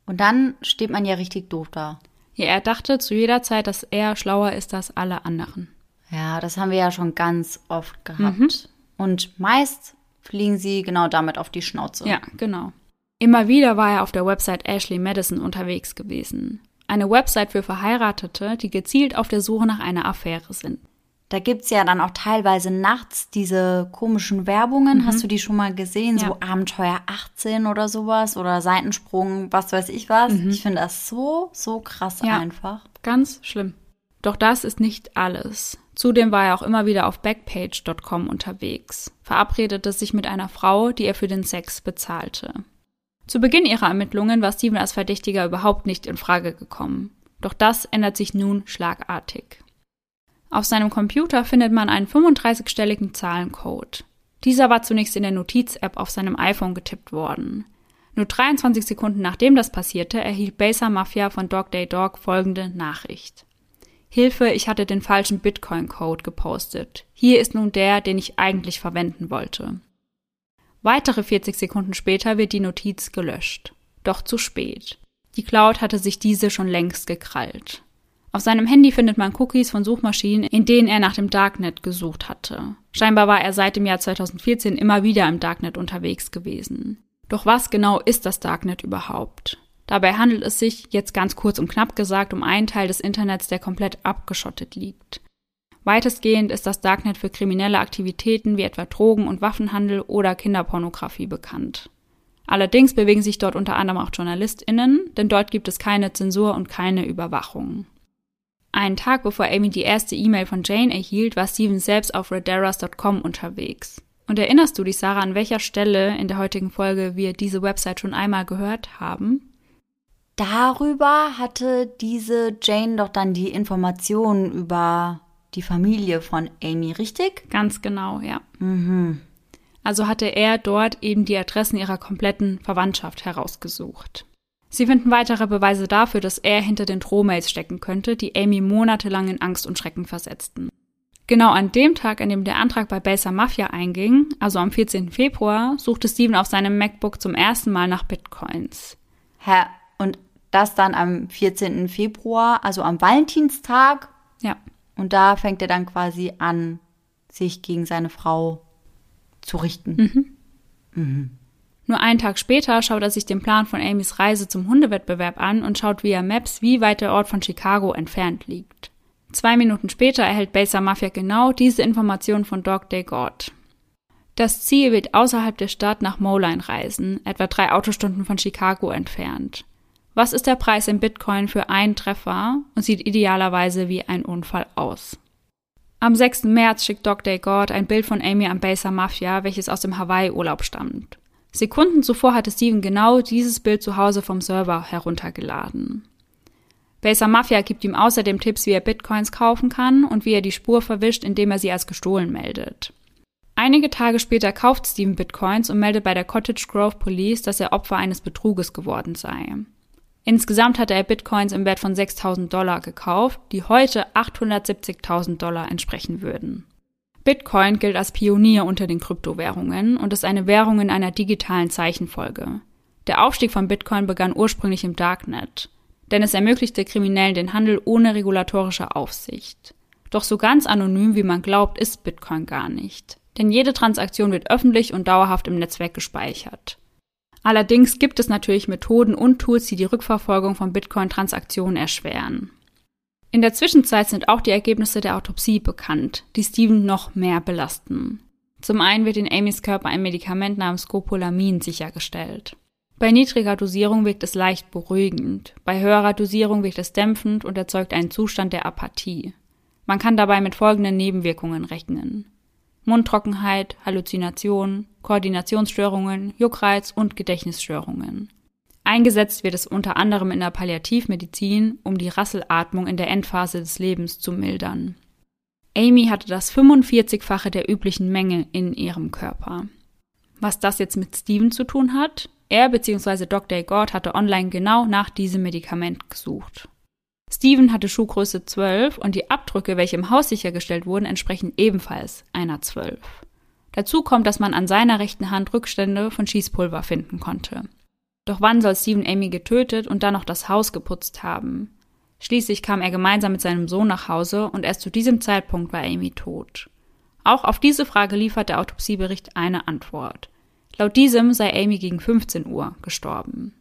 Und 0.08 0.20
dann 0.20 0.56
steht 0.64 0.90
man 0.90 1.06
ja 1.06 1.14
richtig 1.14 1.48
doof 1.52 1.68
da. 1.70 2.00
Ja, 2.34 2.48
er 2.48 2.62
dachte 2.62 2.98
zu 2.98 3.14
jeder 3.14 3.44
Zeit, 3.44 3.68
dass 3.68 3.84
er 3.84 4.16
schlauer 4.16 4.54
ist 4.54 4.74
als 4.74 4.98
alle 4.98 5.26
anderen. 5.26 5.68
Ja, 6.10 6.40
das 6.40 6.58
haben 6.58 6.72
wir 6.72 6.80
ja 6.80 6.90
schon 6.90 7.14
ganz 7.14 7.60
oft 7.68 8.04
gehabt. 8.04 8.40
Mhm. 8.40 8.50
Und 8.98 9.40
meist 9.40 9.94
fliegen 10.22 10.58
sie 10.58 10.82
genau 10.82 11.08
damit 11.08 11.38
auf 11.38 11.52
die 11.52 11.62
Schnauze. 11.62 12.10
Ja, 12.10 12.20
genau. 12.36 12.74
Immer 13.20 13.48
wieder 13.48 13.78
war 13.78 13.92
er 13.92 14.04
auf 14.04 14.12
der 14.12 14.26
Website 14.26 14.68
Ashley 14.68 14.98
Madison 14.98 15.40
unterwegs 15.40 15.94
gewesen. 15.94 16.62
Eine 16.88 17.12
Website 17.12 17.52
für 17.52 17.62
Verheiratete, 17.62 18.58
die 18.58 18.72
gezielt 18.72 19.16
auf 19.16 19.28
der 19.28 19.42
Suche 19.42 19.68
nach 19.68 19.80
einer 19.80 20.06
Affäre 20.06 20.52
sind. 20.52 20.80
Da 21.30 21.40
gibt's 21.40 21.72
ja 21.72 21.84
dann 21.84 22.02
auch 22.02 22.12
teilweise 22.12 22.70
nachts 22.70 23.30
diese 23.30 23.90
komischen 23.92 24.46
Werbungen. 24.46 25.00
Mhm. 25.00 25.06
Hast 25.08 25.24
du 25.24 25.28
die 25.28 25.40
schon 25.40 25.56
mal 25.56 25.74
gesehen? 25.74 26.18
Ja. 26.18 26.28
So 26.28 26.38
Abenteuer 26.40 27.00
18 27.08 27.66
oder 27.66 27.90
sowas 27.90 28.38
oder 28.38 28.62
Seitensprung, 28.62 29.52
was 29.52 29.72
weiß 29.72 29.90
ich 29.90 30.08
was. 30.10 30.34
Mhm. 30.34 30.50
Ich 30.50 30.62
finde 30.62 30.82
das 30.82 31.08
so, 31.08 31.50
so 31.52 31.80
krass 31.80 32.22
ja. 32.24 32.38
einfach. 32.38 32.82
Ganz 33.02 33.40
schlimm. 33.42 33.74
Doch 34.22 34.36
das 34.36 34.64
ist 34.64 34.80
nicht 34.80 35.18
alles. 35.18 35.78
Zudem 35.96 36.32
war 36.32 36.46
er 36.46 36.56
auch 36.56 36.64
immer 36.64 36.86
wieder 36.86 37.08
auf 37.08 37.20
Backpage.com 37.20 38.28
unterwegs, 38.28 39.12
verabredete 39.22 39.92
sich 39.94 40.14
mit 40.14 40.28
einer 40.28 40.50
Frau, 40.50 40.92
die 40.92 41.06
er 41.06 41.16
für 41.16 41.28
den 41.28 41.44
Sex 41.44 41.80
bezahlte. 41.82 42.54
Zu 43.28 43.40
Beginn 43.40 43.66
ihrer 43.66 43.88
Ermittlungen 43.88 44.42
war 44.42 44.52
Steven 44.52 44.78
als 44.78 44.92
Verdächtiger 44.92 45.46
überhaupt 45.46 45.86
nicht 45.86 46.06
in 46.06 46.18
Frage 46.18 46.54
gekommen. 46.54 47.16
Doch 47.42 47.54
das 47.54 47.86
ändert 47.86 48.18
sich 48.18 48.34
nun 48.34 48.64
schlagartig. 48.66 49.64
Auf 50.56 50.64
seinem 50.64 50.90
Computer 50.90 51.44
findet 51.44 51.74
man 51.74 51.90
einen 51.90 52.08
35-stelligen 52.08 53.14
Zahlencode. 53.14 54.06
Dieser 54.46 54.70
war 54.70 54.84
zunächst 54.84 55.18
in 55.18 55.24
der 55.24 55.34
Notiz-App 55.34 55.98
auf 55.98 56.10
seinem 56.10 56.40
iPhone 56.40 56.74
getippt 56.74 57.12
worden. 57.12 57.66
Nur 58.14 58.26
23 58.26 58.86
Sekunden 58.86 59.20
nachdem 59.20 59.58
das 59.58 59.70
passierte, 59.70 60.22
erhielt 60.22 60.58
Baser 60.58 60.90
Mafia 60.90 61.30
von 61.30 61.50
Dog 61.50 61.72
Day 61.72 61.88
Dog 61.88 62.18
folgende 62.20 62.70
Nachricht. 62.70 63.46
Hilfe, 64.08 64.48
ich 64.48 64.70
hatte 64.70 64.86
den 64.86 65.02
falschen 65.02 65.40
Bitcoin-Code 65.40 66.24
gepostet. 66.24 67.04
Hier 67.12 67.42
ist 67.42 67.54
nun 67.54 67.74
der, 67.74 68.00
den 68.00 68.18
ich 68.18 68.40
eigentlich 68.40 68.80
verwenden 68.80 69.30
wollte. 69.30 69.82
Weitere 70.84 71.24
40 71.24 71.58
Sekunden 71.58 71.94
später 71.94 72.38
wird 72.38 72.54
die 72.54 72.62
Notiz 72.62 73.12
gelöscht. 73.12 73.74
Doch 74.06 74.22
zu 74.22 74.38
spät. 74.38 75.00
Die 75.36 75.44
Cloud 75.44 75.82
hatte 75.82 76.00
sich 76.00 76.18
diese 76.18 76.50
schon 76.50 76.70
längst 76.70 77.08
gekrallt. 77.08 77.84
Auf 78.36 78.42
seinem 78.42 78.68
Handy 78.68 78.92
findet 78.92 79.18
man 79.18 79.34
Cookies 79.40 79.72
von 79.72 79.86
Suchmaschinen, 79.86 80.44
in 80.44 80.66
denen 80.66 80.90
er 80.90 81.00
nach 81.00 81.14
dem 81.14 81.30
Darknet 81.30 81.84
gesucht 81.84 82.28
hatte. 82.28 82.76
Scheinbar 82.92 83.30
war 83.30 83.40
er 83.40 83.54
seit 83.54 83.78
dem 83.78 83.86
Jahr 83.86 84.02
2014 84.02 84.76
immer 84.76 85.04
wieder 85.04 85.26
im 85.30 85.40
Darknet 85.40 85.78
unterwegs 85.78 86.32
gewesen. 86.32 87.02
Doch 87.30 87.46
was 87.46 87.70
genau 87.70 88.02
ist 88.02 88.26
das 88.26 88.42
Darknet 88.42 88.82
überhaupt? 88.82 89.58
Dabei 89.88 90.16
handelt 90.16 90.44
es 90.44 90.60
sich, 90.60 90.88
jetzt 90.90 91.14
ganz 91.14 91.38
kurz 91.38 91.60
und 91.60 91.70
knapp 91.70 91.96
gesagt, 91.96 92.34
um 92.34 92.44
einen 92.44 92.68
Teil 92.68 92.90
des 92.90 93.00
Internets, 93.00 93.48
der 93.48 93.60
komplett 93.60 94.00
abgeschottet 94.04 94.76
liegt. 94.76 95.22
Weitestgehend 95.86 96.52
ist 96.52 96.68
das 96.68 96.82
Darknet 96.82 97.18
für 97.18 97.30
kriminelle 97.30 97.80
Aktivitäten 97.80 98.58
wie 98.58 98.64
etwa 98.64 98.84
Drogen- 98.84 99.30
und 99.30 99.40
Waffenhandel 99.40 100.02
oder 100.02 100.36
Kinderpornografie 100.36 101.28
bekannt. 101.28 101.90
Allerdings 102.48 102.96
bewegen 102.96 103.22
sich 103.22 103.38
dort 103.38 103.56
unter 103.56 103.78
anderem 103.78 104.02
auch 104.02 104.10
JournalistInnen, 104.14 105.06
denn 105.16 105.30
dort 105.30 105.52
gibt 105.52 105.70
es 105.70 105.80
keine 105.80 106.12
Zensur 106.12 106.54
und 106.54 106.68
keine 106.68 107.06
Überwachung. 107.06 107.86
Einen 108.76 108.98
Tag 108.98 109.24
bevor 109.24 109.46
Amy 109.46 109.70
die 109.70 109.84
erste 109.84 110.16
E-Mail 110.16 110.46
von 110.46 110.62
Jane 110.66 110.94
erhielt, 110.94 111.38
war 111.38 111.48
Steven 111.48 111.80
selbst 111.80 112.14
auf 112.14 112.30
redaras.com 112.30 113.22
unterwegs. 113.22 114.02
Und 114.28 114.38
erinnerst 114.38 114.78
du 114.78 114.84
dich, 114.84 114.98
Sarah, 114.98 115.22
an 115.22 115.34
welcher 115.34 115.60
Stelle 115.60 116.18
in 116.18 116.28
der 116.28 116.38
heutigen 116.38 116.72
Folge 116.72 117.16
wir 117.16 117.32
diese 117.32 117.62
Website 117.62 118.02
schon 118.02 118.14
einmal 118.14 118.44
gehört 118.44 119.00
haben? 119.00 119.54
Darüber 120.36 121.38
hatte 121.38 121.90
diese 122.02 122.58
Jane 122.62 122.98
doch 122.98 123.08
dann 123.08 123.34
die 123.34 123.48
Informationen 123.48 124.52
über 124.52 125.22
die 125.54 125.62
Familie 125.62 126.20
von 126.20 126.50
Amy, 126.62 126.92
richtig? 126.92 127.50
Ganz 127.50 127.82
genau, 127.82 128.20
ja. 128.20 128.42
Mhm. 128.60 129.22
Also 129.84 130.06
hatte 130.06 130.26
er 130.26 130.58
dort 130.58 131.02
eben 131.02 131.24
die 131.24 131.38
Adressen 131.38 131.78
ihrer 131.78 131.98
kompletten 131.98 132.60
Verwandtschaft 132.60 133.24
herausgesucht. 133.24 134.26
Sie 134.76 134.88
finden 134.88 135.10
weitere 135.10 135.48
Beweise 135.48 135.88
dafür, 135.88 136.20
dass 136.20 136.38
er 136.38 136.62
hinter 136.62 136.86
den 136.86 137.00
Drohmails 137.00 137.50
stecken 137.50 137.80
könnte, 137.80 138.18
die 138.18 138.36
Amy 138.36 138.60
monatelang 138.60 139.30
in 139.30 139.42
Angst 139.42 139.66
und 139.66 139.80
Schrecken 139.80 140.06
versetzten. 140.06 140.70
Genau 141.28 141.52
an 141.52 141.72
dem 141.72 141.96
Tag, 141.96 142.20
an 142.20 142.28
dem 142.28 142.44
der 142.44 142.58
Antrag 142.58 142.90
bei 142.90 143.00
Baser 143.00 143.32
Mafia 143.32 143.68
einging, 143.68 144.28
also 144.40 144.60
am 144.60 144.72
14. 144.72 145.12
Februar, 145.12 145.76
suchte 145.80 146.10
Steven 146.10 146.36
auf 146.36 146.48
seinem 146.48 146.78
MacBook 146.78 147.22
zum 147.22 147.36
ersten 147.36 147.72
Mal 147.72 147.88
nach 147.88 148.04
Bitcoins. 148.04 148.98
Hä? 149.38 149.64
Und 149.98 150.20
das 150.52 150.76
dann 150.76 150.94
am 150.94 151.30
14. 151.30 151.88
Februar, 151.88 152.66
also 152.66 152.84
am 152.84 153.00
Valentinstag? 153.00 154.10
Ja. 154.42 154.58
Und 154.98 155.14
da 155.14 155.38
fängt 155.38 155.62
er 155.62 155.70
dann 155.70 155.86
quasi 155.86 156.34
an, 156.38 156.80
sich 157.32 157.62
gegen 157.62 157.86
seine 157.86 158.10
Frau 158.10 158.66
zu 159.42 159.56
richten. 159.56 159.96
Mhm. 159.96 160.38
Mhm. 161.02 161.30
Nur 161.88 162.00
einen 162.00 162.20
Tag 162.20 162.40
später 162.40 162.82
schaut 162.82 163.04
er 163.04 163.12
sich 163.12 163.26
den 163.26 163.42
Plan 163.42 163.66
von 163.66 163.80
Amys 163.80 164.18
Reise 164.18 164.48
zum 164.48 164.68
Hundewettbewerb 164.68 165.40
an 165.40 165.64
und 165.64 165.78
schaut 165.78 166.04
via 166.04 166.22
Maps, 166.22 166.62
wie 166.62 166.82
weit 166.82 167.02
der 167.02 167.14
Ort 167.14 167.28
von 167.28 167.42
Chicago 167.42 167.94
entfernt 167.94 168.48
liegt. 168.48 168.92
Zwei 169.32 169.58
Minuten 169.58 169.90
später 169.90 170.24
erhält 170.24 170.54
Baser 170.54 170.82
Mafia 170.82 171.10
genau 171.10 171.52
diese 171.52 171.84
Information 171.84 172.46
von 172.46 172.64
Dog 172.64 172.90
Day 172.90 173.04
God. 173.04 173.52
Das 174.36 174.62
Ziel 174.62 174.92
wird 174.92 175.14
außerhalb 175.14 175.58
der 175.58 175.68
Stadt 175.68 176.02
nach 176.02 176.20
Moline 176.20 176.68
reisen, 176.68 177.26
etwa 177.26 177.48
drei 177.48 177.72
Autostunden 177.72 178.26
von 178.26 178.38
Chicago 178.38 178.92
entfernt. 178.92 179.66
Was 180.14 180.34
ist 180.34 180.48
der 180.48 180.56
Preis 180.56 180.88
in 180.88 181.00
Bitcoin 181.00 181.48
für 181.48 181.70
einen 181.70 181.96
Treffer 181.96 182.62
und 182.74 182.82
sieht 182.82 183.06
idealerweise 183.06 183.90
wie 183.90 184.04
ein 184.08 184.24
Unfall 184.24 184.66
aus? 184.76 185.18
Am 186.00 186.16
6. 186.16 186.44
März 186.44 186.86
schickt 186.86 187.06
Dog 187.06 187.24
Day 187.24 187.40
God 187.40 187.72
ein 187.72 187.86
Bild 187.86 188.06
von 188.06 188.22
Amy 188.22 188.48
am 188.48 188.60
Baser 188.60 188.92
Mafia, 188.92 189.44
welches 189.44 189.70
aus 189.70 189.82
dem 189.82 189.98
Hawaii-Urlaub 189.98 190.64
stammt. 190.64 191.18
Sekunden 191.56 192.04
zuvor 192.04 192.34
hatte 192.34 192.52
Steven 192.52 192.82
genau 192.82 193.22
dieses 193.22 193.60
Bild 193.60 193.82
zu 193.82 193.96
Hause 193.96 194.22
vom 194.22 194.42
Server 194.42 194.84
heruntergeladen. 194.84 196.04
Baser 197.02 197.28
Mafia 197.28 197.62
gibt 197.62 197.84
ihm 197.84 197.96
außerdem 197.96 198.40
Tipps, 198.40 198.66
wie 198.66 198.72
er 198.72 198.80
Bitcoins 198.80 199.32
kaufen 199.32 199.70
kann 199.70 200.04
und 200.04 200.26
wie 200.26 200.34
er 200.34 200.42
die 200.42 200.52
Spur 200.52 200.82
verwischt, 200.82 201.24
indem 201.24 201.52
er 201.52 201.60
sie 201.60 201.72
als 201.72 201.88
gestohlen 201.88 202.32
meldet. 202.32 202.92
Einige 203.56 203.90
Tage 203.90 204.20
später 204.20 204.52
kauft 204.52 204.86
Steven 204.86 205.16
Bitcoins 205.16 205.70
und 205.70 205.80
meldet 205.80 206.04
bei 206.04 206.14
der 206.14 206.26
Cottage 206.26 206.66
Grove 206.68 206.98
Police, 206.98 207.42
dass 207.42 207.60
er 207.60 207.72
Opfer 207.72 207.96
eines 207.96 208.20
Betruges 208.20 208.74
geworden 208.74 209.16
sei. 209.16 209.46
Insgesamt 210.26 210.78
hatte 210.78 210.94
er 210.94 211.04
Bitcoins 211.04 211.54
im 211.54 211.64
Wert 211.64 211.80
von 211.80 211.96
6000 211.96 212.52
Dollar 212.52 212.82
gekauft, 212.82 213.40
die 213.52 213.64
heute 213.64 214.08
870.000 214.14 215.38
Dollar 215.38 215.72
entsprechen 215.72 216.22
würden. 216.22 216.66
Bitcoin 217.26 217.80
gilt 217.80 217.96
als 217.96 218.12
Pionier 218.12 218.66
unter 218.66 218.86
den 218.86 219.00
Kryptowährungen 219.00 219.98
und 219.98 220.14
ist 220.14 220.24
eine 220.24 220.46
Währung 220.46 220.80
in 220.80 220.92
einer 220.92 221.10
digitalen 221.10 221.72
Zeichenfolge. 221.72 222.62
Der 223.08 223.26
Aufstieg 223.26 223.52
von 223.52 223.68
Bitcoin 223.68 224.06
begann 224.06 224.36
ursprünglich 224.36 224.84
im 224.84 224.96
Darknet, 224.96 225.70
denn 226.12 226.22
es 226.22 226.36
ermöglichte 226.36 226.86
Kriminellen 226.86 227.34
den 227.34 227.54
Handel 227.54 227.82
ohne 227.84 228.14
regulatorische 228.14 228.96
Aufsicht. 228.96 229.74
Doch 230.12 230.24
so 230.24 230.38
ganz 230.38 230.68
anonym, 230.68 231.16
wie 231.16 231.24
man 231.24 231.42
glaubt, 231.42 231.80
ist 231.80 232.04
Bitcoin 232.04 232.46
gar 232.46 232.70
nicht. 232.70 233.18
Denn 233.40 233.50
jede 233.50 233.74
Transaktion 233.74 234.32
wird 234.32 234.52
öffentlich 234.52 234.94
und 234.94 235.08
dauerhaft 235.08 235.48
im 235.48 235.58
Netzwerk 235.58 235.96
gespeichert. 235.96 236.78
Allerdings 237.42 237.98
gibt 237.98 238.20
es 238.20 238.30
natürlich 238.30 238.68
Methoden 238.68 239.16
und 239.16 239.40
Tools, 239.40 239.66
die 239.66 239.76
die 239.76 239.86
Rückverfolgung 239.86 240.54
von 240.54 240.74
Bitcoin-Transaktionen 240.74 241.76
erschweren. 241.76 242.52
In 243.36 243.42
der 243.42 243.52
Zwischenzeit 243.52 244.08
sind 244.08 244.30
auch 244.30 244.40
die 244.40 244.52
Ergebnisse 244.52 245.02
der 245.02 245.18
Autopsie 245.18 245.60
bekannt, 245.60 246.24
die 246.38 246.44
Steven 246.46 246.86
noch 246.86 247.16
mehr 247.16 247.42
belasten. 247.42 248.22
Zum 248.62 248.80
einen 248.80 249.04
wird 249.04 249.18
in 249.18 249.30
Amys 249.30 249.62
Körper 249.62 249.90
ein 249.90 250.02
Medikament 250.02 250.58
namens 250.58 250.84
Scopolamin 250.84 251.60
sichergestellt. 251.60 252.56
Bei 252.98 253.12
niedriger 253.12 253.58
Dosierung 253.58 254.06
wirkt 254.06 254.24
es 254.24 254.36
leicht 254.36 254.72
beruhigend, 254.72 255.54
bei 255.66 255.82
höherer 255.82 256.14
Dosierung 256.14 256.64
wirkt 256.64 256.80
es 256.80 256.94
dämpfend 256.94 257.44
und 257.44 257.58
erzeugt 257.58 257.94
einen 257.94 258.10
Zustand 258.10 258.54
der 258.54 258.66
Apathie. 258.66 259.34
Man 259.86 260.00
kann 260.00 260.16
dabei 260.16 260.40
mit 260.40 260.56
folgenden 260.56 260.96
Nebenwirkungen 260.96 261.66
rechnen. 261.66 262.32
Mundtrockenheit, 262.86 263.76
Halluzinationen, 263.86 264.88
Koordinationsstörungen, 265.02 266.34
Juckreiz 266.38 266.94
und 266.96 267.18
Gedächtnisstörungen. 267.18 268.30
Eingesetzt 268.86 269.44
wird 269.44 269.56
es 269.56 269.66
unter 269.66 269.98
anderem 269.98 270.30
in 270.30 270.40
der 270.40 270.52
Palliativmedizin, 270.52 271.80
um 271.84 271.98
die 271.98 272.08
Rasselatmung 272.08 272.86
in 272.86 272.98
der 272.98 273.10
Endphase 273.10 273.60
des 273.60 273.80
Lebens 273.80 274.20
zu 274.20 274.32
mildern. 274.32 274.96
Amy 275.76 276.06
hatte 276.06 276.28
das 276.28 276.54
45-fache 276.56 277.50
der 277.50 277.70
üblichen 277.70 278.12
Menge 278.12 278.48
in 278.52 278.74
ihrem 278.74 279.10
Körper. 279.12 279.68
Was 280.40 280.60
das 280.60 280.78
jetzt 280.78 280.98
mit 280.98 281.16
Steven 281.16 281.52
zu 281.52 281.64
tun 281.64 281.94
hat? 281.94 282.30
Er 282.48 282.70
bzw. 282.70 283.26
Dr. 283.26 283.64
Gord 283.64 283.94
hatte 283.94 284.14
online 284.14 284.50
genau 284.50 284.86
nach 284.86 285.10
diesem 285.10 285.42
Medikament 285.42 286.10
gesucht. 286.12 286.70
Steven 287.34 287.74
hatte 287.74 287.90
Schuhgröße 287.90 288.46
12 288.46 289.00
und 289.00 289.16
die 289.16 289.32
Abdrücke, 289.32 289.78
welche 289.78 289.96
im 289.96 290.12
Haus 290.12 290.30
sichergestellt 290.30 290.86
wurden, 290.86 291.06
entsprechen 291.06 291.54
ebenfalls 291.58 292.24
einer 292.34 292.62
12. 292.62 293.00
Dazu 293.72 294.04
kommt, 294.04 294.28
dass 294.28 294.40
man 294.40 294.54
an 294.54 294.68
seiner 294.68 295.00
rechten 295.00 295.32
Hand 295.32 295.54
Rückstände 295.54 296.12
von 296.12 296.28
Schießpulver 296.28 296.84
finden 296.84 297.20
konnte. 297.20 297.64
Doch 298.26 298.42
wann 298.42 298.62
soll 298.62 298.76
Steven 298.76 299.06
Amy 299.06 299.30
getötet 299.30 299.88
und 299.88 300.04
dann 300.04 300.14
noch 300.14 300.26
das 300.26 300.50
Haus 300.50 300.74
geputzt 300.74 301.24
haben? 301.24 301.72
Schließlich 302.20 302.64
kam 302.64 302.82
er 302.82 302.90
gemeinsam 302.90 303.34
mit 303.34 303.42
seinem 303.42 303.68
Sohn 303.68 303.88
nach 303.88 304.08
Hause 304.08 304.50
und 304.50 304.66
erst 304.66 304.82
zu 304.82 304.90
diesem 304.90 305.22
Zeitpunkt 305.22 305.72
war 305.72 305.84
Amy 305.84 306.12
tot. 306.12 306.70
Auch 307.24 307.44
auf 307.44 307.60
diese 307.60 307.86
Frage 307.86 308.16
liefert 308.16 308.50
der 308.50 308.60
Autopsiebericht 308.60 309.36
eine 309.36 309.68
Antwort. 309.68 310.30
Laut 310.78 310.96
diesem 310.96 311.34
sei 311.34 311.54
Amy 311.54 311.78
gegen 311.78 312.00
15 312.00 312.48
Uhr 312.48 312.76
gestorben. 312.82 313.54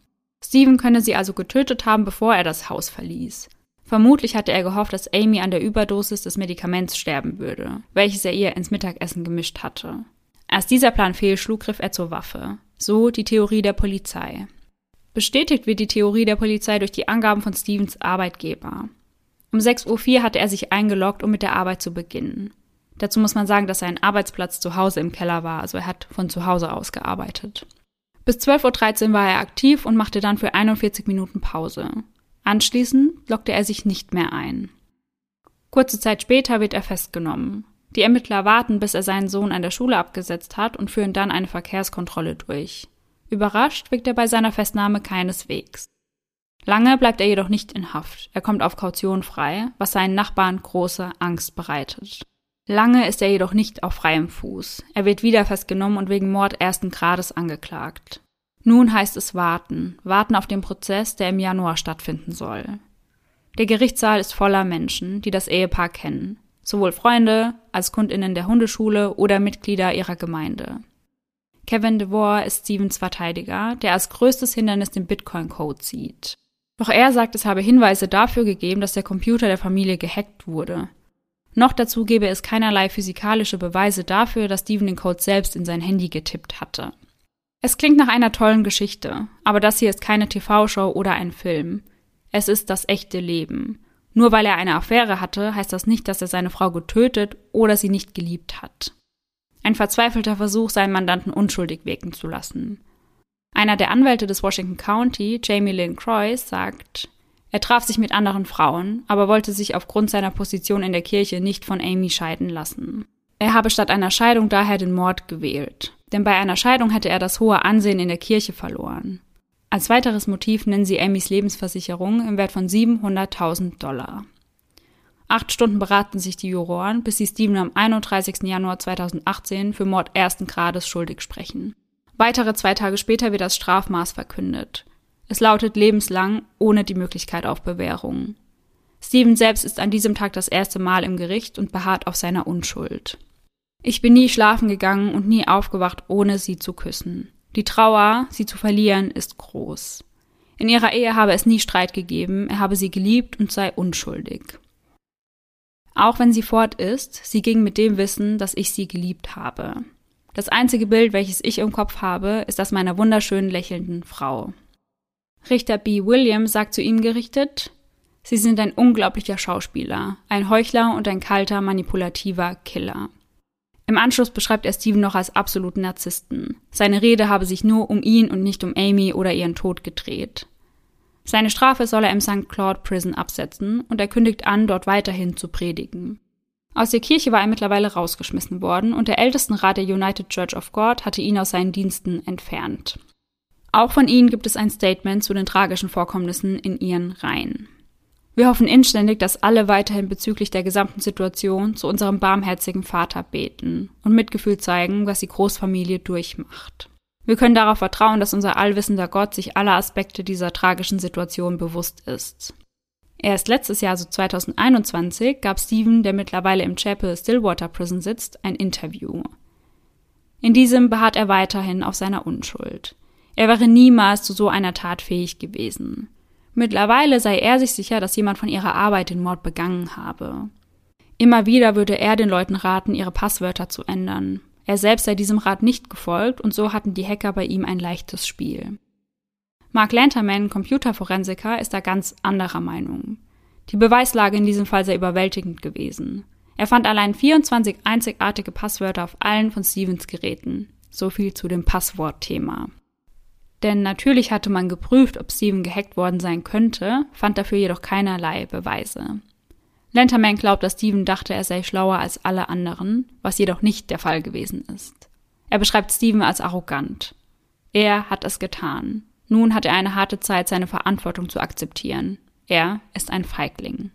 Steven 0.43 0.77
könne 0.77 1.01
sie 1.01 1.15
also 1.15 1.33
getötet 1.33 1.85
haben, 1.85 2.05
bevor 2.05 2.35
er 2.35 2.43
das 2.43 2.69
Haus 2.69 2.89
verließ. 2.89 3.49
Vermutlich 3.83 4.35
hatte 4.35 4.51
er 4.51 4.63
gehofft, 4.63 4.93
dass 4.93 5.11
Amy 5.13 5.41
an 5.41 5.51
der 5.51 5.61
Überdosis 5.61 6.23
des 6.23 6.37
Medikaments 6.37 6.97
sterben 6.97 7.37
würde, 7.39 7.83
welches 7.93 8.25
er 8.25 8.33
ihr 8.33 8.57
ins 8.57 8.71
Mittagessen 8.71 9.23
gemischt 9.23 9.59
hatte. 9.59 10.05
Als 10.47 10.65
dieser 10.65 10.91
Plan 10.91 11.13
fehlschlug, 11.13 11.61
griff 11.61 11.79
er 11.79 11.91
zur 11.91 12.11
Waffe. 12.11 12.57
So 12.77 13.09
die 13.09 13.23
Theorie 13.23 13.61
der 13.61 13.73
Polizei. 13.73 14.47
Bestätigt 15.13 15.65
wird 15.65 15.79
die 15.79 15.87
Theorie 15.87 16.25
der 16.25 16.35
Polizei 16.35 16.77
durch 16.79 16.91
die 16.91 17.07
Angaben 17.07 17.41
von 17.41 17.53
Stevens 17.53 17.99
Arbeitgeber. 18.01 18.89
Um 19.51 19.59
6.04 19.59 20.17
Uhr 20.17 20.23
hatte 20.23 20.39
er 20.39 20.49
sich 20.49 20.73
eingeloggt, 20.73 21.23
um 21.23 21.31
mit 21.31 21.41
der 21.41 21.55
Arbeit 21.55 21.81
zu 21.81 21.93
beginnen. 21.93 22.53
Dazu 22.97 23.19
muss 23.19 23.35
man 23.35 23.47
sagen, 23.47 23.67
dass 23.67 23.79
sein 23.79 24.01
Arbeitsplatz 24.01 24.59
zu 24.59 24.75
Hause 24.75 24.99
im 24.99 25.11
Keller 25.11 25.43
war, 25.43 25.61
also 25.61 25.77
er 25.77 25.85
hat 25.85 26.07
von 26.11 26.29
zu 26.29 26.45
Hause 26.45 26.73
aus 26.73 26.91
gearbeitet. 26.91 27.65
Bis 28.25 28.37
12.13 28.37 29.07
Uhr 29.07 29.13
war 29.13 29.29
er 29.29 29.39
aktiv 29.39 29.85
und 29.85 29.95
machte 29.95 30.19
dann 30.19 30.37
für 30.37 30.53
41 30.53 31.07
Minuten 31.07 31.41
Pause. 31.41 31.89
Anschließend 32.43 33.29
lockte 33.29 33.51
er 33.51 33.63
sich 33.63 33.85
nicht 33.85 34.13
mehr 34.13 34.33
ein. 34.33 34.69
Kurze 35.69 35.99
Zeit 35.99 36.21
später 36.21 36.59
wird 36.59 36.73
er 36.73 36.83
festgenommen. 36.83 37.65
Die 37.95 38.01
Ermittler 38.01 38.43
warten, 38.43 38.79
bis 38.79 38.93
er 38.93 39.03
seinen 39.03 39.29
Sohn 39.29 39.51
an 39.51 39.61
der 39.61 39.71
Schule 39.71 39.97
abgesetzt 39.97 40.57
hat 40.57 40.75
und 40.75 40.91
führen 40.91 41.13
dann 41.13 41.31
eine 41.31 41.47
Verkehrskontrolle 41.47 42.35
durch. 42.35 42.87
Überrascht 43.29 43.91
wirkt 43.91 44.07
er 44.07 44.13
bei 44.13 44.27
seiner 44.27 44.51
Festnahme 44.51 45.01
keineswegs. 45.01 45.85
Lange 46.65 46.97
bleibt 46.97 47.21
er 47.21 47.27
jedoch 47.27 47.47
nicht 47.47 47.71
in 47.71 47.93
Haft. 47.93 48.29
Er 48.33 48.41
kommt 48.41 48.63
auf 48.63 48.75
Kaution 48.75 49.23
frei, 49.23 49.67
was 49.77 49.91
seinen 49.91 50.15
Nachbarn 50.15 50.61
große 50.61 51.11
Angst 51.19 51.55
bereitet. 51.55 52.23
Lange 52.67 53.07
ist 53.07 53.21
er 53.21 53.29
jedoch 53.29 53.53
nicht 53.53 53.83
auf 53.83 53.93
freiem 53.93 54.27
Fuß. 54.27 54.83
Er 54.95 55.05
wird 55.05 55.21
wieder 55.21 55.45
festgenommen 55.45 55.97
und 55.97 56.09
wegen 56.09 56.31
Mord 56.31 56.59
ersten 56.59 56.89
Grades 56.89 57.31
angeklagt. 57.31 58.21
Nun 58.63 58.91
heißt 58.91 59.15
es 59.15 59.35
warten, 59.35 59.99
warten 60.03 60.35
auf 60.35 60.47
den 60.47 60.61
Prozess, 60.61 61.15
der 61.15 61.29
im 61.29 61.37
Januar 61.39 61.77
stattfinden 61.77 62.31
soll. 62.31 62.65
Der 63.59 63.67
Gerichtssaal 63.67 64.19
ist 64.19 64.33
voller 64.33 64.63
Menschen, 64.63 65.21
die 65.21 65.29
das 65.29 65.47
Ehepaar 65.47 65.89
kennen, 65.89 66.39
sowohl 66.65 66.91
Freunde 66.91 67.53
als 67.71 67.93
Kundinnen 67.93 68.35
der 68.35 68.47
Hundeschule 68.47 69.13
oder 69.13 69.39
Mitglieder 69.39 69.93
ihrer 69.93 70.17
Gemeinde. 70.17 70.81
Kevin 71.65 71.97
DeVore 71.97 72.43
ist 72.43 72.65
Stevens 72.65 72.97
Verteidiger, 72.97 73.75
der 73.81 73.93
als 73.93 74.09
größtes 74.09 74.53
Hindernis 74.53 74.91
den 74.91 75.05
Bitcoin-Code 75.05 75.81
sieht. 75.81 76.35
Doch 76.77 76.89
er 76.89 77.13
sagt, 77.13 77.35
es 77.35 77.45
habe 77.45 77.61
Hinweise 77.61 78.07
dafür 78.07 78.43
gegeben, 78.43 78.81
dass 78.81 78.93
der 78.93 79.03
Computer 79.03 79.47
der 79.47 79.57
Familie 79.57 79.97
gehackt 79.97 80.47
wurde. 80.47 80.89
Noch 81.53 81.71
dazu 81.71 82.03
gebe 82.03 82.27
es 82.27 82.43
keinerlei 82.43 82.89
physikalische 82.89 83.57
Beweise 83.57 84.03
dafür, 84.03 84.47
dass 84.49 84.61
Steven 84.61 84.87
den 84.87 84.97
Code 84.97 85.21
selbst 85.21 85.55
in 85.55 85.63
sein 85.63 85.79
Handy 85.79 86.09
getippt 86.09 86.59
hatte. 86.59 86.91
Es 87.61 87.77
klingt 87.77 87.97
nach 87.97 88.09
einer 88.09 88.31
tollen 88.31 88.63
Geschichte, 88.63 89.27
aber 89.43 89.59
das 89.59 89.79
hier 89.79 89.89
ist 89.89 90.01
keine 90.01 90.27
TV-Show 90.27 90.91
oder 90.91 91.13
ein 91.13 91.31
Film. 91.31 91.83
Es 92.31 92.49
ist 92.49 92.69
das 92.69 92.87
echte 92.89 93.19
Leben. 93.19 93.84
Nur 94.15 94.31
weil 94.31 94.47
er 94.47 94.55
eine 94.55 94.73
Affäre 94.73 95.21
hatte, 95.21 95.53
heißt 95.53 95.71
das 95.71 95.85
nicht, 95.85 96.07
dass 96.07 96.21
er 96.21 96.27
seine 96.27 96.49
Frau 96.49 96.71
getötet 96.71 97.37
oder 97.51 97.77
sie 97.77 97.89
nicht 97.89 98.15
geliebt 98.15 98.63
hat. 98.63 98.93
Ein 99.61 99.75
verzweifelter 99.75 100.37
Versuch, 100.37 100.71
seinen 100.71 100.91
Mandanten 100.91 101.31
unschuldig 101.31 101.81
wirken 101.83 102.11
zu 102.11 102.27
lassen. 102.27 102.79
Einer 103.53 103.77
der 103.77 103.91
Anwälte 103.91 104.25
des 104.25 104.41
Washington 104.41 104.77
County, 104.77 105.39
Jamie 105.43 105.71
Lynn 105.71 105.95
Croix, 105.95 106.35
sagt, 106.35 107.09
er 107.51 107.59
traf 107.59 107.83
sich 107.83 107.99
mit 107.99 108.11
anderen 108.11 108.45
Frauen, 108.45 109.03
aber 109.07 109.27
wollte 109.27 109.53
sich 109.53 109.75
aufgrund 109.75 110.09
seiner 110.09 110.31
Position 110.31 110.81
in 110.81 110.91
der 110.91 111.03
Kirche 111.03 111.39
nicht 111.41 111.63
von 111.63 111.79
Amy 111.79 112.09
scheiden 112.09 112.49
lassen. 112.49 113.05
Er 113.37 113.53
habe 113.53 113.69
statt 113.69 113.91
einer 113.91 114.11
Scheidung 114.11 114.49
daher 114.49 114.79
den 114.79 114.93
Mord 114.93 115.27
gewählt 115.27 115.95
denn 116.15 116.23
bei 116.23 116.35
einer 116.35 116.55
Scheidung 116.55 116.91
hätte 116.91 117.09
er 117.09 117.19
das 117.19 117.41
hohe 117.41 117.65
Ansehen 117.65 117.99
in 117.99 118.07
der 118.07 118.17
Kirche 118.17 118.53
verloren. 118.53 119.19
Als 119.69 119.89
weiteres 119.89 120.27
Motiv 120.27 120.67
nennen 120.67 120.85
sie 120.85 120.99
Amys 120.99 121.29
Lebensversicherung 121.29 122.27
im 122.27 122.37
Wert 122.37 122.51
von 122.51 122.67
700.000 122.67 123.77
Dollar. 123.79 124.25
Acht 125.27 125.51
Stunden 125.51 125.79
beraten 125.79 126.19
sich 126.19 126.37
die 126.37 126.49
Juroren, 126.49 127.03
bis 127.03 127.17
sie 127.17 127.27
Steven 127.27 127.57
am 127.57 127.71
31. 127.73 128.43
Januar 128.43 128.79
2018 128.79 129.73
für 129.73 129.85
Mord 129.85 130.11
ersten 130.13 130.45
Grades 130.45 130.87
schuldig 130.87 131.21
sprechen. 131.21 131.75
Weitere 132.17 132.53
zwei 132.53 132.73
Tage 132.75 132.97
später 132.97 133.31
wird 133.31 133.41
das 133.41 133.55
Strafmaß 133.55 134.11
verkündet. 134.11 134.85
Es 135.27 135.39
lautet 135.39 135.75
lebenslang 135.75 136.43
ohne 136.59 136.83
die 136.83 136.93
Möglichkeit 136.93 137.45
auf 137.45 137.63
Bewährung. 137.63 138.35
Steven 139.01 139.35
selbst 139.35 139.65
ist 139.65 139.79
an 139.79 139.91
diesem 139.91 140.15
Tag 140.15 140.33
das 140.33 140.47
erste 140.47 140.79
Mal 140.79 141.03
im 141.03 141.17
Gericht 141.17 141.59
und 141.59 141.71
beharrt 141.71 142.07
auf 142.07 142.15
seiner 142.15 142.47
Unschuld. 142.47 143.17
Ich 143.81 144.01
bin 144.01 144.13
nie 144.13 144.29
schlafen 144.29 144.67
gegangen 144.67 145.13
und 145.13 145.27
nie 145.27 145.47
aufgewacht, 145.47 146.03
ohne 146.07 146.39
sie 146.39 146.57
zu 146.57 146.73
küssen. 146.73 147.31
Die 147.55 147.63
Trauer, 147.63 148.27
sie 148.29 148.45
zu 148.45 148.57
verlieren, 148.57 149.11
ist 149.11 149.37
groß. 149.37 150.03
In 150.57 150.69
ihrer 150.69 150.93
Ehe 150.93 151.15
habe 151.15 151.33
es 151.33 151.45
nie 151.45 151.59
Streit 151.59 151.93
gegeben, 151.93 152.49
er 152.49 152.59
habe 152.59 152.75
sie 152.75 152.91
geliebt 152.91 153.39
und 153.39 153.51
sei 153.51 153.71
unschuldig. 153.71 154.59
Auch 155.93 156.19
wenn 156.19 156.33
sie 156.33 156.41
fort 156.41 156.75
ist, 156.75 157.21
sie 157.25 157.41
ging 157.41 157.63
mit 157.63 157.77
dem 157.77 157.97
Wissen, 157.97 158.37
dass 158.37 158.55
ich 158.55 158.71
sie 158.71 158.87
geliebt 158.87 159.35
habe. 159.35 159.83
Das 160.33 160.49
einzige 160.49 160.87
Bild, 160.87 161.13
welches 161.13 161.39
ich 161.43 161.59
im 161.59 161.71
Kopf 161.71 162.01
habe, 162.01 162.43
ist 162.47 162.59
das 162.59 162.73
meiner 162.73 162.97
wunderschönen 162.97 163.49
lächelnden 163.49 164.03
Frau. 164.03 164.51
Richter 165.49 165.77
B. 165.77 166.05
Williams 166.05 166.51
sagt 166.51 166.73
zu 166.73 166.81
ihm 166.81 167.01
gerichtet, 167.01 167.71
Sie 168.23 168.37
sind 168.37 168.59
ein 168.59 168.71
unglaublicher 168.71 169.37
Schauspieler, 169.37 170.17
ein 170.29 170.49
Heuchler 170.49 170.95
und 170.95 171.07
ein 171.07 171.19
kalter, 171.19 171.61
manipulativer 171.61 172.55
Killer. 172.65 173.09
Im 173.87 173.97
Anschluss 173.97 174.31
beschreibt 174.31 174.65
er 174.65 174.73
Steven 174.73 174.99
noch 174.99 175.15
als 175.15 175.35
absoluten 175.35 175.81
Narzissten. 175.81 176.57
Seine 176.71 177.01
Rede 177.01 177.29
habe 177.29 177.45
sich 177.45 177.63
nur 177.63 177.89
um 177.89 178.01
ihn 178.01 178.31
und 178.31 178.41
nicht 178.41 178.63
um 178.63 178.73
Amy 178.75 179.13
oder 179.13 179.31
ihren 179.31 179.55
Tod 179.55 179.83
gedreht. 179.83 180.47
Seine 181.23 181.49
Strafe 181.49 181.87
soll 181.87 182.03
er 182.03 182.11
im 182.11 182.21
St. 182.21 182.49
Claude 182.49 182.81
Prison 182.83 183.15
absetzen 183.15 183.81
und 183.81 183.99
er 183.99 184.07
kündigt 184.07 184.47
an, 184.47 184.67
dort 184.67 184.87
weiterhin 184.87 185.37
zu 185.37 185.47
predigen. 185.47 186.19
Aus 186.73 186.89
der 186.89 186.99
Kirche 186.99 187.31
war 187.31 187.41
er 187.41 187.47
mittlerweile 187.47 187.93
rausgeschmissen 187.93 188.61
worden 188.61 188.93
und 188.93 189.07
der 189.07 189.17
Ältestenrat 189.17 189.77
der 189.77 189.85
United 189.85 190.29
Church 190.29 190.55
of 190.55 190.71
God 190.71 191.05
hatte 191.05 191.21
ihn 191.21 191.37
aus 191.37 191.51
seinen 191.51 191.71
Diensten 191.71 192.25
entfernt. 192.27 192.99
Auch 193.71 193.91
von 193.91 194.07
ihnen 194.07 194.29
gibt 194.29 194.45
es 194.45 194.57
ein 194.57 194.69
Statement 194.69 195.23
zu 195.23 195.33
den 195.33 195.45
tragischen 195.45 195.89
Vorkommnissen 195.89 196.59
in 196.59 196.79
ihren 196.79 197.11
Reihen. 197.13 197.69
Wir 198.35 198.49
hoffen 198.49 198.67
inständig, 198.67 199.19
dass 199.19 199.41
alle 199.41 199.69
weiterhin 199.69 200.09
bezüglich 200.09 200.51
der 200.51 200.63
gesamten 200.63 200.99
Situation 200.99 201.75
zu 201.75 201.87
unserem 201.87 202.19
barmherzigen 202.19 202.83
Vater 202.83 203.23
beten 203.23 203.89
und 204.03 204.13
Mitgefühl 204.13 204.57
zeigen, 204.57 205.07
was 205.07 205.21
die 205.21 205.27
Großfamilie 205.27 205.99
durchmacht. 205.99 206.89
Wir 207.25 207.37
können 207.37 207.55
darauf 207.55 207.79
vertrauen, 207.79 208.19
dass 208.19 208.33
unser 208.33 208.57
allwissender 208.57 209.07
Gott 209.07 209.33
sich 209.33 209.55
aller 209.55 209.73
Aspekte 209.73 210.23
dieser 210.23 210.51
tragischen 210.51 210.99
Situation 210.99 211.57
bewusst 211.57 212.07
ist. 212.07 212.53
Erst 213.17 213.47
letztes 213.47 213.81
Jahr, 213.81 213.95
so 213.95 214.05
2021, 214.05 215.41
gab 215.41 215.59
Stephen, 215.59 216.03
der 216.03 216.13
mittlerweile 216.13 216.63
im 216.63 216.75
Chapel 216.75 217.15
Stillwater 217.15 217.69
Prison 217.69 218.01
sitzt, 218.01 218.43
ein 218.43 218.55
Interview. 218.55 219.23
In 220.41 220.53
diesem 220.53 220.89
beharrt 220.89 221.15
er 221.15 221.29
weiterhin 221.29 221.81
auf 221.81 221.95
seiner 221.95 222.27
Unschuld. 222.27 222.95
Er 223.35 223.47
wäre 223.47 223.67
niemals 223.67 224.23
zu 224.23 224.33
so 224.33 224.49
einer 224.49 224.73
Tat 224.73 225.01
fähig 225.01 225.39
gewesen. 225.39 226.09
Mittlerweile 226.55 227.19
sei 227.19 227.37
er 227.37 227.59
sich 227.59 227.73
sicher, 227.73 227.99
dass 227.99 228.15
jemand 228.15 228.37
von 228.37 228.49
ihrer 228.49 228.73
Arbeit 228.73 229.09
den 229.09 229.21
Mord 229.21 229.43
begangen 229.43 229.95
habe. 229.97 230.49
Immer 231.17 231.45
wieder 231.45 231.75
würde 231.75 231.99
er 231.99 232.15
den 232.15 232.29
Leuten 232.29 232.55
raten, 232.55 232.95
ihre 232.95 233.11
Passwörter 233.11 233.69
zu 233.69 233.83
ändern. 233.83 234.41
Er 234.65 234.77
selbst 234.77 235.05
sei 235.05 235.15
diesem 235.15 235.37
Rat 235.37 235.61
nicht 235.61 235.89
gefolgt 235.89 236.41
und 236.41 236.53
so 236.53 236.73
hatten 236.73 236.93
die 236.93 237.05
Hacker 237.05 237.33
bei 237.33 237.45
ihm 237.45 237.65
ein 237.65 237.77
leichtes 237.77 238.25
Spiel. 238.25 238.79
Mark 239.71 239.91
Lanterman, 239.91 240.49
Computerforensiker, 240.49 241.59
ist 241.59 241.73
da 241.73 241.81
ganz 241.81 242.15
anderer 242.23 242.61
Meinung. 242.61 243.17
Die 243.69 243.77
Beweislage 243.77 244.37
in 244.37 244.45
diesem 244.45 244.65
Fall 244.65 244.85
sei 244.85 244.95
überwältigend 244.95 245.61
gewesen. 245.61 246.23
Er 246.57 246.67
fand 246.67 246.87
allein 246.87 247.13
24 247.13 247.77
einzigartige 247.83 248.51
Passwörter 248.51 249.03
auf 249.03 249.17
allen 249.19 249.51
von 249.51 249.63
Stevens 249.63 250.07
Geräten. 250.07 250.69
So 250.89 251.09
viel 251.09 251.33
zu 251.33 251.49
dem 251.49 251.65
Passwortthema. 251.65 252.69
Denn 253.65 253.81
natürlich 253.81 254.31
hatte 254.31 254.51
man 254.51 254.69
geprüft, 254.69 255.17
ob 255.17 255.31
Steven 255.31 255.63
gehackt 255.63 255.97
worden 255.97 256.19
sein 256.19 256.43
könnte, 256.43 257.07
fand 257.13 257.39
dafür 257.39 257.57
jedoch 257.57 257.81
keinerlei 257.81 258.45
Beweise. 258.45 259.21
Lenterman 259.91 260.35
glaubt, 260.35 260.61
dass 260.61 260.73
Steven 260.73 261.03
dachte, 261.03 261.33
er 261.33 261.43
sei 261.43 261.63
schlauer 261.63 261.97
als 261.97 262.23
alle 262.23 262.47
anderen, 262.49 263.09
was 263.23 263.39
jedoch 263.39 263.63
nicht 263.63 263.89
der 263.89 263.97
Fall 263.97 264.21
gewesen 264.21 264.65
ist. 264.71 265.09
Er 265.49 265.57
beschreibt 265.57 265.91
Steven 265.91 266.21
als 266.21 266.41
arrogant. 266.41 267.15
Er 267.73 268.07
hat 268.11 268.23
es 268.23 268.37
getan. 268.37 269.01
Nun 269.29 269.55
hat 269.55 269.65
er 269.65 269.73
eine 269.73 269.95
harte 269.95 270.19
Zeit, 270.19 270.47
seine 270.47 270.67
Verantwortung 270.67 271.27
zu 271.27 271.39
akzeptieren. 271.39 272.19
Er 272.45 272.81
ist 272.93 273.09
ein 273.09 273.23
Feigling. 273.23 273.89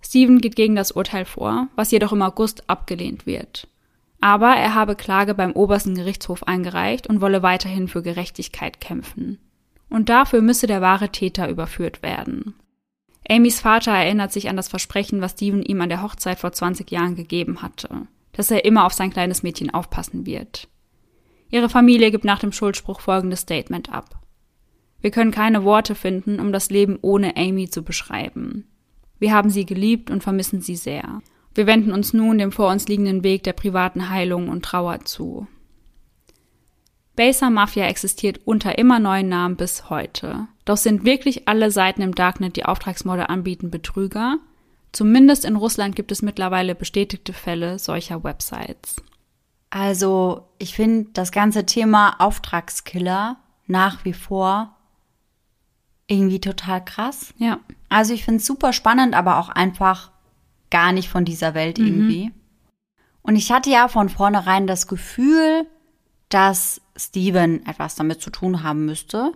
Steven 0.00 0.40
geht 0.40 0.56
gegen 0.56 0.74
das 0.74 0.92
Urteil 0.92 1.26
vor, 1.26 1.68
was 1.76 1.90
jedoch 1.90 2.12
im 2.12 2.22
August 2.22 2.70
abgelehnt 2.70 3.26
wird. 3.26 3.68
Aber 4.20 4.54
er 4.54 4.74
habe 4.74 4.96
Klage 4.96 5.34
beim 5.34 5.52
obersten 5.52 5.94
Gerichtshof 5.94 6.44
eingereicht 6.44 7.06
und 7.06 7.20
wolle 7.20 7.42
weiterhin 7.42 7.88
für 7.88 8.02
Gerechtigkeit 8.02 8.80
kämpfen. 8.80 9.38
Und 9.88 10.08
dafür 10.08 10.42
müsse 10.42 10.66
der 10.66 10.80
wahre 10.80 11.10
Täter 11.10 11.48
überführt 11.48 12.02
werden. 12.02 12.54
Amys 13.28 13.60
Vater 13.60 13.92
erinnert 13.92 14.32
sich 14.32 14.48
an 14.48 14.56
das 14.56 14.68
Versprechen, 14.68 15.20
was 15.20 15.32
Steven 15.32 15.62
ihm 15.62 15.80
an 15.80 15.88
der 15.88 16.02
Hochzeit 16.02 16.38
vor 16.38 16.52
20 16.52 16.90
Jahren 16.90 17.16
gegeben 17.16 17.62
hatte, 17.62 18.06
dass 18.32 18.50
er 18.50 18.64
immer 18.64 18.84
auf 18.84 18.92
sein 18.92 19.10
kleines 19.10 19.42
Mädchen 19.42 19.72
aufpassen 19.72 20.26
wird. 20.26 20.68
Ihre 21.50 21.68
Familie 21.68 22.10
gibt 22.10 22.24
nach 22.24 22.38
dem 22.38 22.52
Schuldspruch 22.52 23.00
folgendes 23.00 23.40
Statement 23.40 23.92
ab. 23.92 24.20
Wir 25.00 25.10
können 25.10 25.30
keine 25.30 25.64
Worte 25.64 25.94
finden, 25.94 26.40
um 26.40 26.52
das 26.52 26.70
Leben 26.70 26.98
ohne 27.02 27.36
Amy 27.36 27.68
zu 27.68 27.82
beschreiben. 27.82 28.66
Wir 29.18 29.32
haben 29.32 29.50
sie 29.50 29.66
geliebt 29.66 30.10
und 30.10 30.22
vermissen 30.22 30.60
sie 30.60 30.76
sehr. 30.76 31.22
Wir 31.56 31.66
wenden 31.66 31.92
uns 31.92 32.12
nun 32.12 32.36
dem 32.36 32.52
vor 32.52 32.70
uns 32.70 32.86
liegenden 32.86 33.24
Weg 33.24 33.42
der 33.44 33.54
privaten 33.54 34.10
Heilung 34.10 34.50
und 34.50 34.62
Trauer 34.62 35.06
zu. 35.06 35.46
Baser 37.16 37.48
Mafia 37.48 37.86
existiert 37.86 38.40
unter 38.44 38.76
immer 38.76 38.98
neuen 38.98 39.30
Namen 39.30 39.56
bis 39.56 39.88
heute. 39.88 40.48
Doch 40.66 40.76
sind 40.76 41.04
wirklich 41.06 41.48
alle 41.48 41.70
Seiten 41.70 42.02
im 42.02 42.14
Darknet, 42.14 42.56
die 42.56 42.66
Auftragsmorde 42.66 43.30
anbieten, 43.30 43.70
Betrüger? 43.70 44.36
Zumindest 44.92 45.46
in 45.46 45.56
Russland 45.56 45.96
gibt 45.96 46.12
es 46.12 46.20
mittlerweile 46.20 46.74
bestätigte 46.74 47.32
Fälle 47.32 47.78
solcher 47.78 48.22
Websites. 48.22 48.96
Also, 49.70 50.48
ich 50.58 50.74
finde 50.74 51.08
das 51.14 51.32
ganze 51.32 51.64
Thema 51.64 52.16
Auftragskiller 52.18 53.38
nach 53.66 54.04
wie 54.04 54.12
vor 54.12 54.76
irgendwie 56.06 56.40
total 56.40 56.84
krass. 56.84 57.32
Ja. 57.38 57.60
Also, 57.88 58.12
ich 58.12 58.26
finde 58.26 58.40
es 58.40 58.46
super 58.46 58.74
spannend, 58.74 59.14
aber 59.14 59.38
auch 59.38 59.48
einfach 59.48 60.10
gar 60.70 60.92
nicht 60.92 61.08
von 61.08 61.24
dieser 61.24 61.54
Welt 61.54 61.78
mhm. 61.78 61.86
irgendwie. 61.86 62.32
Und 63.22 63.36
ich 63.36 63.50
hatte 63.50 63.70
ja 63.70 63.88
von 63.88 64.08
vornherein 64.08 64.66
das 64.66 64.86
Gefühl, 64.86 65.66
dass 66.28 66.80
Steven 66.96 67.66
etwas 67.66 67.94
damit 67.94 68.20
zu 68.20 68.30
tun 68.30 68.62
haben 68.62 68.84
müsste 68.84 69.32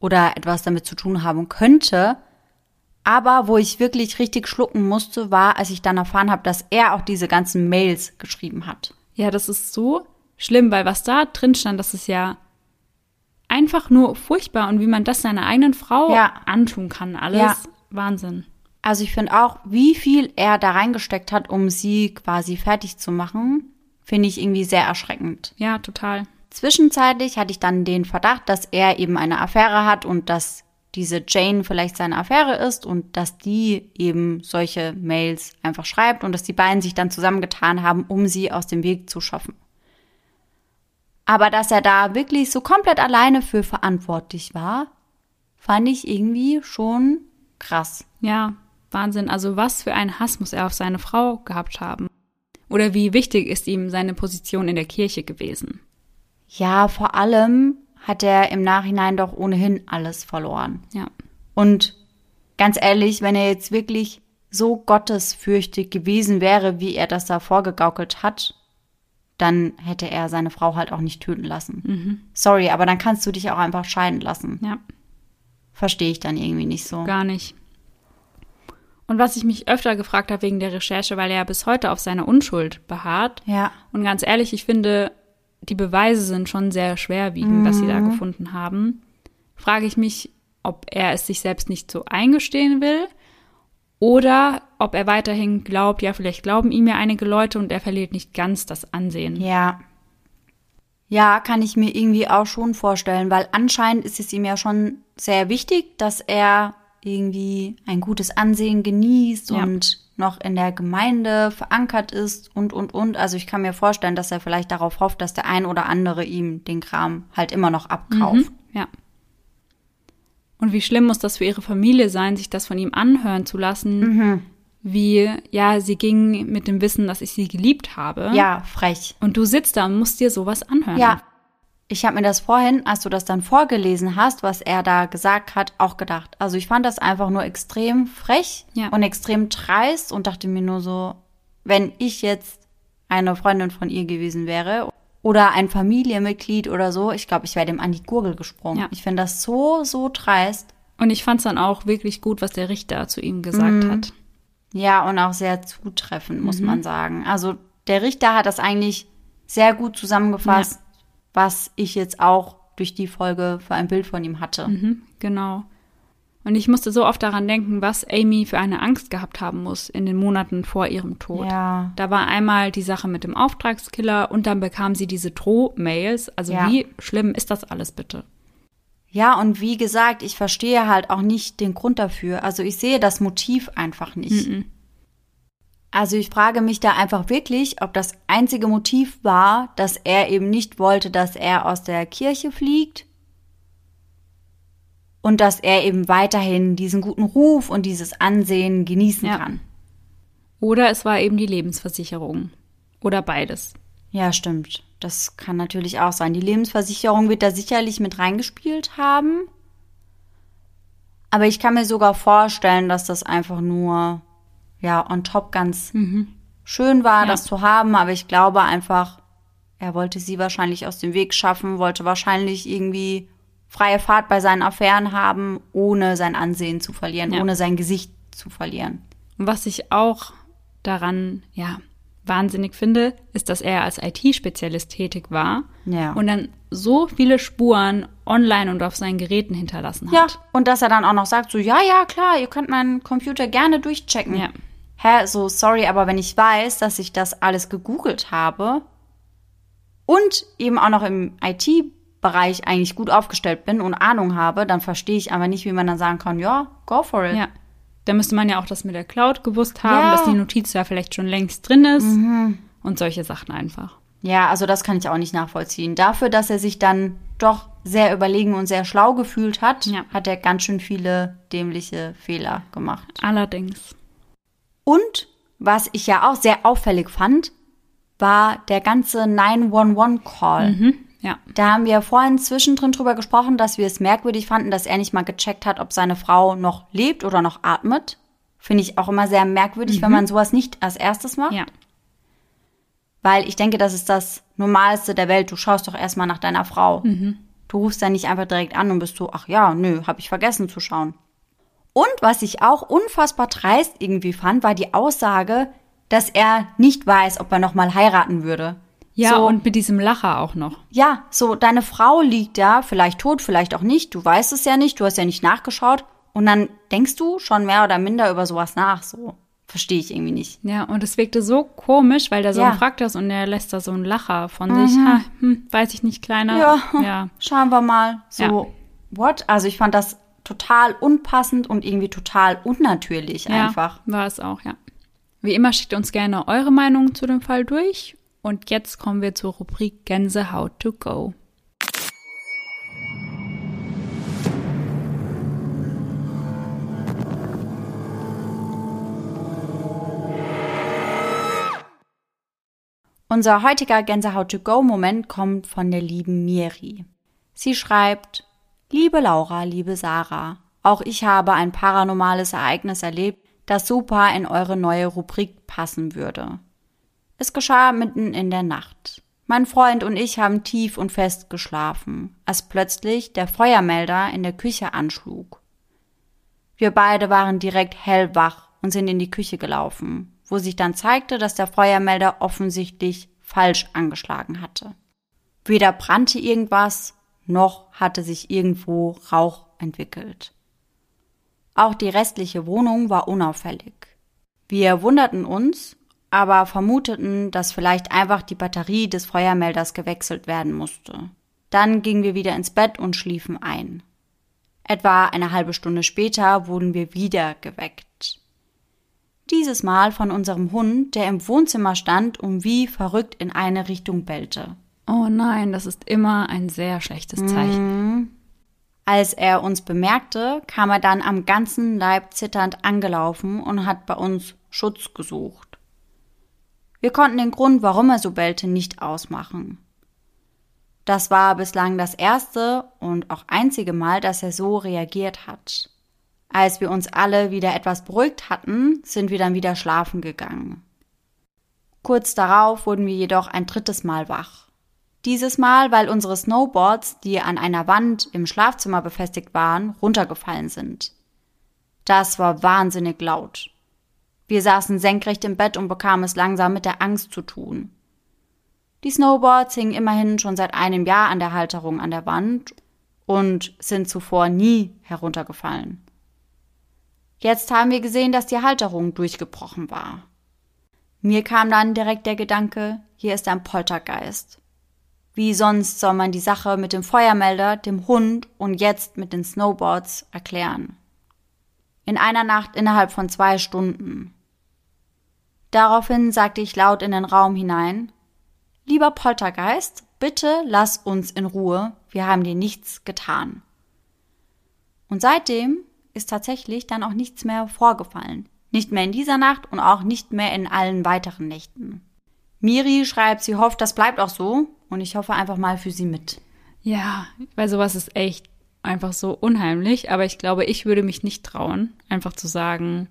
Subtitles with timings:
[0.00, 2.16] oder etwas damit zu tun haben könnte.
[3.04, 6.94] Aber wo ich wirklich richtig schlucken musste, war, als ich dann erfahren habe, dass er
[6.94, 8.94] auch diese ganzen Mails geschrieben hat.
[9.14, 10.06] Ja, das ist so
[10.38, 12.38] schlimm, weil was da drin stand, das ist ja
[13.46, 16.32] einfach nur furchtbar und wie man das seiner eigenen Frau ja.
[16.46, 17.56] antun kann, alles ja.
[17.90, 18.46] Wahnsinn.
[18.84, 23.12] Also ich finde auch, wie viel er da reingesteckt hat, um sie quasi fertig zu
[23.12, 23.72] machen,
[24.02, 25.54] finde ich irgendwie sehr erschreckend.
[25.56, 26.24] Ja, total.
[26.50, 30.64] Zwischenzeitlich hatte ich dann den Verdacht, dass er eben eine Affäre hat und dass
[30.94, 36.32] diese Jane vielleicht seine Affäre ist und dass die eben solche Mails einfach schreibt und
[36.32, 39.56] dass die beiden sich dann zusammengetan haben, um sie aus dem Weg zu schaffen.
[41.24, 44.88] Aber dass er da wirklich so komplett alleine für verantwortlich war,
[45.56, 47.20] fand ich irgendwie schon
[47.58, 48.04] krass.
[48.20, 48.56] Ja,
[48.94, 49.28] Wahnsinn.
[49.28, 52.08] Also was für einen Hass muss er auf seine Frau gehabt haben?
[52.70, 55.80] Oder wie wichtig ist ihm seine Position in der Kirche gewesen?
[56.48, 60.82] Ja, vor allem hat er im Nachhinein doch ohnehin alles verloren.
[60.92, 61.06] Ja.
[61.54, 61.96] Und
[62.56, 68.22] ganz ehrlich, wenn er jetzt wirklich so gottesfürchtig gewesen wäre, wie er das da vorgegaukelt
[68.22, 68.54] hat,
[69.38, 71.82] dann hätte er seine Frau halt auch nicht töten lassen.
[71.84, 72.20] Mhm.
[72.34, 74.60] Sorry, aber dann kannst du dich auch einfach scheiden lassen.
[74.62, 74.78] Ja.
[75.72, 77.02] Verstehe ich dann irgendwie nicht so.
[77.04, 77.56] Gar nicht.
[79.06, 81.90] Und was ich mich öfter gefragt habe wegen der Recherche, weil er ja bis heute
[81.90, 83.42] auf seiner Unschuld beharrt.
[83.44, 83.70] Ja.
[83.92, 85.12] Und ganz ehrlich, ich finde,
[85.60, 87.66] die Beweise sind schon sehr schwerwiegend, mhm.
[87.66, 88.10] was sie da mhm.
[88.10, 89.02] gefunden haben.
[89.56, 90.30] Frage ich mich,
[90.62, 93.06] ob er es sich selbst nicht so eingestehen will
[93.98, 98.12] oder ob er weiterhin glaubt, ja, vielleicht glauben ihm ja einige Leute und er verliert
[98.12, 99.40] nicht ganz das Ansehen.
[99.40, 99.80] Ja.
[101.08, 104.98] Ja, kann ich mir irgendwie auch schon vorstellen, weil anscheinend ist es ihm ja schon
[105.16, 106.74] sehr wichtig, dass er
[107.04, 109.62] irgendwie ein gutes Ansehen genießt ja.
[109.62, 113.16] und noch in der Gemeinde verankert ist und, und, und.
[113.16, 116.24] Also ich kann mir vorstellen, dass er vielleicht darauf hofft, dass der ein oder andere
[116.24, 118.50] ihm den Kram halt immer noch abkauft.
[118.50, 118.88] Mhm, ja.
[120.58, 123.58] Und wie schlimm muss das für ihre Familie sein, sich das von ihm anhören zu
[123.58, 124.00] lassen?
[124.00, 124.42] Mhm.
[124.82, 128.30] Wie, ja, sie ging mit dem Wissen, dass ich sie geliebt habe.
[128.34, 129.16] Ja, frech.
[129.18, 130.98] Und du sitzt da und musst dir sowas anhören.
[130.98, 131.22] Ja,
[131.94, 135.54] ich habe mir das vorhin, als du das dann vorgelesen hast, was er da gesagt
[135.54, 136.34] hat, auch gedacht.
[136.40, 138.88] Also ich fand das einfach nur extrem frech ja.
[138.88, 141.14] und extrem dreist und dachte mir nur so,
[141.62, 142.58] wenn ich jetzt
[143.08, 144.92] eine Freundin von ihr gewesen wäre
[145.22, 148.80] oder ein Familienmitglied oder so, ich glaube, ich wäre dem an die Gurgel gesprungen.
[148.80, 148.88] Ja.
[148.90, 150.74] Ich finde das so, so dreist.
[150.98, 153.90] Und ich fand es dann auch wirklich gut, was der Richter zu ihm gesagt Mhm.
[153.90, 154.12] hat.
[154.72, 157.24] Ja, und auch sehr zutreffend, muss man sagen.
[157.24, 157.54] Also
[157.86, 159.06] der Richter hat das eigentlich
[159.46, 160.80] sehr gut zusammengefasst,
[161.34, 164.66] was ich jetzt auch durch die Folge für ein Bild von ihm hatte.
[164.68, 165.64] Mhm, genau.
[166.46, 169.88] Und ich musste so oft daran denken, was Amy für eine Angst gehabt haben muss
[169.88, 171.46] in den Monaten vor ihrem Tod.
[171.46, 171.92] Ja.
[171.96, 176.28] Da war einmal die Sache mit dem Auftragskiller und dann bekam sie diese Drohmails.
[176.36, 176.68] Also Ja.
[176.70, 178.24] wie schlimm ist das alles bitte?
[179.08, 182.44] Ja, und wie gesagt, ich verstehe halt auch nicht den Grund dafür.
[182.44, 184.48] Also ich sehe das Motiv einfach nicht.
[184.48, 184.64] Mhm.
[185.94, 190.50] Also ich frage mich da einfach wirklich, ob das einzige Motiv war, dass er eben
[190.50, 193.06] nicht wollte, dass er aus der Kirche fliegt
[195.22, 199.38] und dass er eben weiterhin diesen guten Ruf und dieses Ansehen genießen Ja.
[199.38, 199.60] kann.
[200.58, 202.50] Oder es war eben die Lebensversicherung.
[203.00, 203.74] Oder beides.
[204.10, 204.82] Ja, stimmt.
[204.98, 206.34] Das kann natürlich auch sein.
[206.34, 209.46] Die Lebensversicherung wird da sicherlich mit reingespielt haben.
[211.30, 214.22] Aber ich kann mir sogar vorstellen, dass das einfach nur,
[214.84, 215.92] ja, on top ganz
[216.64, 217.26] schön war, Ja.
[217.26, 217.94] das zu haben.
[217.94, 219.20] Aber ich glaube einfach,
[219.78, 223.28] er wollte sie wahrscheinlich aus dem Weg schaffen, wollte wahrscheinlich irgendwie
[223.68, 227.40] freie Fahrt bei seinen Affären haben, ohne sein Ansehen zu verlieren, Ja.
[227.40, 229.02] ohne sein Gesicht zu verlieren.
[229.38, 230.32] Und was ich auch
[230.82, 231.78] daran, ja,
[232.26, 236.12] wahnsinnig finde, ist, dass er als IT-Spezialist tätig war Ja.
[236.12, 240.38] und dann so viele Spuren online und auf seinen Geräten hinterlassen Ja, hat.
[240.52, 243.46] und dass er dann auch noch sagt, so, ja, ja, klar, ihr könnt meinen Computer
[243.46, 244.36] gerne durchchecken.
[244.36, 244.48] Ja.
[244.96, 248.82] Hä, so, sorry, aber wenn ich weiß, dass ich das alles gegoogelt habe
[250.06, 255.16] und eben auch noch im IT-Bereich eigentlich gut aufgestellt bin und Ahnung habe, dann verstehe
[255.16, 257.36] ich aber nicht, wie man dann sagen kann, ja, go for it.
[257.36, 257.48] Ja.
[258.06, 260.06] Da müsste man ja auch das mit der Cloud gewusst haben, Ja.
[260.08, 260.10] Mhm.
[260.12, 262.06] dass die Notiz ja vielleicht schon längst drin ist
[262.82, 263.96] und solche Sachen einfach.
[264.22, 265.94] Ja, also das kann ich auch nicht nachvollziehen.
[265.94, 270.04] Dafür, dass er sich dann doch sehr überlegen und sehr schlau gefühlt hat, Ja.
[270.12, 273.06] hat er ganz schön viele dämliche Fehler gemacht.
[273.22, 273.94] Allerdings.
[274.84, 275.28] Und
[275.58, 277.52] was ich ja auch sehr auffällig fand,
[278.18, 280.72] war der ganze 911-Call.
[280.72, 280.94] Mhm.
[281.20, 281.38] Ja.
[281.54, 285.14] Da haben wir vorhin zwischendrin drüber gesprochen, dass wir es merkwürdig fanden, dass er nicht
[285.14, 288.18] mal gecheckt hat, ob seine Frau noch lebt oder noch atmet.
[288.58, 291.52] Finde ich auch immer sehr merkwürdig, wenn man sowas nicht als erstes macht.
[291.52, 291.64] Ja.
[293.22, 295.50] Weil ich denke, das ist das Normalste der Welt.
[295.50, 297.00] Du schaust doch erstmal nach deiner Frau.
[297.00, 297.38] Mhm.
[297.68, 300.28] Du rufst dann nicht einfach direkt an und bist so, ach ja, nö, hab ich
[300.28, 301.14] vergessen zu schauen.
[301.94, 305.68] Und was ich auch unfassbar dreist irgendwie fand, war die Aussage,
[306.10, 308.76] dass er nicht weiß, ob er nochmal heiraten würde.
[309.14, 310.76] Ja, so, und mit diesem Lacher auch noch.
[310.90, 314.76] ja, so deine Frau liegt da, vielleicht tot, vielleicht auch nicht, du weißt es ja
[314.76, 318.44] nicht, du hast ja nicht nachgeschaut und dann denkst du schon mehr oder minder über
[318.44, 319.34] sowas nach, so.
[319.68, 320.58] Verstehe ich irgendwie nicht.
[320.64, 322.72] Ja, und es wirkte so komisch, weil der Sohn Ja.
[322.72, 324.96] fragt das und er lässt da so einen Lacher von sich.
[324.98, 326.58] Ha, hm, weiß ich nicht, kleiner.
[326.58, 326.76] Ja.
[327.00, 327.28] ja.
[327.38, 328.22] Schauen wir mal.
[328.28, 328.66] So, Ja.
[329.10, 329.44] what?
[329.48, 334.00] Also ich fand das total unpassend und irgendwie total unnatürlich Ja, einfach.
[334.06, 334.74] war es auch, ja.
[335.40, 338.16] Wie immer schickt uns gerne eure Meinung zu dem Fall durch.
[338.42, 341.34] Und jetzt kommen wir zur Rubrik Gänsehaut to go.
[353.28, 357.04] Unser heutiger Gänsehaut-to-go-Moment kommt von der lieben Miri.
[357.54, 358.44] Sie schreibt,
[358.96, 364.76] Liebe Laura, liebe Sarah, auch ich habe ein paranormales Ereignis erlebt, das super in eure
[364.76, 366.60] neue Rubrik passen würde.
[367.36, 369.24] Es geschah mitten in der Nacht.
[369.48, 374.52] Mein Freund und ich haben tief und fest geschlafen, als plötzlich der Feuermelder in der
[374.52, 375.60] Küche anschlug.
[376.76, 381.38] Wir beide waren direkt hellwach und sind in die Küche gelaufen, wo sich dann zeigte,
[381.38, 384.94] dass der Feuermelder offensichtlich falsch angeschlagen hatte.
[385.64, 387.13] Weder brannte irgendwas,
[387.46, 390.52] noch hatte sich irgendwo Rauch entwickelt.
[391.74, 393.94] Auch die restliche Wohnung war unauffällig.
[394.68, 395.96] Wir wunderten uns,
[396.30, 401.30] aber vermuteten, dass vielleicht einfach die Batterie des Feuermelders gewechselt werden musste.
[401.70, 404.02] Dann gingen wir wieder ins Bett und schliefen ein.
[404.84, 408.40] Etwa eine halbe Stunde später wurden wir wieder geweckt.
[409.50, 414.24] Dieses Mal von unserem Hund, der im Wohnzimmer stand und wie verrückt in eine Richtung
[414.24, 414.76] bellte.
[415.06, 418.34] Oh nein, das ist immer ein sehr schlechtes Zeichen.
[419.04, 424.14] Als er uns bemerkte, kam er dann am ganzen Leib zitternd angelaufen und hat bei
[424.14, 425.78] uns Schutz gesucht.
[427.00, 429.78] Wir konnten den Grund, warum er so bellte, nicht ausmachen.
[431.04, 435.90] Das war bislang das erste und auch einzige Mal, dass er so reagiert hat.
[436.48, 440.82] Als wir uns alle wieder etwas beruhigt hatten, sind wir dann wieder schlafen gegangen.
[442.02, 444.63] Kurz darauf wurden wir jedoch ein drittes Mal wach.
[445.24, 451.12] Dieses Mal, weil unsere Snowboards, die an einer Wand im Schlafzimmer befestigt waren, runtergefallen sind.
[452.04, 453.70] Das war wahnsinnig laut.
[454.46, 457.90] Wir saßen senkrecht im Bett und bekamen es langsam mit der Angst zu tun.
[459.02, 462.74] Die Snowboards hingen immerhin schon seit einem Jahr an der Halterung an der Wand
[463.24, 466.02] und sind zuvor nie heruntergefallen.
[467.38, 470.24] Jetzt haben wir gesehen, dass die Halterung durchgebrochen war.
[471.20, 474.60] Mir kam dann direkt der Gedanke, hier ist ein Poltergeist.
[475.34, 479.42] Wie sonst soll man die Sache mit dem Feuermelder, dem Hund und jetzt mit den
[479.42, 480.96] Snowboards erklären?
[482.04, 484.32] In einer Nacht innerhalb von zwei Stunden.
[485.72, 488.12] Daraufhin sagte ich laut in den Raum hinein,
[488.86, 493.62] Lieber Poltergeist, bitte lass uns in Ruhe, wir haben dir nichts getan.
[495.08, 495.78] Und seitdem
[496.12, 498.48] ist tatsächlich dann auch nichts mehr vorgefallen.
[498.70, 502.02] Nicht mehr in dieser Nacht und auch nicht mehr in allen weiteren Nächten.
[502.64, 506.06] Miri schreibt, sie hofft, das bleibt auch so und ich hoffe einfach mal für sie
[506.06, 506.40] mit.
[506.82, 508.46] Ja, weil sowas ist echt
[508.82, 513.08] einfach so unheimlich, aber ich glaube, ich würde mich nicht trauen, einfach zu sagen,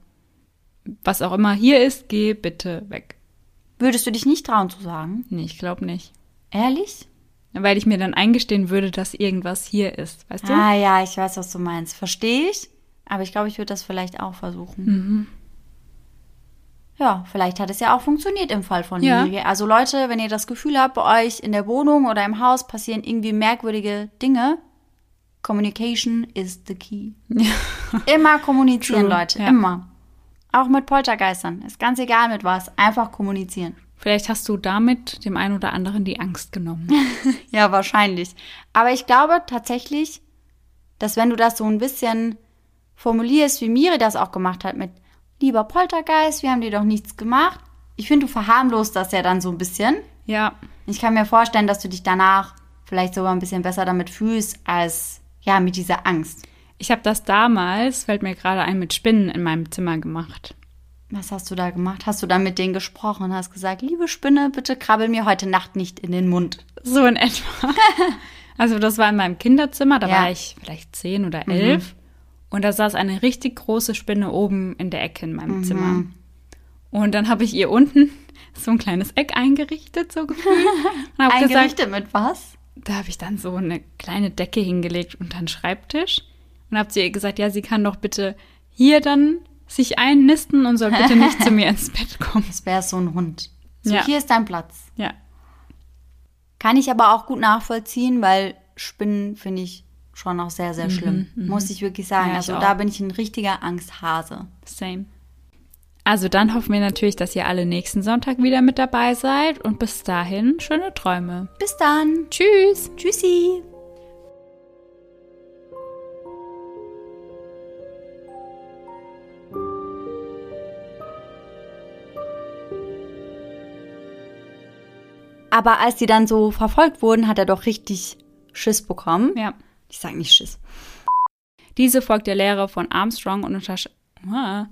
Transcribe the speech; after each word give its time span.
was 1.04 1.22
auch 1.22 1.34
immer 1.34 1.54
hier 1.54 1.86
ist, 1.86 2.10
geh 2.10 2.34
bitte 2.34 2.84
weg. 2.90 3.16
Würdest 3.80 4.06
du 4.06 4.12
dich 4.12 4.26
nicht 4.26 4.46
trauen 4.46 4.70
zu 4.70 4.82
sagen? 4.82 5.26
Nee, 5.30 5.44
ich 5.44 5.58
glaube 5.58 5.86
nicht. 5.86 6.14
Ehrlich? 6.52 7.08
Weil 7.54 7.78
ich 7.78 7.86
mir 7.86 7.98
dann 7.98 8.14
eingestehen 8.14 8.70
würde, 8.70 8.90
dass 8.90 9.14
irgendwas 9.14 9.66
hier 9.66 9.98
ist, 9.98 10.30
weißt 10.30 10.50
du? 10.50 10.54
Ah 10.54 10.74
ja, 10.74 11.04
ich 11.04 11.16
weiß, 11.16 11.38
was 11.38 11.52
du 11.52 11.60
meinst. 11.60 11.96
Verstehe 11.96 12.50
ich. 12.50 12.70
Aber 13.06 13.22
ich 13.22 13.32
glaube, 13.32 13.48
ich 13.50 13.58
würde 13.58 13.74
das 13.74 13.84
vielleicht 13.84 14.20
auch 14.20 14.34
versuchen. 14.34 14.86
Mhm. 14.86 15.28
Ja, 16.98 17.26
vielleicht 17.32 17.60
hat 17.60 17.70
es 17.70 17.80
ja 17.80 17.96
auch 17.96 18.02
funktioniert 18.02 18.52
im 18.52 18.64
Fall 18.64 18.84
von 18.84 19.02
Ja. 19.02 19.26
Miri. 19.26 19.40
Also 19.40 19.66
Leute, 19.66 20.10
wenn 20.10 20.20
ihr 20.20 20.30
das 20.30 20.46
Gefühl 20.48 20.78
habt, 20.78 20.94
bei 20.94 21.26
euch 21.26 21.40
in 21.40 21.52
der 21.52 21.66
Wohnung 21.68 22.06
oder 22.06 22.24
im 22.24 22.40
Haus 22.40 22.68
passieren 22.68 23.04
irgendwie 23.04 23.34
merkwürdige 23.34 24.10
Dinge, 24.22 24.60
Communication 25.42 26.26
is 26.34 26.62
the 26.68 26.76
key. 26.76 27.12
Immer 28.06 28.40
kommunizieren, 28.40 29.02
True, 29.10 29.20
Leute, 29.20 29.40
ja. 29.40 29.50
immer. 29.50 29.88
Auch 30.52 30.68
mit 30.68 30.86
Poltergeistern. 30.86 31.62
Ist 31.64 31.80
ganz 31.80 32.00
egal 32.00 32.30
mit 32.30 32.44
was. 32.44 32.72
Einfach 32.78 33.12
kommunizieren. 33.12 33.76
Vielleicht 33.98 34.30
hast 34.30 34.48
du 34.48 34.56
damit 34.58 35.26
dem 35.26 35.36
einen 35.36 35.56
oder 35.56 35.74
anderen 35.74 36.06
die 36.06 36.20
Angst 36.20 36.52
genommen. 36.52 36.90
Ja, 37.52 37.72
wahrscheinlich. 37.72 38.36
Aber 38.74 38.92
ich 38.92 39.06
glaube 39.06 39.42
tatsächlich, 39.46 40.22
dass 40.98 41.18
wenn 41.18 41.30
du 41.30 41.36
das 41.36 41.58
so 41.58 41.66
ein 41.66 41.78
bisschen 41.78 42.38
formulierst, 42.96 43.62
wie 43.62 43.70
Miri 43.70 43.98
das 44.00 44.16
auch 44.16 44.32
gemacht 44.32 44.64
hat, 44.64 44.76
mit 44.76 44.90
lieber 45.42 45.64
Poltergeist, 45.66 46.44
wir 46.44 46.52
haben 46.52 46.62
dir 46.62 46.72
doch 46.72 46.84
nichts 46.84 47.18
gemacht. 47.18 47.60
Ich 47.96 48.08
finde, 48.08 48.26
du 48.26 48.32
verharmlost 48.32 48.96
das 48.96 49.12
ja 49.12 49.22
dann 49.22 49.42
so 49.42 49.50
ein 49.52 49.58
bisschen. 49.58 49.96
ja, 50.26 50.54
Ich 50.86 51.00
kann 51.00 51.14
mir 51.14 51.26
vorstellen, 51.26 51.68
dass 51.68 51.80
du 51.80 51.90
dich 51.90 52.04
danach 52.04 52.56
vielleicht 52.86 53.14
sogar 53.16 53.32
ein 53.32 53.40
bisschen 53.40 53.62
besser 53.62 53.86
damit 53.86 54.10
fühlst, 54.10 54.60
als 54.66 55.22
ja, 55.42 55.60
mit 55.60 55.76
dieser 55.76 56.08
Angst. 56.08 56.48
ich 56.78 56.90
habe 56.92 57.02
das 57.04 57.24
damals, 57.24 58.06
fällt 58.06 58.24
mir 58.24 58.36
gerade 58.36 58.62
ein, 58.62 58.80
mit 58.80 58.94
Spinnen 58.94 59.30
in 59.30 59.44
meinem 59.44 59.72
Zimmer 59.72 59.98
gemacht. 59.98 60.56
Was 61.12 61.32
hast 61.32 61.52
du 61.52 61.56
da 61.56 61.70
gemacht? 61.70 62.06
Hast 62.08 62.24
du 62.24 62.28
dann 62.28 62.44
mit 62.44 62.58
denen 62.58 62.74
gesprochen 62.74 63.24
und 63.26 63.34
hast 63.34 63.52
gesagt, 63.54 63.82
liebe 63.84 64.08
Spinne, 64.08 64.50
bitte 64.50 64.76
krabbel 64.76 65.10
mir 65.10 65.26
heute 65.26 65.48
Nacht 65.48 65.76
nicht 65.76 66.00
in 66.00 66.12
den 66.12 66.28
Mund. 66.28 66.66
So 66.84 67.06
in 67.06 67.16
etwa. 67.16 67.70
Also 68.56 68.78
das 68.78 69.00
war 69.00 69.10
in 69.10 69.16
meinem 69.16 69.40
Kinderzimmer, 69.40 69.98
da 69.98 70.08
Ja. 70.08 70.20
Mhm. 70.20 70.24
war 70.26 70.32
ich 70.32 70.56
vielleicht 70.60 70.96
zehn 70.96 71.26
oder 71.26 71.48
elf. 71.48 71.96
Und 72.54 72.62
da 72.62 72.72
saß 72.72 72.94
eine 72.94 73.24
richtig 73.24 73.56
große 73.56 73.96
Spinne 73.96 74.32
oben 74.32 74.76
in 74.78 74.92
der 74.92 75.02
Ecke 75.02 75.26
in 75.26 75.34
meinem 75.34 75.58
Mhm. 75.60 75.64
Zimmer. 75.64 76.04
Und 76.92 77.16
dann 77.16 77.28
habe 77.28 77.44
ich 77.44 77.56
ihr 77.56 77.72
unten 77.72 78.12
so 78.54 78.70
ein 78.70 78.78
kleines 78.78 79.10
Eck 79.14 79.36
eingerichtet, 79.36 80.12
so 80.12 80.28
gefühlt. 80.28 80.56
Und 81.18 81.26
habe 81.26 81.34
gesagt, 81.48 81.56
Eingerichtet 81.56 81.90
mit 81.90 82.14
was? 82.14 82.54
da 82.76 82.94
habe 82.96 83.10
ich 83.10 83.18
dann 83.18 83.38
so 83.40 83.56
eine 83.56 83.82
kleine 83.98 84.30
Decke 84.30 84.60
hingelegt 84.60 85.16
unter 85.20 85.40
den 85.40 85.48
Schreibtisch. 85.48 86.22
Und 86.70 86.78
habe 86.78 86.90
zu 86.90 87.02
ihr 87.02 87.10
gesagt, 87.10 87.40
ja, 87.40 87.50
sie 87.50 87.62
kann 87.64 87.84
doch 87.84 87.96
bitte 87.96 88.36
hier 88.70 89.02
dann 89.02 89.40
sich 89.68 89.98
einnisten 89.98 90.68
und 90.68 90.78
soll 90.78 90.92
bitte 90.92 91.16
nicht 91.16 91.42
zu 91.44 91.50
mir 91.50 91.68
ins 91.70 91.90
Bett 91.90 92.20
kommen. 92.20 92.44
Das 92.48 92.66
wäre 92.68 92.84
so 92.84 92.98
ein 92.98 93.16
Hund. 93.16 93.50
So, 93.82 93.96
Ja. 93.96 94.06
hier 94.06 94.20
ist 94.20 94.30
dein 94.30 94.46
Platz. 94.46 94.86
Ja, 94.96 95.12
Kann 96.60 96.78
ich 96.78 96.92
aber 96.92 97.14
auch 97.16 97.26
gut 97.26 97.40
nachvollziehen, 97.40 98.22
weil 98.22 98.56
Spinnen 98.76 99.36
finde 99.36 99.64
ich 99.64 99.84
schon 100.14 100.40
auch 100.40 100.50
sehr, 100.52 100.74
sehr 100.74 100.90
schlimm. 100.90 101.28
Muss 101.36 101.70
ich 101.70 101.82
wirklich 101.82 102.08
sagen. 102.08 102.28
Mhm, 102.30 102.34
Ja, 102.36 102.40
ich 102.42 102.50
also 102.50 102.56
auch. 102.56 102.62
da 102.62 102.74
bin 102.76 102.88
ich 102.88 103.00
ein 103.00 103.12
richtiger 103.12 103.64
Angsthase. 103.64 104.48
same. 104.66 105.06
Also 106.06 106.28
dann 106.28 106.54
hoffen 106.54 106.74
wir 106.74 106.82
natürlich, 106.82 107.16
dass 107.16 107.34
ihr 107.36 107.48
alle 107.48 107.66
nächsten 107.66 108.04
Sonntag 108.04 108.38
wieder 108.38 108.62
mit 108.62 108.78
dabei 108.78 109.14
seid 109.16 109.64
und 109.64 109.80
bis 109.80 110.04
dahin 110.04 110.60
schöne 110.60 110.94
Träume. 110.94 111.48
Bis 111.60 111.78
dann. 111.78 112.28
Tschüss! 112.30 112.92
Tschüssi. 112.98 113.64
Aber 125.50 125.80
als 125.80 125.96
die 125.96 126.06
dann 126.08 126.26
so 126.28 126.52
verfolgt 126.52 127.02
wurden, 127.02 127.28
hat 127.28 127.38
er 127.38 127.46
doch 127.46 127.66
richtig 127.66 128.18
Schiss 128.54 128.82
bekommen. 128.82 129.34
Ja. 129.38 129.54
Ich 129.94 130.00
sag 130.00 130.16
nicht 130.16 130.34
Schiss. 130.34 130.58
Diese 131.78 132.02
folgt 132.02 132.26
der 132.26 132.34
Lehre 132.34 132.68
von 132.68 132.92
Armstrong 132.92 133.44
und 133.44 133.54
untersch... 133.54 133.88
Ah, 134.28 134.66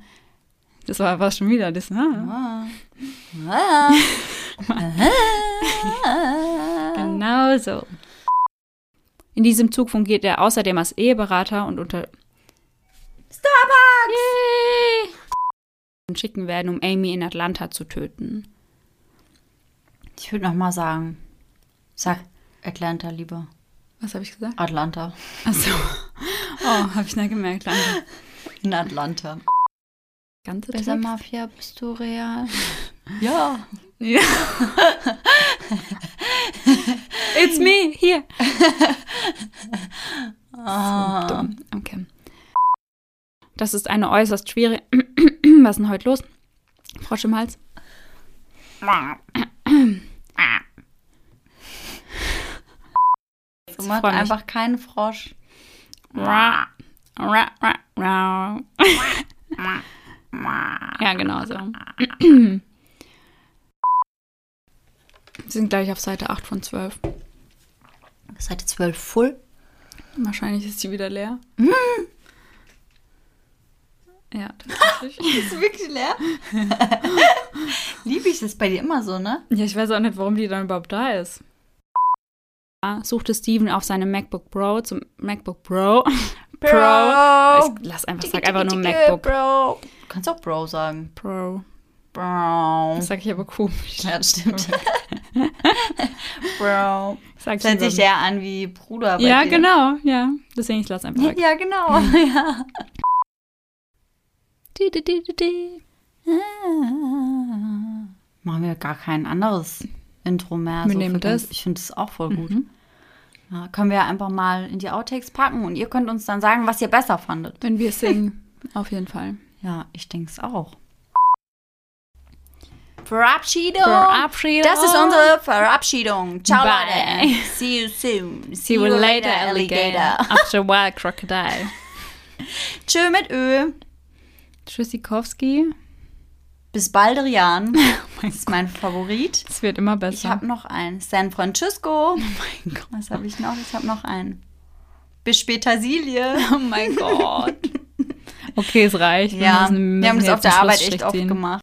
das 0.88 0.98
war 0.98 1.20
was 1.20 1.38
schon 1.38 1.48
wieder 1.48 1.72
das. 1.72 1.92
Ah. 1.92 2.66
Ah. 3.48 3.92
Genau 6.96 7.56
so. 7.60 7.86
In 9.36 9.44
diesem 9.44 9.72
Zug 9.72 9.92
fungiert 9.92 10.26
er 10.26 10.42
außerdem 10.42 10.76
als 10.80 10.98
Eheberater 10.98 11.68
und 11.68 11.80
unter 11.80 12.10
Starbucks! 13.30 14.16
Yay! 14.16 15.14
und 16.10 16.20
schicken 16.20 16.48
werden, 16.48 16.70
um 16.70 16.80
Amy 16.82 17.14
in 17.14 17.22
Atlanta 17.22 17.70
zu 17.70 17.84
töten. 17.84 18.48
Ich 20.18 20.32
würde 20.32 20.46
noch 20.46 20.56
mal 20.56 20.72
sagen, 20.72 21.18
sag 21.94 22.22
Atlanta 22.64 23.12
lieber. 23.12 23.48
Was 24.02 24.16
habe 24.16 24.24
ich 24.24 24.34
gesagt? 24.34 24.60
Atlanta. 24.60 25.14
Achso. 25.46 25.70
Oh, 26.64 26.96
habe 26.96 27.04
ich 27.06 27.16
nicht 27.16 27.30
gemerkt. 27.30 27.68
Danke. 27.68 28.06
In 28.64 28.74
Atlanta. 28.74 29.40
Ganze 30.44 30.72
Besser 30.72 30.94
Text? 30.94 31.04
Mafia, 31.04 31.46
bist 31.48 31.80
du 31.82 31.94
real? 31.94 32.48
Ja. 33.20 33.68
Ja. 34.00 34.22
It's 37.44 37.60
me, 37.60 37.92
hier. 37.94 38.24
Ah. 40.54 41.28
Dumm. 41.28 41.58
Okay. 41.76 42.06
Das 43.58 43.74
ist 43.74 43.90
eine 43.90 44.10
äußerst 44.12 44.50
schwierige. 44.50 44.84
Was 45.64 45.72
ist 45.72 45.80
denn 45.80 45.90
heute 45.90 46.10
los? 46.10 46.24
Frosch 47.02 47.26
im 47.26 47.36
Hals. 47.36 47.58
Mich. 53.88 54.04
einfach 54.04 54.48
keinen 54.48 54.78
Frosch. 54.78 55.36
Ja, 56.14 56.68
genau 61.14 61.46
so. 61.46 61.56
Wir 62.18 62.62
sind 65.48 65.70
gleich 65.70 65.92
auf 65.92 66.00
Seite 66.00 66.30
8 66.30 66.46
von 66.46 66.62
12. 66.62 67.00
Seite 68.38 68.66
12 68.66 68.98
full. 68.98 69.40
Wahrscheinlich 70.18 70.66
ist 70.66 70.80
sie 70.80 70.92
wieder 70.92 71.10
leer. 71.10 71.40
Ja, 74.34 74.50
tatsächlich. 74.58 75.38
Ist 75.46 75.60
wirklich 75.60 75.90
leer? 75.90 76.16
Liebe 78.06 78.30
ich 78.30 78.40
das 78.40 78.56
bei 78.56 78.70
dir 78.70 78.80
immer 78.80 79.04
so, 79.04 79.20
ne? 79.20 79.44
ja, 79.50 79.66
ich 79.66 79.76
weiß 79.76 79.92
auch 79.92 80.00
nicht, 80.00 80.16
warum 80.16 80.36
die 80.36 80.48
dann 80.48 80.64
überhaupt 80.64 80.92
da 80.92 81.12
ist. 81.12 81.44
Suchte 83.04 83.34
Steven 83.36 83.70
auf 83.70 83.84
seinem 83.84 84.10
MacBook 84.12 84.50
Pro 84.50 84.82
zum 84.82 85.02
MacBook 85.18 85.62
Pro. 85.64 86.04
Pro. 86.60 86.68
Ich 86.70 87.86
lass 87.88 88.06
einfach, 88.06 88.28
sag 88.30 88.48
einfach 88.48 88.64
nur 88.64 88.76
MacBook 88.78 89.22
Bro. 89.22 89.80
Du 89.82 90.08
kannst 90.08 90.30
auch 90.30 90.40
Bro 90.42 90.68
sagen. 90.68 91.12
Pro. 91.16 91.62
Bro. 92.14 92.96
Das 92.98 93.08
sag 93.08 93.20
ich 93.26 93.32
aber 93.32 93.46
komisch. 93.46 94.00
Ja, 94.04 94.18
das 94.18 94.32
stimmt. 94.32 94.68
Bro. 96.60 97.18
Sag's 97.38 97.64
Das 97.64 97.72
hört 97.72 97.80
sich 97.82 98.00
eher 98.00 98.18
an 98.18 98.42
wie 98.42 98.68
Bruder 98.68 99.18
bei 99.18 99.24
Ja, 99.24 99.44
dir. 99.44 99.50
genau, 99.50 99.94
ja. 100.04 100.30
Deswegen 100.58 100.82
ich 100.82 100.90
lasse 100.90 101.08
einfach 101.08 101.24
weg. 101.24 101.40
Ja, 101.40 101.56
genau. 101.56 101.98
ja. 102.36 102.66
Di. 104.78 105.82
Machen 108.44 108.64
wir 108.64 108.76
gar 108.76 108.96
kein 108.96 109.26
anderes 109.26 109.88
Intro 110.24 110.58
mehr. 110.58 110.86
Wir 110.86 110.94
so 110.94 110.98
nehmen 110.98 111.20
das. 111.20 111.50
Ich 111.52 111.64
finde 111.64 111.80
das 111.80 111.96
auch 111.96 112.10
voll 112.10 112.36
gut. 112.36 112.50
Mhm. 112.50 112.70
Ja, 113.52 113.68
können 113.68 113.92
wir 113.92 114.04
einfach 114.04 114.30
mal 114.30 114.68
in 114.70 114.80
die 114.80 114.90
Outtakes 114.90 115.32
packen 115.32 115.66
und 115.66 115.76
ihr 115.76 115.90
könnt 115.90 116.10
uns 116.10 116.26
dann 116.26 116.40
sagen, 116.40 116.66
was 116.68 116.82
ihr 116.82 116.88
besser 116.88 117.18
fandet. 117.18 117.58
Wenn 117.62 117.80
wir 117.80 117.92
singen, 117.92 118.42
auf 118.74 118.92
jeden 118.92 119.08
Fall. 119.08 119.36
Ja, 119.62 119.86
ich 119.94 120.08
denke 120.08 120.32
es 120.32 120.40
auch. 120.40 120.74
Verabschiedung. 123.04 123.84
Verabschiedung. 123.84 124.72
Das 124.72 124.84
ist 124.84 124.96
unsere 124.96 125.40
Verabschiedung. 125.42 126.46
Ciao, 126.46 126.64
Bye. 126.64 127.26
Leute. 127.26 127.36
See 127.56 127.82
you 127.84 127.90
soon. 127.90 128.56
See 128.56 128.76
you 128.76 128.86
later, 128.86 129.36
alligator. 129.36 130.20
After 130.30 130.60
a 130.60 130.64
while, 130.64 130.92
crocodile. 130.94 131.68
Tschö 132.88 133.10
mit 133.10 133.30
Ö. 133.30 133.74
Tschüssikowski. 134.66 135.74
Bis 136.72 136.90
Baldrian. 136.92 137.76
Das 138.22 138.36
ist 138.36 138.50
mein 138.52 138.68
Favorit. 138.68 139.44
Es 139.50 139.64
wird 139.64 139.80
immer 139.80 139.94
Ich 139.96 140.00
besser. 140.00 140.30
habe 140.30 140.46
noch 140.46 140.66
einen. 140.66 141.00
San 141.00 141.32
Francisco. 141.32 142.14
oh 142.14 142.18
mein 142.18 142.74
Gott. 142.76 142.86
Was 142.92 143.10
habe 143.10 143.26
ich 143.26 143.40
noch? 143.40 143.56
Ich 143.60 143.74
habe 143.74 143.88
noch 143.88 144.04
einen. 144.04 144.44
Bis 145.24 145.40
spätersilie. 145.40 146.36
Oh 146.54 146.60
mein 146.60 146.96
Gott. 146.96 147.56
Okay, 148.56 148.84
es 148.84 149.00
reicht. 149.00 149.34
Ja, 149.36 149.70
müssen- 149.70 150.02
wir 150.02 150.10
haben 150.10 150.16
müssen 150.18 150.28
das 150.28 150.36
auf 150.36 150.42
der 150.42 150.56
Arbeit 150.60 150.82
echt 150.82 151.02
oft 151.04 151.14
gemacht. 151.14 151.62